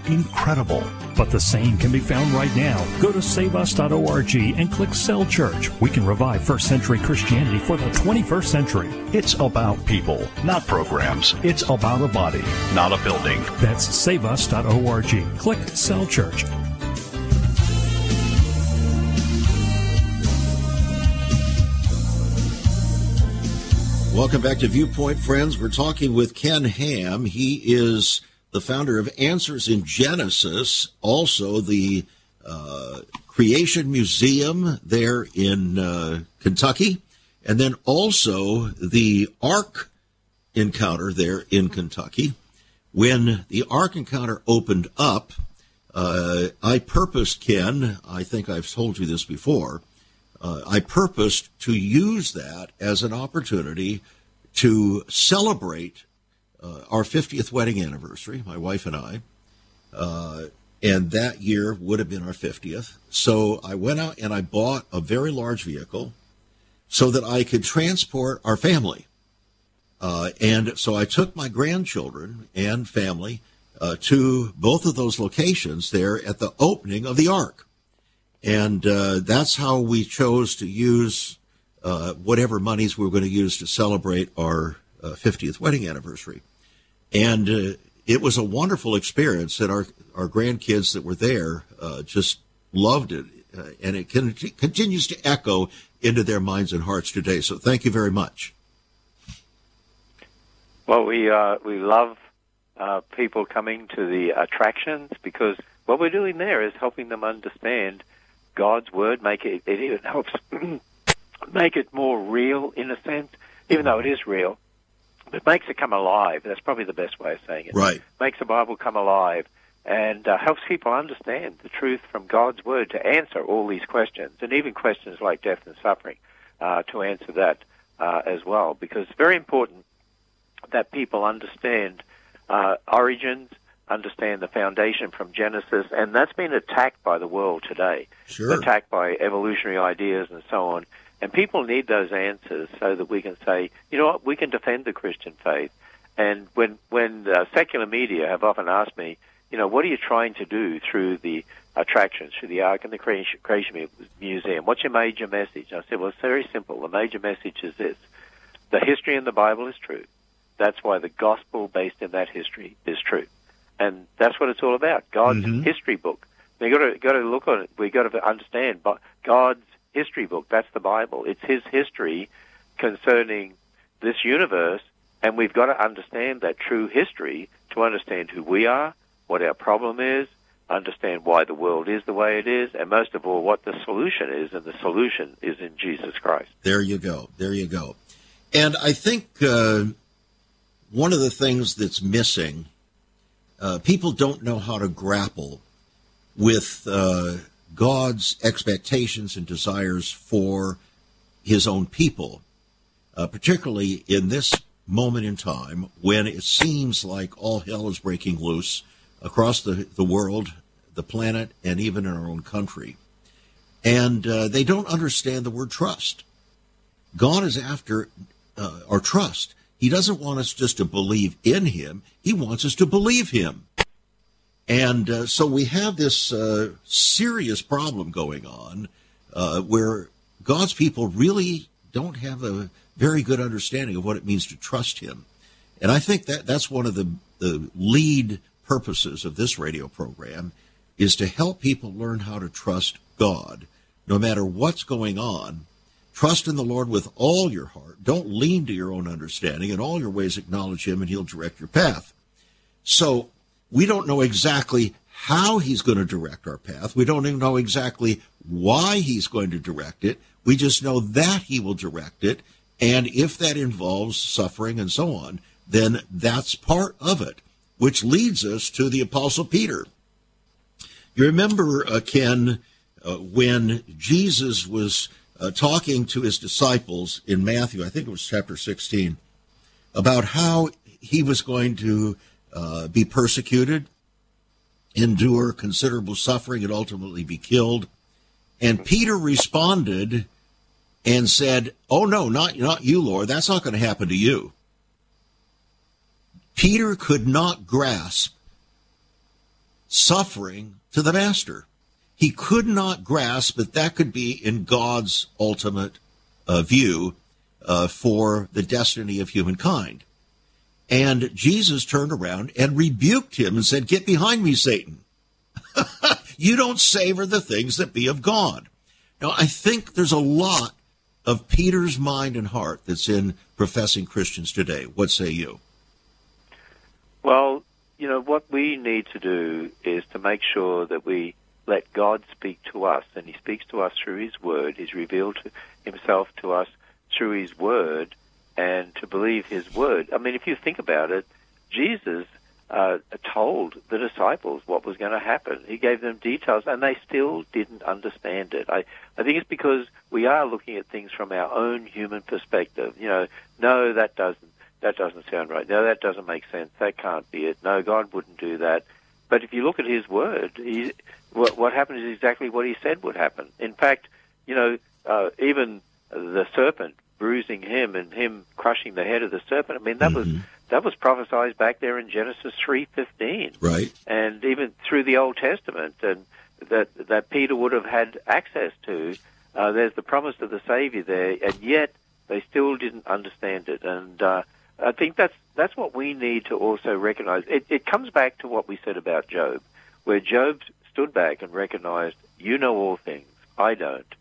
Incredible. 0.07 0.83
But 1.15 1.31
the 1.31 1.39
same 1.39 1.77
can 1.77 1.91
be 1.91 1.99
found 1.99 2.31
right 2.31 2.53
now. 2.55 2.83
Go 3.01 3.11
to 3.11 3.21
saveus.org 3.21 4.35
and 4.35 4.71
click 4.71 4.93
Cell 4.93 5.25
Church. 5.25 5.69
We 5.81 5.89
can 5.89 6.05
revive 6.05 6.43
first 6.43 6.67
century 6.67 6.99
Christianity 6.99 7.59
for 7.59 7.77
the 7.77 7.89
21st 7.91 8.45
century. 8.45 8.89
It's 9.13 9.33
about 9.35 9.85
people, 9.85 10.27
not 10.43 10.65
programs. 10.67 11.35
It's 11.43 11.63
about 11.63 12.01
a 12.01 12.07
body, 12.07 12.43
not 12.73 12.91
a 12.91 13.03
building. 13.03 13.41
That's 13.59 13.85
saveus.org. 13.85 15.37
Click 15.37 15.59
Cell 15.69 16.05
Church. 16.05 16.45
Welcome 24.13 24.41
back 24.41 24.59
to 24.59 24.67
Viewpoint, 24.67 25.19
friends. 25.19 25.57
We're 25.57 25.69
talking 25.69 26.13
with 26.13 26.35
Ken 26.35 26.65
Ham. 26.65 27.23
He 27.23 27.61
is 27.65 28.19
the 28.51 28.61
founder 28.61 28.99
of 28.99 29.09
Answers 29.17 29.67
in 29.67 29.83
Genesis, 29.85 30.89
also 31.01 31.61
the 31.61 32.05
uh, 32.45 33.01
Creation 33.27 33.91
Museum 33.91 34.79
there 34.83 35.27
in 35.33 35.79
uh, 35.79 36.21
Kentucky. 36.39 37.01
And 37.45 37.59
then 37.59 37.75
also 37.85 38.67
the 38.67 39.29
Ark 39.41 39.89
encounter 40.53 41.11
there 41.13 41.45
in 41.49 41.69
Kentucky. 41.69 42.33
When 42.91 43.45
the 43.47 43.63
Ark 43.69 43.95
encounter 43.95 44.41
opened 44.47 44.89
up, 44.97 45.33
uh, 45.93 46.49
I 46.61 46.79
purposed, 46.79 47.41
Ken, 47.41 47.97
I 48.07 48.23
think 48.23 48.49
I've 48.49 48.69
told 48.69 48.99
you 48.99 49.05
this 49.05 49.23
before, 49.23 49.81
uh, 50.41 50.61
I 50.67 50.79
purposed 50.79 51.57
to 51.61 51.73
use 51.73 52.33
that 52.33 52.69
as 52.79 53.03
an 53.03 53.13
opportunity 53.13 54.01
to 54.55 55.03
celebrate 55.07 56.03
uh, 56.61 56.81
our 56.89 57.03
50th 57.03 57.51
wedding 57.51 57.81
anniversary, 57.83 58.43
my 58.45 58.57
wife 58.57 58.85
and 58.85 58.95
I. 58.95 59.21
Uh, 59.93 60.43
and 60.83 61.11
that 61.11 61.41
year 61.41 61.73
would 61.73 61.99
have 61.99 62.09
been 62.09 62.23
our 62.23 62.33
50th. 62.33 62.97
So 63.09 63.59
I 63.63 63.75
went 63.75 63.99
out 63.99 64.19
and 64.19 64.33
I 64.33 64.41
bought 64.41 64.85
a 64.91 64.99
very 64.99 65.31
large 65.31 65.63
vehicle 65.63 66.13
so 66.87 67.11
that 67.11 67.23
I 67.23 67.43
could 67.43 67.63
transport 67.63 68.41
our 68.43 68.57
family. 68.57 69.07
Uh, 69.99 70.31
and 70.41 70.77
so 70.79 70.95
I 70.95 71.05
took 71.05 71.35
my 71.35 71.47
grandchildren 71.47 72.49
and 72.55 72.89
family 72.89 73.41
uh, 73.79 73.95
to 74.01 74.53
both 74.57 74.85
of 74.85 74.95
those 74.95 75.19
locations 75.19 75.91
there 75.91 76.23
at 76.25 76.39
the 76.39 76.53
opening 76.59 77.05
of 77.05 77.17
the 77.17 77.27
Ark. 77.27 77.67
And 78.43 78.85
uh, 78.85 79.19
that's 79.19 79.55
how 79.55 79.79
we 79.79 80.03
chose 80.03 80.55
to 80.57 80.67
use 80.67 81.37
uh, 81.83 82.13
whatever 82.13 82.59
monies 82.59 82.97
we 82.97 83.05
were 83.05 83.11
going 83.11 83.23
to 83.23 83.29
use 83.29 83.57
to 83.57 83.67
celebrate 83.67 84.29
our 84.37 84.77
50th 85.03 85.55
uh, 85.55 85.57
wedding 85.59 85.87
anniversary. 85.87 86.41
And 87.13 87.49
uh, 87.49 87.77
it 88.05 88.21
was 88.21 88.37
a 88.37 88.43
wonderful 88.43 88.95
experience 88.95 89.57
that 89.57 89.69
our, 89.69 89.85
our 90.15 90.27
grandkids 90.27 90.93
that 90.93 91.03
were 91.03 91.15
there 91.15 91.63
uh, 91.79 92.03
just 92.03 92.39
loved 92.73 93.11
it. 93.11 93.25
Uh, 93.57 93.71
and 93.83 93.95
it 93.95 94.09
continues 94.09 95.07
to 95.07 95.27
echo 95.27 95.69
into 96.01 96.23
their 96.23 96.39
minds 96.39 96.71
and 96.73 96.83
hearts 96.83 97.11
today. 97.11 97.41
So 97.41 97.57
thank 97.57 97.83
you 97.83 97.91
very 97.91 98.11
much. 98.11 98.53
Well, 100.87 101.05
we 101.05 101.29
uh, 101.29 101.57
we 101.63 101.77
love 101.77 102.17
uh, 102.77 103.01
people 103.15 103.45
coming 103.45 103.87
to 103.89 104.07
the 104.07 104.31
attractions 104.31 105.11
because 105.21 105.57
what 105.85 105.99
we're 105.99 106.09
doing 106.09 106.37
there 106.37 106.65
is 106.65 106.73
helping 106.73 107.09
them 107.09 107.23
understand 107.23 108.03
God's 108.55 108.91
word. 108.91 109.21
Make 109.21 109.45
it 109.45 109.63
it 109.65 109.79
even 109.79 109.99
helps 109.99 110.33
make 111.53 111.75
it 111.75 111.93
more 111.93 112.19
real 112.19 112.73
in 112.75 112.89
a 112.91 113.01
sense, 113.03 113.31
even 113.69 113.85
though 113.85 113.99
it 113.99 114.05
is 114.05 114.25
real. 114.25 114.57
It 115.33 115.45
makes 115.45 115.67
it 115.69 115.77
come 115.77 115.93
alive. 115.93 116.41
That's 116.43 116.59
probably 116.59 116.83
the 116.83 116.93
best 116.93 117.19
way 117.19 117.33
of 117.33 117.39
saying 117.47 117.67
it. 117.67 117.73
Right. 117.73 118.01
Makes 118.19 118.39
the 118.39 118.45
Bible 118.45 118.75
come 118.75 118.95
alive 118.95 119.47
and 119.85 120.27
uh, 120.27 120.37
helps 120.37 120.61
people 120.67 120.93
understand 120.93 121.55
the 121.63 121.69
truth 121.69 122.01
from 122.11 122.27
God's 122.27 122.63
Word 122.63 122.91
to 122.91 123.05
answer 123.05 123.41
all 123.41 123.67
these 123.67 123.85
questions, 123.85 124.31
and 124.41 124.53
even 124.53 124.73
questions 124.73 125.19
like 125.21 125.41
death 125.41 125.65
and 125.65 125.75
suffering, 125.81 126.17
uh, 126.59 126.83
to 126.83 127.01
answer 127.01 127.31
that 127.33 127.63
uh, 127.99 128.21
as 128.25 128.45
well. 128.45 128.75
Because 128.75 129.07
it's 129.07 129.17
very 129.17 129.35
important 129.35 129.85
that 130.71 130.91
people 130.91 131.23
understand 131.23 132.03
uh, 132.47 132.75
origins, 132.87 133.49
understand 133.87 134.41
the 134.41 134.47
foundation 134.47 135.09
from 135.09 135.31
Genesis, 135.31 135.87
and 135.91 136.13
that's 136.13 136.33
been 136.33 136.53
attacked 136.53 137.03
by 137.03 137.17
the 137.17 137.27
world 137.27 137.63
today. 137.67 138.07
Sure. 138.27 138.59
Attacked 138.59 138.89
by 138.89 139.17
evolutionary 139.19 139.77
ideas 139.77 140.27
and 140.29 140.43
so 140.49 140.67
on. 140.69 140.85
And 141.21 141.31
people 141.31 141.63
need 141.63 141.87
those 141.87 142.11
answers 142.11 142.67
so 142.79 142.95
that 142.95 143.09
we 143.09 143.21
can 143.21 143.37
say, 143.45 143.69
you 143.91 143.97
know 143.97 144.07
what, 144.07 144.25
we 144.25 144.35
can 144.35 144.49
defend 144.49 144.85
the 144.85 144.93
Christian 144.93 145.33
faith. 145.43 145.71
And 146.17 146.47
when 146.55 146.77
when 146.89 147.27
uh, 147.27 147.45
secular 147.53 147.85
media 147.85 148.27
have 148.27 148.43
often 148.43 148.67
asked 148.67 148.97
me, 148.97 149.17
you 149.51 149.57
know, 149.57 149.67
what 149.67 149.85
are 149.85 149.87
you 149.87 149.97
trying 149.97 150.33
to 150.35 150.45
do 150.45 150.79
through 150.79 151.17
the 151.17 151.45
attractions, 151.75 152.33
through 152.37 152.49
the 152.49 152.61
Ark 152.61 152.83
and 152.83 152.91
the 152.91 152.97
Creation, 152.97 153.39
Creation 153.43 153.87
Museum? 154.19 154.65
What's 154.65 154.83
your 154.83 154.91
major 154.91 155.27
message? 155.27 155.71
I 155.71 155.81
said, 155.87 155.99
well, 155.99 156.09
it's 156.09 156.19
very 156.19 156.47
simple. 156.51 156.81
The 156.81 156.89
major 156.89 157.19
message 157.19 157.57
is 157.63 157.75
this: 157.75 157.95
the 158.71 158.79
history 158.79 159.15
in 159.15 159.23
the 159.23 159.31
Bible 159.31 159.67
is 159.67 159.75
true. 159.77 160.03
That's 160.57 160.83
why 160.83 160.99
the 160.99 161.09
gospel 161.09 161.67
based 161.67 162.01
in 162.01 162.11
that 162.11 162.29
history 162.29 162.75
is 162.85 162.99
true, 162.99 163.27
and 163.79 164.07
that's 164.17 164.39
what 164.39 164.49
it's 164.49 164.63
all 164.63 164.75
about. 164.75 165.09
God's 165.11 165.45
mm-hmm. 165.45 165.61
history 165.61 165.95
book. 165.95 166.27
We 166.59 166.69
got 166.69 166.79
to 166.79 166.97
got 166.99 167.13
to 167.13 167.19
look 167.19 167.47
at 167.47 167.59
it. 167.59 167.69
We 167.77 167.89
got 167.89 168.11
to 168.11 168.27
understand, 168.27 168.83
but 168.83 168.99
God's 169.23 169.65
history 169.93 170.25
book. 170.25 170.47
That's 170.49 170.67
the 170.73 170.79
Bible. 170.79 171.25
It's 171.25 171.41
His 171.41 171.63
history 171.71 172.29
concerning 172.77 173.53
this 174.01 174.23
universe, 174.23 174.81
and 175.21 175.37
we've 175.37 175.53
got 175.53 175.67
to 175.67 175.83
understand 175.83 176.41
that 176.41 176.57
true 176.57 176.87
history 176.87 177.49
to 177.71 177.83
understand 177.83 178.31
who 178.31 178.43
we 178.43 178.65
are, 178.65 178.93
what 179.27 179.41
our 179.41 179.53
problem 179.53 179.99
is, 179.99 180.27
understand 180.69 181.25
why 181.25 181.43
the 181.43 181.53
world 181.53 181.87
is 181.87 182.03
the 182.05 182.13
way 182.13 182.39
it 182.39 182.47
is, 182.47 182.73
and 182.73 182.89
most 182.89 183.13
of 183.13 183.25
all, 183.25 183.43
what 183.43 183.63
the 183.63 183.75
solution 183.83 184.31
is, 184.31 184.53
and 184.53 184.63
the 184.63 184.77
solution 184.79 185.37
is 185.41 185.59
in 185.59 185.77
Jesus 185.77 186.17
Christ. 186.17 186.49
There 186.63 186.81
you 186.81 186.97
go. 186.97 187.29
There 187.37 187.53
you 187.53 187.67
go. 187.67 187.95
And 188.53 188.75
I 188.81 188.93
think 188.93 189.27
uh, 189.41 189.85
one 190.91 191.13
of 191.13 191.19
the 191.19 191.29
things 191.29 191.75
that's 191.75 192.01
missing, 192.01 192.65
uh, 193.59 193.79
people 193.79 194.11
don't 194.11 194.41
know 194.41 194.59
how 194.59 194.79
to 194.79 194.87
grapple 194.87 195.61
with 196.35 196.87
uh, 196.89 197.37
God's 197.73 198.35
expectations 198.43 199.35
and 199.35 199.45
desires 199.45 200.11
for 200.11 200.77
his 201.43 201.67
own 201.67 201.85
people, 201.85 202.41
uh, 203.15 203.27
particularly 203.27 204.03
in 204.07 204.29
this 204.29 204.53
moment 204.87 205.25
in 205.25 205.35
time 205.35 205.89
when 206.01 206.27
it 206.27 206.43
seems 206.43 207.05
like 207.05 207.41
all 207.41 207.59
hell 207.59 207.87
is 207.87 207.99
breaking 207.99 208.39
loose 208.39 208.83
across 209.21 209.61
the, 209.61 209.87
the 209.95 210.03
world, 210.03 210.49
the 210.95 211.03
planet, 211.03 211.51
and 211.63 211.79
even 211.79 212.05
in 212.05 212.13
our 212.13 212.27
own 212.27 212.41
country. 212.41 212.97
And 213.83 214.25
uh, 214.27 214.47
they 214.47 214.63
don't 214.63 214.87
understand 214.87 215.45
the 215.45 215.49
word 215.51 215.71
trust. 215.71 216.23
God 217.15 217.43
is 217.43 217.57
after 217.57 218.09
uh, 218.57 218.81
our 218.89 218.99
trust. 218.99 219.55
He 219.77 219.89
doesn't 219.89 220.19
want 220.19 220.39
us 220.39 220.53
just 220.53 220.77
to 220.77 220.85
believe 220.85 221.35
in 221.43 221.65
Him, 221.67 222.03
He 222.21 222.33
wants 222.33 222.65
us 222.65 222.75
to 222.75 222.85
believe 222.85 223.31
Him. 223.31 223.67
And 224.71 225.09
uh, 225.09 225.25
so 225.25 225.47
we 225.47 225.65
have 225.65 225.97
this 225.97 226.31
uh, 226.31 226.69
serious 226.85 227.61
problem 227.61 228.09
going 228.09 228.45
on 228.45 228.87
uh, 229.33 229.59
where 229.59 230.07
God's 230.45 230.73
people 230.73 231.07
really 231.07 231.67
don't 231.91 232.15
have 232.15 232.41
a 232.41 232.69
very 232.95 233.21
good 233.21 233.41
understanding 233.41 233.97
of 233.97 234.05
what 234.05 234.15
it 234.15 234.25
means 234.25 234.47
to 234.47 234.55
trust 234.55 234.99
Him. 234.99 235.25
And 235.81 235.91
I 235.91 235.99
think 235.99 236.25
that 236.27 236.45
that's 236.45 236.71
one 236.71 236.85
of 236.85 236.95
the, 236.95 237.11
the 237.39 237.69
lead 237.75 238.39
purposes 238.65 239.25
of 239.25 239.35
this 239.35 239.59
radio 239.59 239.89
program 239.89 240.53
is 240.97 241.17
to 241.17 241.27
help 241.27 241.59
people 241.59 241.91
learn 241.91 242.19
how 242.19 242.39
to 242.39 242.47
trust 242.47 242.97
God 243.17 243.67
no 244.07 244.17
matter 244.17 244.45
what's 244.45 244.83
going 244.83 245.19
on. 245.19 245.65
Trust 246.13 246.47
in 246.47 246.55
the 246.55 246.63
Lord 246.63 246.87
with 246.87 247.09
all 247.17 247.51
your 247.51 247.65
heart. 247.65 248.05
Don't 248.05 248.29
lean 248.29 248.65
to 248.67 248.73
your 248.73 248.93
own 248.93 249.09
understanding. 249.09 249.71
In 249.71 249.81
all 249.81 249.99
your 249.99 250.09
ways, 250.09 250.37
acknowledge 250.37 250.87
Him, 250.87 251.01
and 251.01 251.09
He'll 251.09 251.25
direct 251.25 251.59
your 251.59 251.67
path. 251.67 252.13
So 252.85 253.31
we 253.71 253.85
don't 253.85 254.07
know 254.07 254.21
exactly 254.21 254.93
how 255.07 255.59
he's 255.59 255.81
going 255.81 255.97
to 255.97 256.05
direct 256.05 256.47
our 256.47 256.57
path. 256.57 256.95
We 256.95 257.05
don't 257.05 257.25
even 257.25 257.39
know 257.39 257.57
exactly 257.57 258.21
why 258.47 258.97
he's 258.97 259.27
going 259.27 259.51
to 259.51 259.59
direct 259.59 260.03
it. 260.03 260.19
We 260.43 260.55
just 260.55 260.83
know 260.83 260.99
that 260.99 261.43
he 261.43 261.59
will 261.59 261.75
direct 261.75 262.23
it. 262.23 262.41
And 262.79 263.07
if 263.07 263.37
that 263.37 263.57
involves 263.57 264.17
suffering 264.17 264.79
and 264.79 264.91
so 264.91 265.13
on, 265.13 265.39
then 265.67 266.01
that's 266.09 266.55
part 266.55 266.95
of 266.99 267.21
it, 267.21 267.41
which 267.77 268.03
leads 268.03 268.43
us 268.43 268.69
to 268.71 268.89
the 268.89 269.01
Apostle 269.01 269.45
Peter. 269.45 269.85
You 271.13 271.25
remember, 271.25 271.85
uh, 271.87 271.99
Ken, 272.03 272.59
uh, 273.03 273.17
when 273.17 273.83
Jesus 273.97 274.65
was 274.65 275.07
uh, 275.39 275.51
talking 275.51 276.05
to 276.05 276.21
his 276.21 276.39
disciples 276.39 277.21
in 277.27 277.45
Matthew, 277.45 277.85
I 277.85 277.89
think 277.89 278.07
it 278.07 278.11
was 278.11 278.25
chapter 278.25 278.57
16, 278.57 279.17
about 279.93 280.25
how 280.25 280.69
he 280.99 281.21
was 281.21 281.41
going 281.41 281.75
to 281.77 282.17
uh, 282.53 282.87
be 282.87 283.05
persecuted, 283.05 283.87
endure 284.95 285.53
considerable 285.53 286.15
suffering, 286.15 286.63
and 286.63 286.73
ultimately 286.73 287.23
be 287.23 287.37
killed. 287.37 287.87
And 288.59 288.85
Peter 288.85 289.17
responded 289.17 290.25
and 291.05 291.29
said, 291.29 291.73
"Oh 291.89 292.05
no, 292.05 292.29
not 292.29 292.57
not 292.57 292.83
you, 292.83 293.01
Lord. 293.01 293.27
That's 293.27 293.49
not 293.49 293.63
going 293.63 293.73
to 293.73 293.79
happen 293.79 294.07
to 294.09 294.17
you." 294.17 294.53
Peter 296.55 296.95
could 296.95 297.27
not 297.27 297.65
grasp 297.65 298.33
suffering 299.87 300.75
to 300.91 301.01
the 301.01 301.13
master. 301.13 301.65
He 302.15 302.29
could 302.29 302.67
not 302.67 303.03
grasp 303.03 303.55
that 303.55 303.73
that 303.73 303.95
could 303.95 304.13
be 304.13 304.31
in 304.31 304.63
God's 304.63 305.25
ultimate 305.39 305.93
uh, 306.47 306.61
view 306.61 307.15
uh, 307.65 307.87
for 307.87 308.47
the 308.53 308.61
destiny 308.61 309.19
of 309.19 309.29
humankind. 309.29 310.03
And 310.91 311.33
Jesus 311.33 311.85
turned 311.85 312.11
around 312.11 312.51
and 312.59 312.77
rebuked 312.77 313.37
him 313.37 313.55
and 313.55 313.65
said, 313.65 313.87
Get 313.87 314.05
behind 314.05 314.43
me, 314.43 314.53
Satan. 314.53 314.99
you 316.37 316.57
don't 316.57 316.81
savor 316.81 317.25
the 317.25 317.39
things 317.39 317.77
that 317.77 317.93
be 317.93 318.07
of 318.07 318.21
God. 318.21 318.67
Now, 319.21 319.31
I 319.37 319.45
think 319.45 319.93
there's 319.93 320.11
a 320.11 320.19
lot 320.19 320.73
of 321.25 321.47
Peter's 321.47 321.97
mind 321.97 322.35
and 322.35 322.47
heart 322.47 322.81
that's 322.85 323.07
in 323.07 323.35
professing 323.55 324.05
Christians 324.05 324.51
today. 324.51 324.83
What 324.83 325.09
say 325.11 325.29
you? 325.29 325.61
Well, 327.23 327.63
you 327.97 328.09
know, 328.09 328.19
what 328.19 328.51
we 328.51 328.75
need 328.75 329.05
to 329.13 329.19
do 329.19 329.71
is 329.85 330.03
to 330.11 330.19
make 330.19 330.41
sure 330.43 330.87
that 330.87 331.05
we 331.05 331.35
let 331.67 331.93
God 331.93 332.23
speak 332.31 332.59
to 332.73 332.83
us, 332.83 333.05
and 333.15 333.25
He 333.25 333.33
speaks 333.33 333.63
to 333.67 333.81
us 333.81 333.93
through 334.03 334.25
His 334.25 334.41
Word. 334.41 334.75
He's 334.75 334.93
revealed 334.93 335.37
himself 335.85 336.27
to 336.37 336.51
us 336.51 336.67
through 337.15 337.39
His 337.39 337.57
Word 337.57 338.15
and 338.57 338.93
to 338.95 339.07
believe 339.07 339.45
His 339.45 339.73
Word. 339.73 340.09
I 340.13 340.17
mean, 340.17 340.35
if 340.35 340.47
you 340.47 340.55
think 340.55 340.79
about 340.79 341.11
it, 341.11 341.25
Jesus 341.69 342.25
uh, 342.69 342.99
told 343.33 343.75
the 343.89 343.97
disciples 343.97 344.61
what 344.65 344.85
was 344.85 344.97
going 344.97 345.11
to 345.11 345.19
happen. 345.19 345.63
He 345.67 345.77
gave 345.77 345.99
them 346.01 346.17
details, 346.17 346.63
and 346.67 346.81
they 346.81 346.97
still 347.05 347.43
didn't 347.51 347.83
understand 347.83 348.53
it. 348.53 348.69
I, 348.69 348.85
I 349.17 349.23
think 349.23 349.37
it's 349.37 349.47
because 349.47 349.87
we 350.09 350.25
are 350.25 350.45
looking 350.45 350.77
at 350.77 350.85
things 350.85 351.11
from 351.11 351.31
our 351.31 351.51
own 351.51 351.85
human 351.85 352.21
perspective. 352.21 352.95
You 352.99 353.09
know, 353.09 353.27
no, 353.59 353.93
that 353.93 354.15
doesn't 354.15 354.51
that 354.81 354.95
doesn't 354.95 355.29
sound 355.29 355.49
right. 355.49 355.67
No, 355.67 355.83
that 355.83 356.01
doesn't 356.01 356.25
make 356.25 356.43
sense. 356.51 356.71
That 356.79 356.97
can't 356.97 357.29
be 357.29 357.45
it. 357.45 357.57
No, 357.63 357.81
God 357.83 358.13
wouldn't 358.13 358.37
do 358.37 358.57
that. 358.59 358.83
But 359.29 359.43
if 359.43 359.53
you 359.53 359.63
look 359.63 359.79
at 359.79 359.85
His 359.85 360.09
Word, 360.09 360.51
he, 360.55 360.91
what, 361.33 361.57
what 361.57 361.73
happened 361.73 361.99
is 361.99 362.13
exactly 362.13 362.49
what 362.49 362.65
He 362.65 362.75
said 362.81 363.03
would 363.03 363.15
happen. 363.15 363.47
In 363.59 363.73
fact, 363.73 364.07
you 364.45 364.55
know, 364.55 364.77
uh, 365.05 365.29
even 365.39 365.81
the 366.09 366.47
serpent 366.55 366.95
bruising 367.21 367.61
him 367.61 367.95
and 367.95 368.11
him 368.11 368.43
crushing 368.57 368.95
the 368.95 369.03
head 369.03 369.21
of 369.21 369.29
the 369.29 369.41
serpent. 369.47 369.79
I 369.79 369.83
mean, 369.83 369.99
that 369.99 370.09
mm-hmm. 370.09 370.37
was 370.37 370.43
that 370.69 370.83
was 370.83 370.95
prophesied 370.95 371.55
back 371.55 371.79
there 371.79 371.99
in 371.99 372.09
Genesis 372.09 372.53
three 372.65 372.85
fifteen, 372.85 373.51
right? 373.61 373.93
And 374.07 374.43
even 374.43 374.73
through 374.83 375.03
the 375.03 375.17
Old 375.17 375.37
Testament, 375.37 375.93
and 376.01 376.25
that 376.69 376.89
that 377.07 377.29
Peter 377.29 377.55
would 377.55 377.73
have 377.73 377.85
had 377.85 378.19
access 378.27 378.73
to. 378.87 379.15
Uh, 379.53 379.71
there's 379.73 379.93
the 379.93 380.01
promise 380.01 380.35
of 380.39 380.49
the 380.49 380.61
Savior 380.65 381.03
there, 381.03 381.37
and 381.43 381.55
yet 381.61 381.93
they 382.27 382.41
still 382.49 382.77
didn't 382.77 383.05
understand 383.05 383.67
it. 383.67 383.83
And 383.83 384.19
uh, 384.21 384.43
I 384.79 384.93
think 384.93 385.15
that's 385.15 385.35
that's 385.55 385.77
what 385.77 385.93
we 385.93 386.13
need 386.13 386.45
to 386.45 386.55
also 386.55 386.97
recognize. 386.97 387.43
It, 387.47 387.65
it 387.69 387.85
comes 387.85 388.09
back 388.09 388.39
to 388.39 388.47
what 388.47 388.67
we 388.67 388.79
said 388.83 388.97
about 388.97 389.27
Job, 389.27 389.61
where 390.05 390.21
Job 390.21 390.61
stood 390.91 391.13
back 391.13 391.43
and 391.43 391.53
recognized, 391.53 392.15
"You 392.39 392.57
know 392.57 392.75
all 392.77 392.97
things, 392.97 393.27
I 393.57 393.75
don't. 393.75 394.15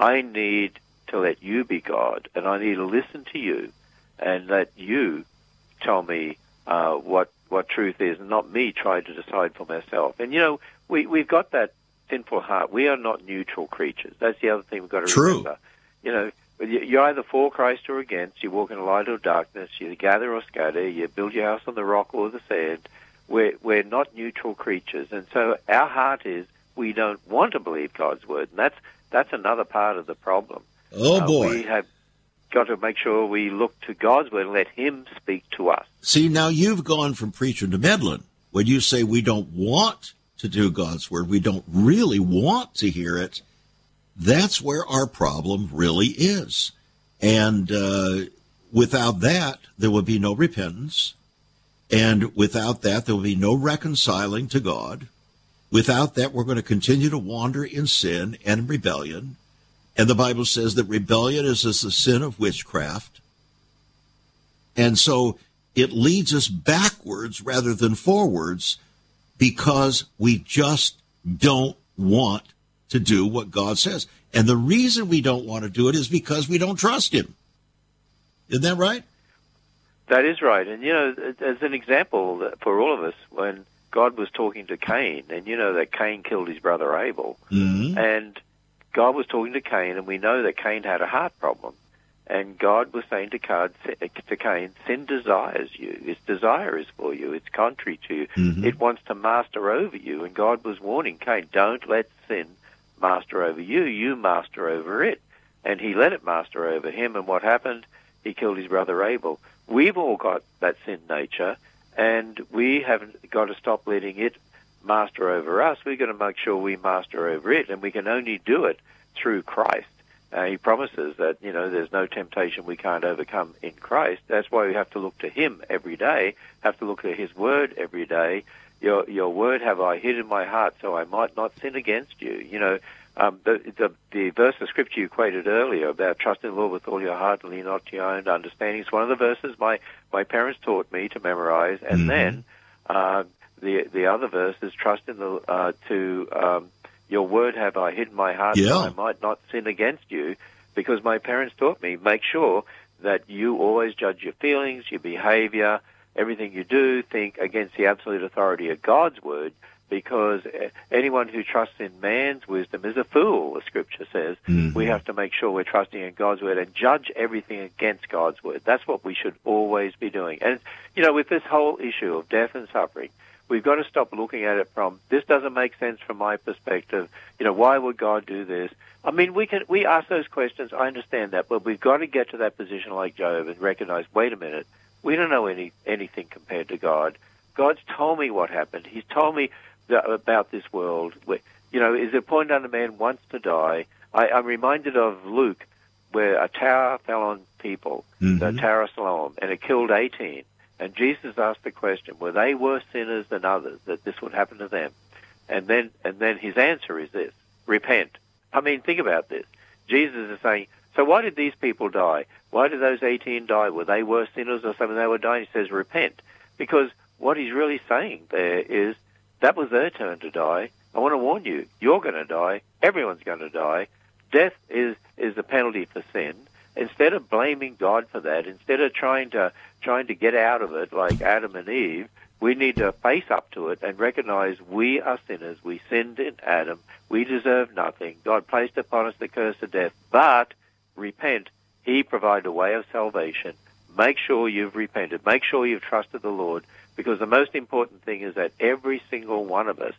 I 0.00 0.22
need 0.22 0.78
to 1.08 1.18
let 1.18 1.42
you 1.42 1.64
be 1.64 1.80
God, 1.80 2.28
and 2.34 2.46
I 2.46 2.58
need 2.58 2.76
to 2.76 2.84
listen 2.84 3.24
to 3.32 3.38
you, 3.38 3.72
and 4.18 4.48
let 4.48 4.72
you 4.76 5.24
tell 5.80 6.02
me 6.02 6.38
uh, 6.66 6.94
what 6.94 7.30
what 7.48 7.68
truth 7.68 8.00
is, 8.00 8.20
and 8.20 8.28
not 8.28 8.50
me 8.50 8.72
try 8.72 9.00
to 9.00 9.14
decide 9.14 9.54
for 9.54 9.64
myself. 9.66 10.20
And 10.20 10.32
you 10.32 10.40
know, 10.40 10.60
we 10.88 11.06
we've 11.06 11.28
got 11.28 11.52
that 11.52 11.72
sinful 12.10 12.40
heart. 12.40 12.72
We 12.72 12.88
are 12.88 12.96
not 12.96 13.24
neutral 13.24 13.66
creatures. 13.66 14.14
That's 14.18 14.40
the 14.40 14.50
other 14.50 14.62
thing 14.62 14.82
we've 14.82 14.90
got 14.90 15.00
to 15.00 15.06
True. 15.06 15.28
remember. 15.28 15.58
You 16.02 16.12
know, 16.12 16.30
you're 16.60 17.02
either 17.02 17.22
for 17.22 17.50
Christ 17.50 17.88
or 17.88 17.98
against. 17.98 18.42
You 18.42 18.50
walk 18.50 18.70
in 18.70 18.84
light 18.84 19.08
or 19.08 19.18
darkness. 19.18 19.70
You 19.78 19.94
gather 19.94 20.34
or 20.34 20.42
scatter. 20.42 20.86
You 20.88 21.08
build 21.08 21.32
your 21.32 21.44
house 21.44 21.62
on 21.66 21.74
the 21.74 21.84
rock 21.84 22.14
or 22.14 22.30
the 22.30 22.40
sand. 22.48 22.88
We're 23.28 23.54
we're 23.62 23.82
not 23.82 24.14
neutral 24.16 24.54
creatures, 24.54 25.08
and 25.10 25.26
so 25.32 25.58
our 25.68 25.88
heart 25.88 26.24
is 26.24 26.46
we 26.76 26.92
don't 26.92 27.20
want 27.28 27.52
to 27.52 27.60
believe 27.60 27.92
God's 27.92 28.26
word, 28.26 28.48
and 28.50 28.58
that's 28.58 28.76
that's 29.10 29.32
another 29.32 29.64
part 29.64 29.98
of 29.98 30.06
the 30.06 30.14
problem. 30.14 30.62
Oh 30.92 31.26
boy, 31.26 31.46
uh, 31.46 31.50
we 31.50 31.62
have 31.64 31.86
got 32.50 32.64
to 32.64 32.76
make 32.76 32.96
sure 32.96 33.26
we 33.26 33.50
look 33.50 33.78
to 33.82 33.94
God's 33.94 34.30
word 34.30 34.46
and 34.46 34.52
let 34.52 34.68
Him 34.68 35.06
speak 35.16 35.44
to 35.56 35.70
us. 35.70 35.86
See, 36.02 36.28
now 36.28 36.48
you've 36.48 36.84
gone 36.84 37.14
from 37.14 37.32
preacher 37.32 37.66
to 37.66 37.78
meddling. 37.78 38.24
When 38.50 38.66
you 38.66 38.80
say 38.80 39.02
we 39.02 39.20
don't 39.20 39.50
want 39.52 40.14
to 40.38 40.48
do 40.48 40.70
God's 40.70 41.10
word, 41.10 41.28
we 41.28 41.40
don't 41.40 41.64
really 41.68 42.18
want 42.18 42.74
to 42.76 42.88
hear 42.88 43.18
it. 43.18 43.42
That's 44.16 44.62
where 44.62 44.86
our 44.86 45.06
problem 45.06 45.68
really 45.72 46.06
is. 46.06 46.72
And 47.20 47.70
uh, 47.70 48.26
without 48.72 49.20
that, 49.20 49.58
there 49.78 49.90
will 49.90 50.02
be 50.02 50.18
no 50.18 50.34
repentance. 50.34 51.14
And 51.90 52.34
without 52.36 52.82
that, 52.82 53.06
there 53.06 53.14
will 53.14 53.22
be 53.22 53.36
no 53.36 53.54
reconciling 53.54 54.48
to 54.48 54.60
God. 54.60 55.08
Without 55.70 56.14
that, 56.14 56.32
we're 56.32 56.44
going 56.44 56.56
to 56.56 56.62
continue 56.62 57.10
to 57.10 57.18
wander 57.18 57.64
in 57.64 57.86
sin 57.86 58.38
and 58.44 58.68
rebellion. 58.68 59.36
And 59.98 60.08
the 60.08 60.14
Bible 60.14 60.44
says 60.44 60.76
that 60.76 60.84
rebellion 60.84 61.44
is 61.44 61.66
as 61.66 61.82
the 61.82 61.90
sin 61.90 62.22
of 62.22 62.38
witchcraft. 62.38 63.20
And 64.76 64.96
so 64.96 65.38
it 65.74 65.90
leads 65.90 66.32
us 66.32 66.46
backwards 66.46 67.42
rather 67.42 67.74
than 67.74 67.96
forwards 67.96 68.78
because 69.36 70.04
we 70.16 70.38
just 70.38 70.96
don't 71.36 71.76
want 71.96 72.44
to 72.90 73.00
do 73.00 73.26
what 73.26 73.50
God 73.50 73.76
says. 73.76 74.06
And 74.32 74.46
the 74.46 74.56
reason 74.56 75.08
we 75.08 75.20
don't 75.20 75.46
want 75.46 75.64
to 75.64 75.70
do 75.70 75.88
it 75.88 75.96
is 75.96 76.08
because 76.08 76.48
we 76.48 76.58
don't 76.58 76.76
trust 76.76 77.12
Him. 77.12 77.34
Isn't 78.48 78.62
that 78.62 78.76
right? 78.76 79.02
That 80.06 80.24
is 80.24 80.40
right. 80.40 80.66
And, 80.66 80.82
you 80.82 80.92
know, 80.92 81.14
as 81.40 81.60
an 81.60 81.74
example 81.74 82.50
for 82.60 82.80
all 82.80 82.94
of 82.94 83.02
us, 83.02 83.14
when 83.30 83.66
God 83.90 84.16
was 84.16 84.30
talking 84.30 84.66
to 84.66 84.76
Cain, 84.76 85.24
and 85.28 85.46
you 85.46 85.56
know 85.56 85.74
that 85.74 85.92
Cain 85.92 86.22
killed 86.22 86.48
his 86.48 86.58
brother 86.58 86.96
Abel, 86.96 87.38
mm-hmm. 87.50 87.98
and 87.98 88.38
God 88.98 89.14
was 89.14 89.28
talking 89.28 89.52
to 89.52 89.60
Cain, 89.60 89.96
and 89.96 90.08
we 90.08 90.18
know 90.18 90.42
that 90.42 90.56
Cain 90.56 90.82
had 90.82 91.00
a 91.00 91.06
heart 91.06 91.32
problem. 91.38 91.72
And 92.26 92.58
God 92.58 92.92
was 92.92 93.04
saying 93.08 93.30
to, 93.30 93.38
to 93.38 94.36
Cain, 94.36 94.70
sin 94.88 95.06
desires 95.06 95.70
you. 95.72 96.00
Its 96.04 96.20
desire 96.26 96.76
is 96.76 96.88
for 96.96 97.14
you. 97.14 97.32
It's 97.32 97.48
contrary 97.48 98.00
to 98.08 98.14
you. 98.14 98.26
Mm-hmm. 98.36 98.64
It 98.64 98.80
wants 98.80 99.02
to 99.06 99.14
master 99.14 99.70
over 99.70 99.96
you. 99.96 100.24
And 100.24 100.34
God 100.34 100.64
was 100.64 100.80
warning 100.80 101.16
Cain, 101.16 101.46
don't 101.52 101.88
let 101.88 102.10
sin 102.26 102.48
master 103.00 103.44
over 103.44 103.60
you. 103.60 103.84
You 103.84 104.16
master 104.16 104.68
over 104.68 105.04
it. 105.04 105.20
And 105.64 105.80
he 105.80 105.94
let 105.94 106.12
it 106.12 106.24
master 106.24 106.66
over 106.66 106.90
him. 106.90 107.14
And 107.14 107.28
what 107.28 107.44
happened? 107.44 107.86
He 108.24 108.34
killed 108.34 108.58
his 108.58 108.66
brother 108.66 109.04
Abel. 109.04 109.38
We've 109.68 109.96
all 109.96 110.16
got 110.16 110.42
that 110.58 110.74
sin 110.84 110.98
nature, 111.08 111.56
and 111.96 112.36
we 112.50 112.80
haven't 112.80 113.30
got 113.30 113.44
to 113.44 113.54
stop 113.54 113.86
letting 113.86 114.18
it 114.18 114.34
master 114.88 115.30
over 115.30 115.62
us. 115.62 115.78
We're 115.84 115.96
going 115.96 116.16
to 116.16 116.24
make 116.26 116.38
sure 116.38 116.56
we 116.56 116.76
master 116.76 117.28
over 117.28 117.52
it, 117.52 117.68
and 117.68 117.80
we 117.80 117.92
can 117.92 118.08
only 118.08 118.40
do 118.44 118.64
it 118.64 118.80
through 119.14 119.42
Christ. 119.42 119.86
Uh, 120.32 120.44
he 120.44 120.56
promises 120.56 121.16
that 121.16 121.38
you 121.42 121.52
know 121.52 121.70
there's 121.70 121.92
no 121.92 122.06
temptation 122.06 122.66
we 122.66 122.76
can't 122.76 123.04
overcome 123.04 123.54
in 123.62 123.72
Christ. 123.72 124.20
That's 124.26 124.50
why 124.50 124.66
we 124.66 124.74
have 124.74 124.90
to 124.90 124.98
look 124.98 125.16
to 125.18 125.28
Him 125.28 125.62
every 125.70 125.96
day. 125.96 126.34
Have 126.60 126.78
to 126.80 126.84
look 126.84 127.02
to 127.02 127.12
His 127.14 127.34
Word 127.34 127.74
every 127.78 128.04
day. 128.04 128.44
Your 128.80 129.08
Your 129.08 129.30
Word 129.30 129.62
have 129.62 129.80
I 129.80 129.98
hid 129.98 130.18
in 130.18 130.26
my 130.26 130.44
heart, 130.44 130.74
so 130.82 130.96
I 130.96 131.04
might 131.04 131.34
not 131.36 131.58
sin 131.60 131.76
against 131.76 132.20
you. 132.20 132.34
You 132.34 132.58
know, 132.58 132.78
um, 133.16 133.40
the, 133.44 133.72
the 133.76 133.94
the 134.10 134.30
verse 134.30 134.54
of 134.60 134.68
Scripture 134.68 135.00
you 135.00 135.08
quoted 135.08 135.46
earlier 135.46 135.88
about 135.88 136.18
trusting 136.18 136.50
the 136.50 136.54
Lord 136.54 136.72
with 136.72 136.88
all 136.88 137.00
your 137.00 137.16
heart 137.16 137.42
and 137.42 137.50
lean 137.50 137.64
not 137.64 137.86
to 137.86 137.96
your 137.96 138.04
own 138.04 138.28
understanding. 138.28 138.82
It's 138.82 138.92
one 138.92 139.02
of 139.02 139.08
the 139.08 139.16
verses 139.16 139.58
my 139.58 139.80
my 140.12 140.24
parents 140.24 140.60
taught 140.62 140.92
me 140.92 141.08
to 141.08 141.20
memorize, 141.20 141.80
and 141.82 142.00
mm-hmm. 142.00 142.08
then. 142.08 142.44
Uh, 142.86 143.24
the 143.60 143.88
the 143.92 144.06
other 144.06 144.28
verse 144.28 144.56
is 144.62 144.72
trust 144.72 145.02
in 145.08 145.18
the 145.18 145.40
uh, 145.48 145.72
to 145.88 146.28
um, 146.32 146.68
your 147.08 147.26
word 147.26 147.54
have 147.56 147.76
I 147.76 147.92
hid 147.92 148.08
in 148.08 148.14
my 148.14 148.32
heart 148.32 148.56
yeah. 148.56 148.68
that 148.68 148.76
I 148.76 148.90
might 148.90 149.22
not 149.22 149.40
sin 149.50 149.66
against 149.66 150.10
you, 150.10 150.36
because 150.74 151.02
my 151.02 151.18
parents 151.18 151.54
taught 151.56 151.82
me 151.82 151.96
make 151.96 152.22
sure 152.22 152.64
that 153.02 153.28
you 153.28 153.56
always 153.58 153.94
judge 153.94 154.22
your 154.22 154.32
feelings, 154.34 154.90
your 154.90 155.00
behavior, 155.00 155.80
everything 156.16 156.52
you 156.52 156.64
do, 156.64 157.02
think 157.02 157.38
against 157.38 157.76
the 157.76 157.86
absolute 157.86 158.22
authority 158.22 158.70
of 158.70 158.82
God's 158.82 159.22
word, 159.22 159.52
because 159.88 160.42
anyone 160.90 161.28
who 161.28 161.42
trusts 161.42 161.78
in 161.78 162.00
man's 162.00 162.46
wisdom 162.46 162.84
is 162.84 162.96
a 162.96 163.04
fool, 163.04 163.54
the 163.54 163.62
scripture 163.62 164.04
says. 164.12 164.36
Mm-hmm. 164.46 164.76
We 164.76 164.86
have 164.86 165.04
to 165.06 165.14
make 165.14 165.32
sure 165.32 165.50
we're 165.50 165.64
trusting 165.64 166.00
in 166.00 166.12
God's 166.14 166.42
word 166.42 166.58
and 166.58 166.74
judge 166.74 167.10
everything 167.16 167.60
against 167.60 168.08
God's 168.08 168.42
word. 168.42 168.60
That's 168.64 168.86
what 168.86 169.04
we 169.04 169.14
should 169.14 169.34
always 169.44 169.94
be 169.94 170.10
doing. 170.10 170.40
And, 170.42 170.60
you 170.94 171.02
know, 171.04 171.14
with 171.14 171.28
this 171.28 171.44
whole 171.44 171.78
issue 171.80 172.16
of 172.16 172.28
death 172.28 172.54
and 172.54 172.68
suffering, 172.72 173.08
we've 173.48 173.62
got 173.62 173.76
to 173.76 173.84
stop 173.84 174.12
looking 174.12 174.44
at 174.44 174.58
it 174.58 174.68
from 174.68 175.00
this 175.08 175.24
doesn't 175.24 175.54
make 175.54 175.76
sense 175.78 176.00
from 176.00 176.18
my 176.18 176.36
perspective. 176.36 177.08
You 177.38 177.44
know, 177.44 177.52
why 177.52 177.76
would 177.76 177.96
God 177.96 178.26
do 178.26 178.44
this? 178.44 178.70
I 179.04 179.10
mean, 179.10 179.34
we 179.34 179.46
can 179.46 179.62
we 179.68 179.86
ask 179.86 180.08
those 180.08 180.26
questions. 180.28 180.72
I 180.72 180.86
understand 180.86 181.32
that, 181.32 181.48
but 181.48 181.64
we've 181.64 181.80
got 181.80 181.98
to 181.98 182.06
get 182.06 182.30
to 182.30 182.38
that 182.38 182.56
position 182.56 182.92
like 182.92 183.16
Job 183.16 183.48
and 183.48 183.58
recognize. 183.60 184.04
Wait 184.12 184.32
a 184.32 184.36
minute, 184.36 184.66
we 185.02 185.16
don't 185.16 185.30
know 185.30 185.46
any 185.46 185.72
anything 185.86 186.26
compared 186.28 186.68
to 186.68 186.76
God. 186.76 187.16
God's 187.54 187.80
told 187.96 188.18
me 188.18 188.30
what 188.30 188.50
happened. 188.50 188.86
He's 188.86 189.04
told 189.04 189.34
me 189.34 189.50
about 189.88 190.50
this 190.50 190.70
world. 190.72 191.14
You 191.26 191.80
know, 191.80 191.94
is 191.94 192.14
it 192.14 192.16
a 192.16 192.22
point 192.22 192.50
under 192.50 192.68
man 192.68 192.98
wants 192.98 193.22
to 193.30 193.38
die? 193.38 193.86
I, 194.12 194.28
I'm 194.28 194.46
reminded 194.46 194.96
of 194.96 195.26
Luke, 195.26 195.66
where 196.12 196.42
a 196.42 196.48
tower 196.48 196.98
fell 196.98 197.22
on 197.22 197.40
people, 197.58 198.04
mm-hmm. 198.20 198.38
the 198.38 198.52
Tower 198.60 198.82
of 198.82 198.90
Siloam, 198.94 199.34
and 199.38 199.50
it 199.50 199.60
killed 199.60 199.90
18. 199.90 200.44
And 200.78 200.94
Jesus 200.94 201.38
asked 201.38 201.64
the 201.64 201.70
question, 201.70 202.18
were 202.18 202.32
they 202.32 202.54
worse 202.54 202.84
sinners 202.92 203.26
than 203.28 203.44
others 203.44 203.80
that 203.86 204.04
this 204.04 204.20
would 204.22 204.32
happen 204.32 204.58
to 204.58 204.68
them? 204.68 204.92
And 205.48 205.66
then, 205.66 205.90
and 206.04 206.18
then 206.18 206.38
his 206.38 206.56
answer 206.56 206.98
is 206.98 207.10
this, 207.10 207.32
repent. 207.66 208.16
I 208.52 208.60
mean, 208.60 208.80
think 208.80 209.00
about 209.00 209.28
this. 209.28 209.46
Jesus 209.88 210.30
is 210.30 210.40
saying, 210.40 210.66
so 210.94 211.04
why 211.04 211.22
did 211.22 211.36
these 211.36 211.54
people 211.60 211.88
die? 211.88 212.26
Why 212.50 212.68
did 212.68 212.80
those 212.80 213.02
18 213.02 213.46
die? 213.46 213.70
Were 213.70 213.84
they 213.84 214.02
worse 214.02 214.28
sinners 214.34 214.64
or 214.64 214.74
something? 214.74 214.96
They 214.96 215.06
were 215.06 215.18
dying. 215.18 215.46
He 215.46 215.58
says, 215.58 215.70
repent. 215.70 216.20
Because 216.56 216.90
what 217.18 217.36
he's 217.36 217.52
really 217.52 217.80
saying 217.88 218.24
there 218.30 218.60
is, 218.60 218.94
that 219.40 219.56
was 219.56 219.70
their 219.70 219.90
turn 219.90 220.18
to 220.20 220.30
die. 220.30 220.70
I 220.94 221.00
want 221.00 221.12
to 221.12 221.18
warn 221.18 221.44
you, 221.44 221.66
you're 221.80 222.00
going 222.00 222.14
to 222.14 222.24
die. 222.24 222.62
Everyone's 222.82 223.22
going 223.22 223.38
to 223.40 223.50
die. 223.50 223.88
Death 224.32 224.54
is, 224.68 224.96
is 225.16 225.34
the 225.34 225.42
penalty 225.42 225.84
for 225.84 226.02
sin 226.12 226.34
instead 226.78 227.12
of 227.12 227.28
blaming 227.28 227.76
God 227.76 228.06
for 228.08 228.20
that, 228.20 228.46
instead 228.46 228.80
of 228.80 228.94
trying 228.94 229.30
to 229.30 229.52
trying 229.82 230.06
to 230.06 230.14
get 230.14 230.34
out 230.34 230.62
of 230.62 230.72
it 230.72 230.92
like 230.92 231.20
Adam 231.20 231.54
and 231.56 231.68
Eve, 231.68 232.08
we 232.40 232.54
need 232.54 232.76
to 232.76 232.92
face 232.92 233.30
up 233.30 233.50
to 233.52 233.68
it 233.68 233.80
and 233.82 233.98
recognize 233.98 234.60
we 234.60 235.00
are 235.00 235.18
sinners. 235.26 235.58
We 235.62 235.80
sinned 235.90 236.18
in 236.20 236.36
Adam. 236.42 236.78
We 237.08 237.24
deserve 237.24 237.74
nothing. 237.74 238.16
God 238.24 238.46
placed 238.46 238.78
upon 238.78 239.06
us 239.06 239.14
the 239.18 239.28
curse 239.28 239.56
of 239.60 239.72
death, 239.72 239.92
but 240.10 240.54
repent. 240.96 241.50
He 241.82 242.02
provided 242.02 242.46
a 242.46 242.52
way 242.52 242.74
of 242.74 242.84
salvation. 242.92 243.54
Make 243.96 244.18
sure 244.18 244.48
you've 244.48 244.76
repented. 244.76 245.26
Make 245.26 245.42
sure 245.42 245.66
you've 245.66 245.82
trusted 245.82 246.22
the 246.22 246.30
Lord, 246.30 246.64
because 246.96 247.18
the 247.18 247.26
most 247.26 247.54
important 247.54 248.02
thing 248.02 248.20
is 248.20 248.34
that 248.34 248.52
every 248.60 249.02
single 249.10 249.44
one 249.44 249.68
of 249.68 249.80
us 249.80 249.94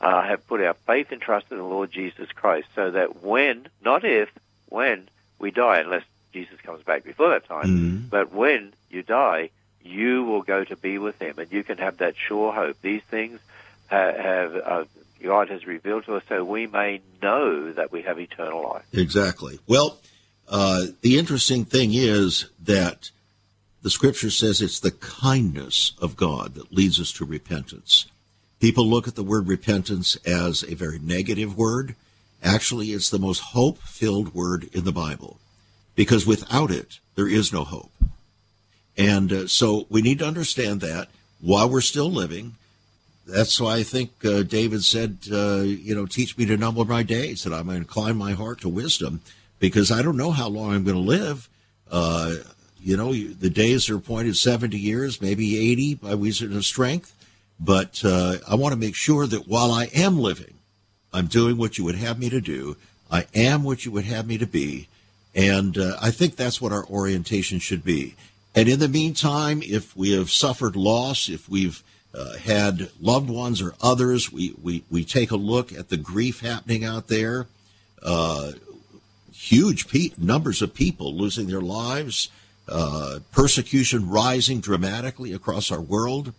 uh, 0.00 0.22
have 0.22 0.46
put 0.46 0.62
our 0.62 0.74
faith 0.74 1.12
and 1.12 1.20
trust 1.20 1.46
in 1.50 1.58
the 1.58 1.64
Lord 1.64 1.90
Jesus 1.92 2.30
Christ, 2.32 2.68
so 2.74 2.90
that 2.90 3.22
when, 3.22 3.68
not 3.84 4.04
if, 4.04 4.30
when 4.68 5.08
we 5.38 5.50
die, 5.50 5.80
unless 5.80 6.04
Jesus 6.32 6.60
comes 6.62 6.82
back 6.82 7.04
before 7.04 7.30
that 7.30 7.46
time, 7.46 7.66
Mhm. 7.66 8.10
but 8.10 8.32
when 8.32 8.72
you 8.90 9.02
die, 9.02 9.50
you 9.84 10.24
will 10.24 10.42
go 10.42 10.64
to 10.64 10.76
be 10.76 10.98
with 10.98 11.20
Him, 11.20 11.38
and 11.38 11.50
you 11.52 11.64
can 11.64 11.78
have 11.78 11.98
that 11.98 12.14
sure 12.16 12.52
hope. 12.52 12.80
These 12.82 13.02
things 13.10 13.40
ha- 13.90 14.14
have 14.16 14.54
uh, 14.56 14.84
God 15.22 15.50
has 15.50 15.66
revealed 15.66 16.04
to 16.06 16.16
us, 16.16 16.24
so 16.28 16.44
we 16.44 16.66
may 16.66 17.00
know 17.22 17.72
that 17.72 17.92
we 17.92 18.02
have 18.02 18.18
eternal 18.18 18.62
life. 18.62 18.84
Exactly. 18.92 19.58
Well, 19.66 19.98
uh, 20.48 20.86
the 21.00 21.18
interesting 21.18 21.64
thing 21.64 21.94
is 21.94 22.46
that 22.64 23.10
the 23.82 23.90
scripture 23.90 24.30
says 24.30 24.60
it's 24.60 24.80
the 24.80 24.90
kindness 24.90 25.92
of 26.00 26.16
God 26.16 26.54
that 26.54 26.72
leads 26.72 27.00
us 27.00 27.12
to 27.14 27.24
repentance. 27.24 28.06
People 28.60 28.86
look 28.86 29.08
at 29.08 29.16
the 29.16 29.24
word 29.24 29.48
repentance 29.48 30.16
as 30.24 30.62
a 30.62 30.74
very 30.74 30.98
negative 30.98 31.56
word. 31.56 31.96
Actually, 32.42 32.92
it's 32.92 33.10
the 33.10 33.18
most 33.18 33.40
hope 33.40 33.78
filled 33.78 34.34
word 34.34 34.68
in 34.72 34.84
the 34.84 34.92
Bible 34.92 35.38
because 35.94 36.26
without 36.26 36.70
it, 36.70 36.98
there 37.14 37.28
is 37.28 37.52
no 37.52 37.64
hope. 37.64 37.90
And 38.96 39.32
uh, 39.32 39.46
so 39.46 39.86
we 39.88 40.02
need 40.02 40.18
to 40.18 40.26
understand 40.26 40.80
that 40.80 41.08
while 41.40 41.68
we're 41.68 41.80
still 41.80 42.10
living. 42.10 42.54
That's 43.26 43.60
why 43.60 43.76
I 43.76 43.82
think 43.82 44.10
uh, 44.24 44.42
David 44.42 44.84
said, 44.84 45.18
uh, 45.30 45.60
you 45.60 45.94
know, 45.94 46.06
teach 46.06 46.36
me 46.36 46.44
to 46.46 46.56
number 46.56 46.84
my 46.84 47.02
days, 47.02 47.44
that 47.44 47.52
I 47.52 47.62
may 47.62 47.76
incline 47.76 48.16
my 48.16 48.32
heart 48.32 48.60
to 48.62 48.68
wisdom, 48.68 49.20
because 49.58 49.92
I 49.92 50.02
don't 50.02 50.16
know 50.16 50.32
how 50.32 50.48
long 50.48 50.72
I'm 50.72 50.84
going 50.84 50.96
to 50.96 51.02
live. 51.02 51.48
Uh, 51.90 52.34
you 52.80 52.96
know, 52.96 53.12
the 53.12 53.50
days 53.50 53.88
are 53.88 53.96
appointed 53.96 54.36
70 54.36 54.76
years, 54.76 55.20
maybe 55.20 55.56
80 55.72 55.94
by 55.96 56.12
reason 56.12 56.56
of 56.56 56.64
strength. 56.64 57.14
But 57.60 58.02
uh, 58.04 58.38
I 58.48 58.56
want 58.56 58.72
to 58.72 58.78
make 58.78 58.96
sure 58.96 59.26
that 59.26 59.46
while 59.46 59.70
I 59.70 59.84
am 59.94 60.18
living, 60.18 60.54
I'm 61.12 61.26
doing 61.26 61.56
what 61.56 61.78
you 61.78 61.84
would 61.84 61.94
have 61.94 62.18
me 62.18 62.28
to 62.30 62.40
do. 62.40 62.76
I 63.10 63.26
am 63.34 63.62
what 63.62 63.84
you 63.84 63.92
would 63.92 64.06
have 64.06 64.26
me 64.26 64.36
to 64.38 64.46
be. 64.46 64.88
And 65.34 65.78
uh, 65.78 65.96
I 66.00 66.10
think 66.10 66.36
that's 66.36 66.60
what 66.60 66.72
our 66.72 66.84
orientation 66.86 67.58
should 67.58 67.84
be. 67.84 68.16
And 68.54 68.68
in 68.68 68.80
the 68.80 68.88
meantime, 68.88 69.62
if 69.62 69.96
we 69.96 70.12
have 70.12 70.30
suffered 70.30 70.76
loss, 70.76 71.28
if 71.28 71.48
we've 71.48 71.82
uh, 72.14 72.36
had 72.36 72.90
loved 73.00 73.30
ones 73.30 73.62
or 73.62 73.74
others, 73.80 74.30
we, 74.30 74.54
we, 74.62 74.84
we 74.90 75.04
take 75.04 75.30
a 75.30 75.36
look 75.36 75.72
at 75.72 75.88
the 75.88 75.96
grief 75.96 76.40
happening 76.40 76.84
out 76.84 77.08
there. 77.08 77.46
Uh, 78.02 78.52
huge 79.32 79.88
pe- 79.88 80.10
numbers 80.18 80.60
of 80.60 80.74
people 80.74 81.14
losing 81.14 81.46
their 81.46 81.62
lives, 81.62 82.30
uh, 82.68 83.20
persecution 83.32 84.10
rising 84.10 84.60
dramatically 84.60 85.32
across 85.32 85.70
our 85.70 85.80
world. 85.80 86.34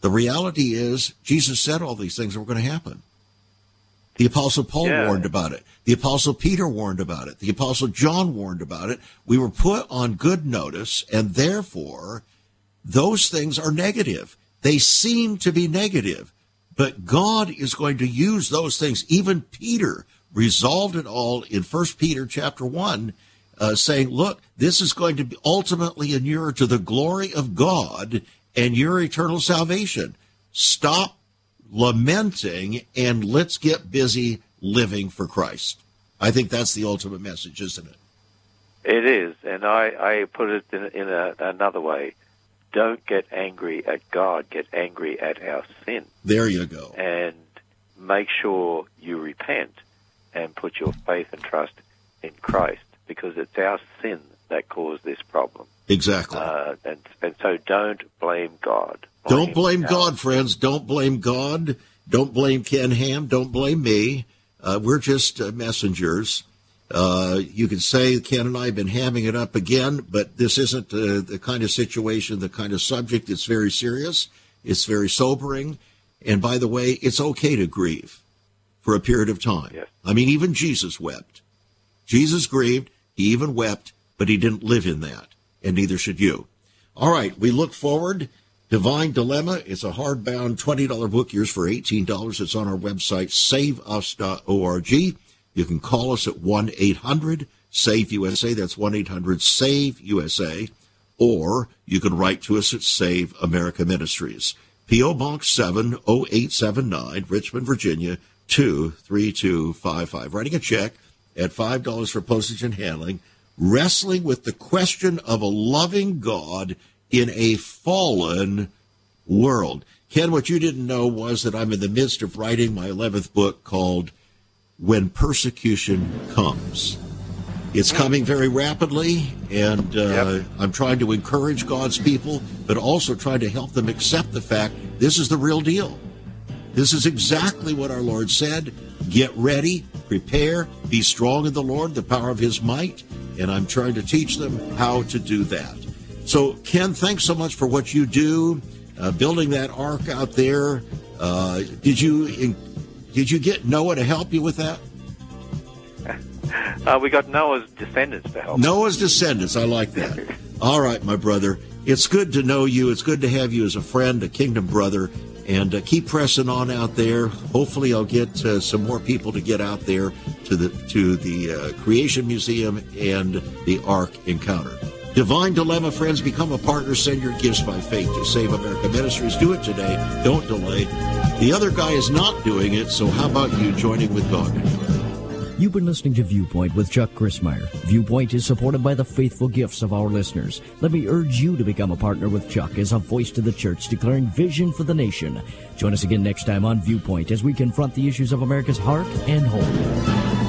The 0.00 0.10
reality 0.10 0.72
is, 0.72 1.12
Jesus 1.22 1.60
said 1.60 1.82
all 1.82 1.94
these 1.94 2.16
things 2.16 2.38
were 2.38 2.44
going 2.44 2.62
to 2.62 2.70
happen. 2.70 3.02
The 4.20 4.26
Apostle 4.26 4.64
Paul 4.64 4.88
Yeah. 4.88 5.06
warned 5.06 5.24
about 5.24 5.52
it. 5.52 5.64
The 5.86 5.94
Apostle 5.94 6.34
Peter 6.34 6.68
warned 6.68 7.00
about 7.00 7.26
it. 7.28 7.38
The 7.38 7.48
Apostle 7.48 7.88
John 7.88 8.34
warned 8.34 8.60
about 8.60 8.90
it. 8.90 9.00
We 9.24 9.38
were 9.38 9.48
put 9.48 9.86
on 9.88 10.12
good 10.12 10.44
notice, 10.44 11.06
and 11.10 11.32
therefore, 11.32 12.22
those 12.84 13.30
things 13.30 13.58
are 13.58 13.72
negative. 13.72 14.36
They 14.60 14.76
seem 14.76 15.38
to 15.38 15.50
be 15.52 15.66
negative, 15.68 16.34
but 16.76 17.06
God 17.06 17.48
is 17.48 17.72
going 17.72 17.96
to 17.96 18.06
use 18.06 18.50
those 18.50 18.76
things. 18.76 19.06
Even 19.08 19.40
Peter 19.40 20.04
resolved 20.34 20.96
it 20.96 21.06
all 21.06 21.44
in 21.44 21.62
First 21.62 21.96
Peter 21.96 22.26
chapter 22.26 22.66
one, 22.66 23.14
uh, 23.56 23.74
saying, 23.74 24.10
"Look, 24.10 24.42
this 24.54 24.82
is 24.82 24.92
going 24.92 25.16
to 25.16 25.24
be 25.24 25.38
ultimately 25.46 26.12
inure 26.12 26.52
to 26.52 26.66
the 26.66 26.78
glory 26.78 27.32
of 27.32 27.54
God 27.54 28.20
and 28.54 28.76
your 28.76 29.00
eternal 29.00 29.40
salvation. 29.40 30.14
Stop 30.52 31.16
lamenting 31.70 32.82
and 32.96 33.24
let's 33.24 33.58
get 33.58 33.90
busy 33.90 34.42
living 34.60 35.08
for 35.08 35.26
Christ." 35.26 35.80
I 36.20 36.30
think 36.30 36.50
that's 36.50 36.74
the 36.74 36.84
ultimate 36.84 37.20
message, 37.20 37.60
isn't 37.62 37.86
it? 37.86 37.96
It 38.84 39.04
is, 39.06 39.34
and 39.44 39.64
I, 39.64 39.88
I 39.98 40.24
put 40.24 40.50
it 40.50 40.64
in, 40.72 40.86
in 40.88 41.08
a, 41.08 41.34
another 41.38 41.80
way. 41.80 42.14
Don't 42.72 43.04
get 43.06 43.26
angry 43.32 43.86
at 43.86 44.08
God, 44.10 44.48
get 44.48 44.66
angry 44.72 45.18
at 45.20 45.42
our 45.42 45.64
sin, 45.84 46.04
There 46.24 46.48
you 46.48 46.66
go. 46.66 46.94
and 46.96 47.34
make 47.98 48.28
sure 48.30 48.84
you 49.00 49.18
repent 49.18 49.74
and 50.34 50.54
put 50.54 50.78
your 50.78 50.92
faith 51.06 51.32
and 51.32 51.42
trust 51.42 51.72
in 52.22 52.30
Christ, 52.40 52.82
because 53.06 53.36
it's 53.36 53.58
our 53.58 53.80
sin 54.00 54.20
that 54.48 54.68
caused 54.68 55.04
this 55.04 55.20
problem. 55.22 55.66
Exactly. 55.88 56.38
Uh, 56.38 56.76
and, 56.84 56.98
and 57.22 57.34
so 57.42 57.56
don't 57.66 58.02
blame 58.20 58.52
God. 58.62 59.06
Don't 59.28 59.54
blame 59.54 59.82
God, 59.82 60.18
friends. 60.18 60.56
Don't 60.56 60.86
blame 60.86 61.20
God. 61.20 61.76
Don't 62.08 62.32
blame 62.32 62.64
Ken 62.64 62.90
Ham. 62.90 63.26
Don't 63.26 63.52
blame 63.52 63.82
me. 63.82 64.24
Uh, 64.62 64.80
we're 64.82 64.98
just 64.98 65.40
uh, 65.40 65.52
messengers. 65.52 66.42
Uh, 66.90 67.40
you 67.52 67.68
can 67.68 67.78
say 67.78 68.18
Ken 68.20 68.46
and 68.46 68.56
I 68.56 68.66
have 68.66 68.74
been 68.74 68.88
hamming 68.88 69.28
it 69.28 69.36
up 69.36 69.54
again, 69.54 70.04
but 70.10 70.36
this 70.36 70.58
isn't 70.58 70.92
uh, 70.92 71.20
the 71.20 71.38
kind 71.40 71.62
of 71.62 71.70
situation, 71.70 72.40
the 72.40 72.48
kind 72.48 72.72
of 72.72 72.82
subject. 72.82 73.30
It's 73.30 73.44
very 73.44 73.70
serious. 73.70 74.28
It's 74.64 74.86
very 74.86 75.08
sobering. 75.08 75.78
And 76.24 76.42
by 76.42 76.58
the 76.58 76.68
way, 76.68 76.92
it's 77.02 77.20
okay 77.20 77.56
to 77.56 77.66
grieve 77.66 78.20
for 78.80 78.94
a 78.94 79.00
period 79.00 79.28
of 79.28 79.42
time. 79.42 79.70
Yes. 79.72 79.86
I 80.04 80.12
mean, 80.12 80.28
even 80.28 80.52
Jesus 80.52 80.98
wept. 80.98 81.42
Jesus 82.06 82.46
grieved. 82.46 82.90
He 83.14 83.24
even 83.24 83.54
wept, 83.54 83.92
but 84.18 84.28
he 84.28 84.36
didn't 84.36 84.64
live 84.64 84.86
in 84.86 85.00
that. 85.00 85.28
And 85.62 85.76
neither 85.76 85.96
should 85.96 86.18
you. 86.18 86.48
All 86.96 87.12
right, 87.12 87.38
we 87.38 87.50
look 87.50 87.72
forward. 87.72 88.28
Divine 88.70 89.10
Dilemma 89.10 89.62
is 89.66 89.82
a 89.82 89.90
hardbound 89.90 90.62
$20 90.62 91.10
book, 91.10 91.32
yours 91.32 91.50
for 91.50 91.66
$18. 91.68 92.40
It's 92.40 92.54
on 92.54 92.68
our 92.68 92.76
website, 92.76 93.32
saveus.org. 93.32 94.90
You 94.90 95.64
can 95.64 95.80
call 95.80 96.12
us 96.12 96.28
at 96.28 96.38
1 96.38 96.70
800 96.78 97.48
SAVE 97.72 98.12
USA. 98.12 98.54
That's 98.54 98.78
1 98.78 98.94
800 98.94 99.42
SAVE 99.42 100.00
USA. 100.00 100.68
Or 101.18 101.68
you 101.84 101.98
can 101.98 102.16
write 102.16 102.42
to 102.42 102.58
us 102.58 102.72
at 102.72 102.82
Save 102.82 103.34
America 103.42 103.84
Ministries. 103.84 104.54
P.O. 104.86 105.14
Box 105.14 105.48
70879, 105.50 107.24
Richmond, 107.28 107.66
Virginia 107.66 108.18
23255. 108.46 110.32
Writing 110.32 110.54
a 110.54 110.60
check 110.60 110.92
at 111.36 111.50
$5 111.50 112.12
for 112.12 112.20
postage 112.20 112.62
and 112.62 112.74
handling. 112.74 113.18
Wrestling 113.58 114.22
with 114.22 114.44
the 114.44 114.52
question 114.52 115.18
of 115.26 115.42
a 115.42 115.46
loving 115.46 116.20
God 116.20 116.76
in 117.10 117.30
a 117.30 117.56
fallen 117.56 118.70
world. 119.26 119.84
Ken, 120.10 120.32
what 120.32 120.48
you 120.48 120.58
didn't 120.58 120.86
know 120.86 121.06
was 121.06 121.42
that 121.44 121.54
I'm 121.54 121.72
in 121.72 121.80
the 121.80 121.88
midst 121.88 122.22
of 122.22 122.36
writing 122.36 122.74
my 122.74 122.88
11th 122.88 123.32
book 123.32 123.62
called 123.64 124.10
When 124.78 125.08
Persecution 125.08 126.10
Comes. 126.32 126.98
It's 127.72 127.92
coming 127.92 128.24
very 128.24 128.48
rapidly, 128.48 129.28
and 129.50 129.96
uh, 129.96 130.00
Yep. 130.00 130.44
I'm 130.58 130.72
trying 130.72 130.98
to 130.98 131.12
encourage 131.12 131.66
God's 131.66 131.98
people, 131.98 132.42
but 132.66 132.76
also 132.76 133.14
trying 133.14 133.38
to 133.40 133.48
help 133.48 133.72
them 133.72 133.88
accept 133.88 134.32
the 134.32 134.40
fact 134.40 134.74
this 134.98 135.18
is 135.18 135.28
the 135.28 135.36
real 135.36 135.60
deal. 135.60 135.96
This 136.72 136.92
is 136.92 137.06
exactly 137.06 137.72
what 137.72 137.92
our 137.92 138.00
Lord 138.00 138.28
said. 138.30 138.72
Get 139.08 139.30
ready, 139.36 139.84
prepare, 140.08 140.66
be 140.88 141.02
strong 141.02 141.46
in 141.46 141.52
the 141.52 141.62
Lord, 141.62 141.94
the 141.94 142.02
power 142.02 142.30
of 142.30 142.40
his 142.40 142.60
might, 142.60 143.04
and 143.38 143.50
I'm 143.50 143.66
trying 143.66 143.94
to 143.94 144.02
teach 144.02 144.36
them 144.38 144.58
how 144.76 145.02
to 145.04 145.18
do 145.20 145.44
that. 145.44 145.79
So, 146.30 146.52
Ken, 146.62 146.94
thanks 146.94 147.24
so 147.24 147.34
much 147.34 147.56
for 147.56 147.66
what 147.66 147.92
you 147.92 148.06
do, 148.06 148.62
uh, 149.00 149.10
building 149.10 149.50
that 149.50 149.68
ark 149.70 150.08
out 150.08 150.30
there. 150.30 150.80
Uh, 151.18 151.62
did 151.82 152.00
you 152.00 152.54
did 153.12 153.28
you 153.28 153.40
get 153.40 153.64
Noah 153.64 153.96
to 153.96 154.04
help 154.04 154.32
you 154.32 154.40
with 154.40 154.56
that? 154.58 154.78
Uh, 156.84 156.98
we 157.00 157.10
got 157.10 157.28
Noah's 157.28 157.70
descendants 157.72 158.32
to 158.32 158.40
help. 158.40 158.58
Noah's 158.58 158.96
descendants. 158.96 159.54
I 159.54 159.64
like 159.64 159.92
that. 159.92 160.34
All 160.60 160.80
right, 160.80 161.00
my 161.04 161.14
brother. 161.14 161.60
It's 161.84 162.08
good 162.08 162.32
to 162.32 162.42
know 162.42 162.64
you. 162.64 162.90
It's 162.90 163.02
good 163.02 163.20
to 163.20 163.28
have 163.28 163.52
you 163.52 163.64
as 163.64 163.76
a 163.76 163.80
friend, 163.80 164.20
a 164.22 164.28
kingdom 164.28 164.66
brother, 164.66 165.10
and 165.46 165.72
uh, 165.72 165.80
keep 165.84 166.08
pressing 166.08 166.48
on 166.48 166.70
out 166.70 166.96
there. 166.96 167.28
Hopefully, 167.28 167.94
I'll 167.94 168.04
get 168.04 168.44
uh, 168.44 168.58
some 168.58 168.82
more 168.84 168.98
people 168.98 169.30
to 169.30 169.40
get 169.40 169.60
out 169.60 169.80
there 169.80 170.10
to 170.46 170.56
the 170.56 170.70
to 170.88 171.16
the 171.16 171.52
uh, 171.52 171.82
Creation 171.82 172.26
Museum 172.26 172.78
and 172.98 173.34
the 173.66 173.80
Ark 173.86 174.10
Encounter. 174.26 174.76
Divine 175.14 175.54
Dilemma, 175.54 175.90
friends, 175.90 176.20
become 176.20 176.52
a 176.52 176.58
partner. 176.58 176.94
Send 176.94 177.22
your 177.22 177.36
gifts 177.38 177.62
by 177.62 177.80
faith 177.80 178.06
to 178.06 178.24
Save 178.24 178.52
America 178.52 178.88
Ministries. 178.88 179.36
Do 179.36 179.52
it 179.52 179.62
today. 179.62 179.96
Don't 180.24 180.46
delay. 180.46 180.84
The 181.40 181.52
other 181.52 181.70
guy 181.70 181.90
is 181.90 182.10
not 182.10 182.44
doing 182.44 182.74
it, 182.74 182.90
so 182.90 183.08
how 183.08 183.28
about 183.28 183.52
you 183.60 183.72
joining 183.72 184.14
with 184.14 184.30
God? 184.30 184.54
You've 185.58 185.72
been 185.72 185.84
listening 185.84 186.14
to 186.14 186.22
Viewpoint 186.22 186.74
with 186.74 186.90
Chuck 186.90 187.10
Crismier. 187.14 187.68
Viewpoint 187.86 188.32
is 188.34 188.46
supported 188.46 188.82
by 188.82 188.94
the 188.94 189.04
faithful 189.04 189.48
gifts 189.48 189.82
of 189.82 189.92
our 189.92 190.06
listeners. 190.06 190.62
Let 190.80 190.92
me 190.92 191.06
urge 191.06 191.38
you 191.40 191.56
to 191.56 191.64
become 191.64 191.90
a 191.90 191.96
partner 191.96 192.28
with 192.28 192.48
Chuck 192.48 192.78
as 192.78 192.92
a 192.92 192.98
voice 192.98 193.30
to 193.32 193.42
the 193.42 193.52
church 193.52 193.88
declaring 193.88 194.28
vision 194.28 194.72
for 194.72 194.84
the 194.84 194.94
nation. 194.94 195.42
Join 195.76 195.92
us 195.92 196.04
again 196.04 196.22
next 196.22 196.44
time 196.44 196.64
on 196.64 196.80
Viewpoint 196.80 197.30
as 197.30 197.42
we 197.42 197.52
confront 197.52 197.94
the 197.94 198.08
issues 198.08 198.32
of 198.32 198.42
America's 198.42 198.78
heart 198.78 199.06
and 199.28 199.46
home. 199.46 200.39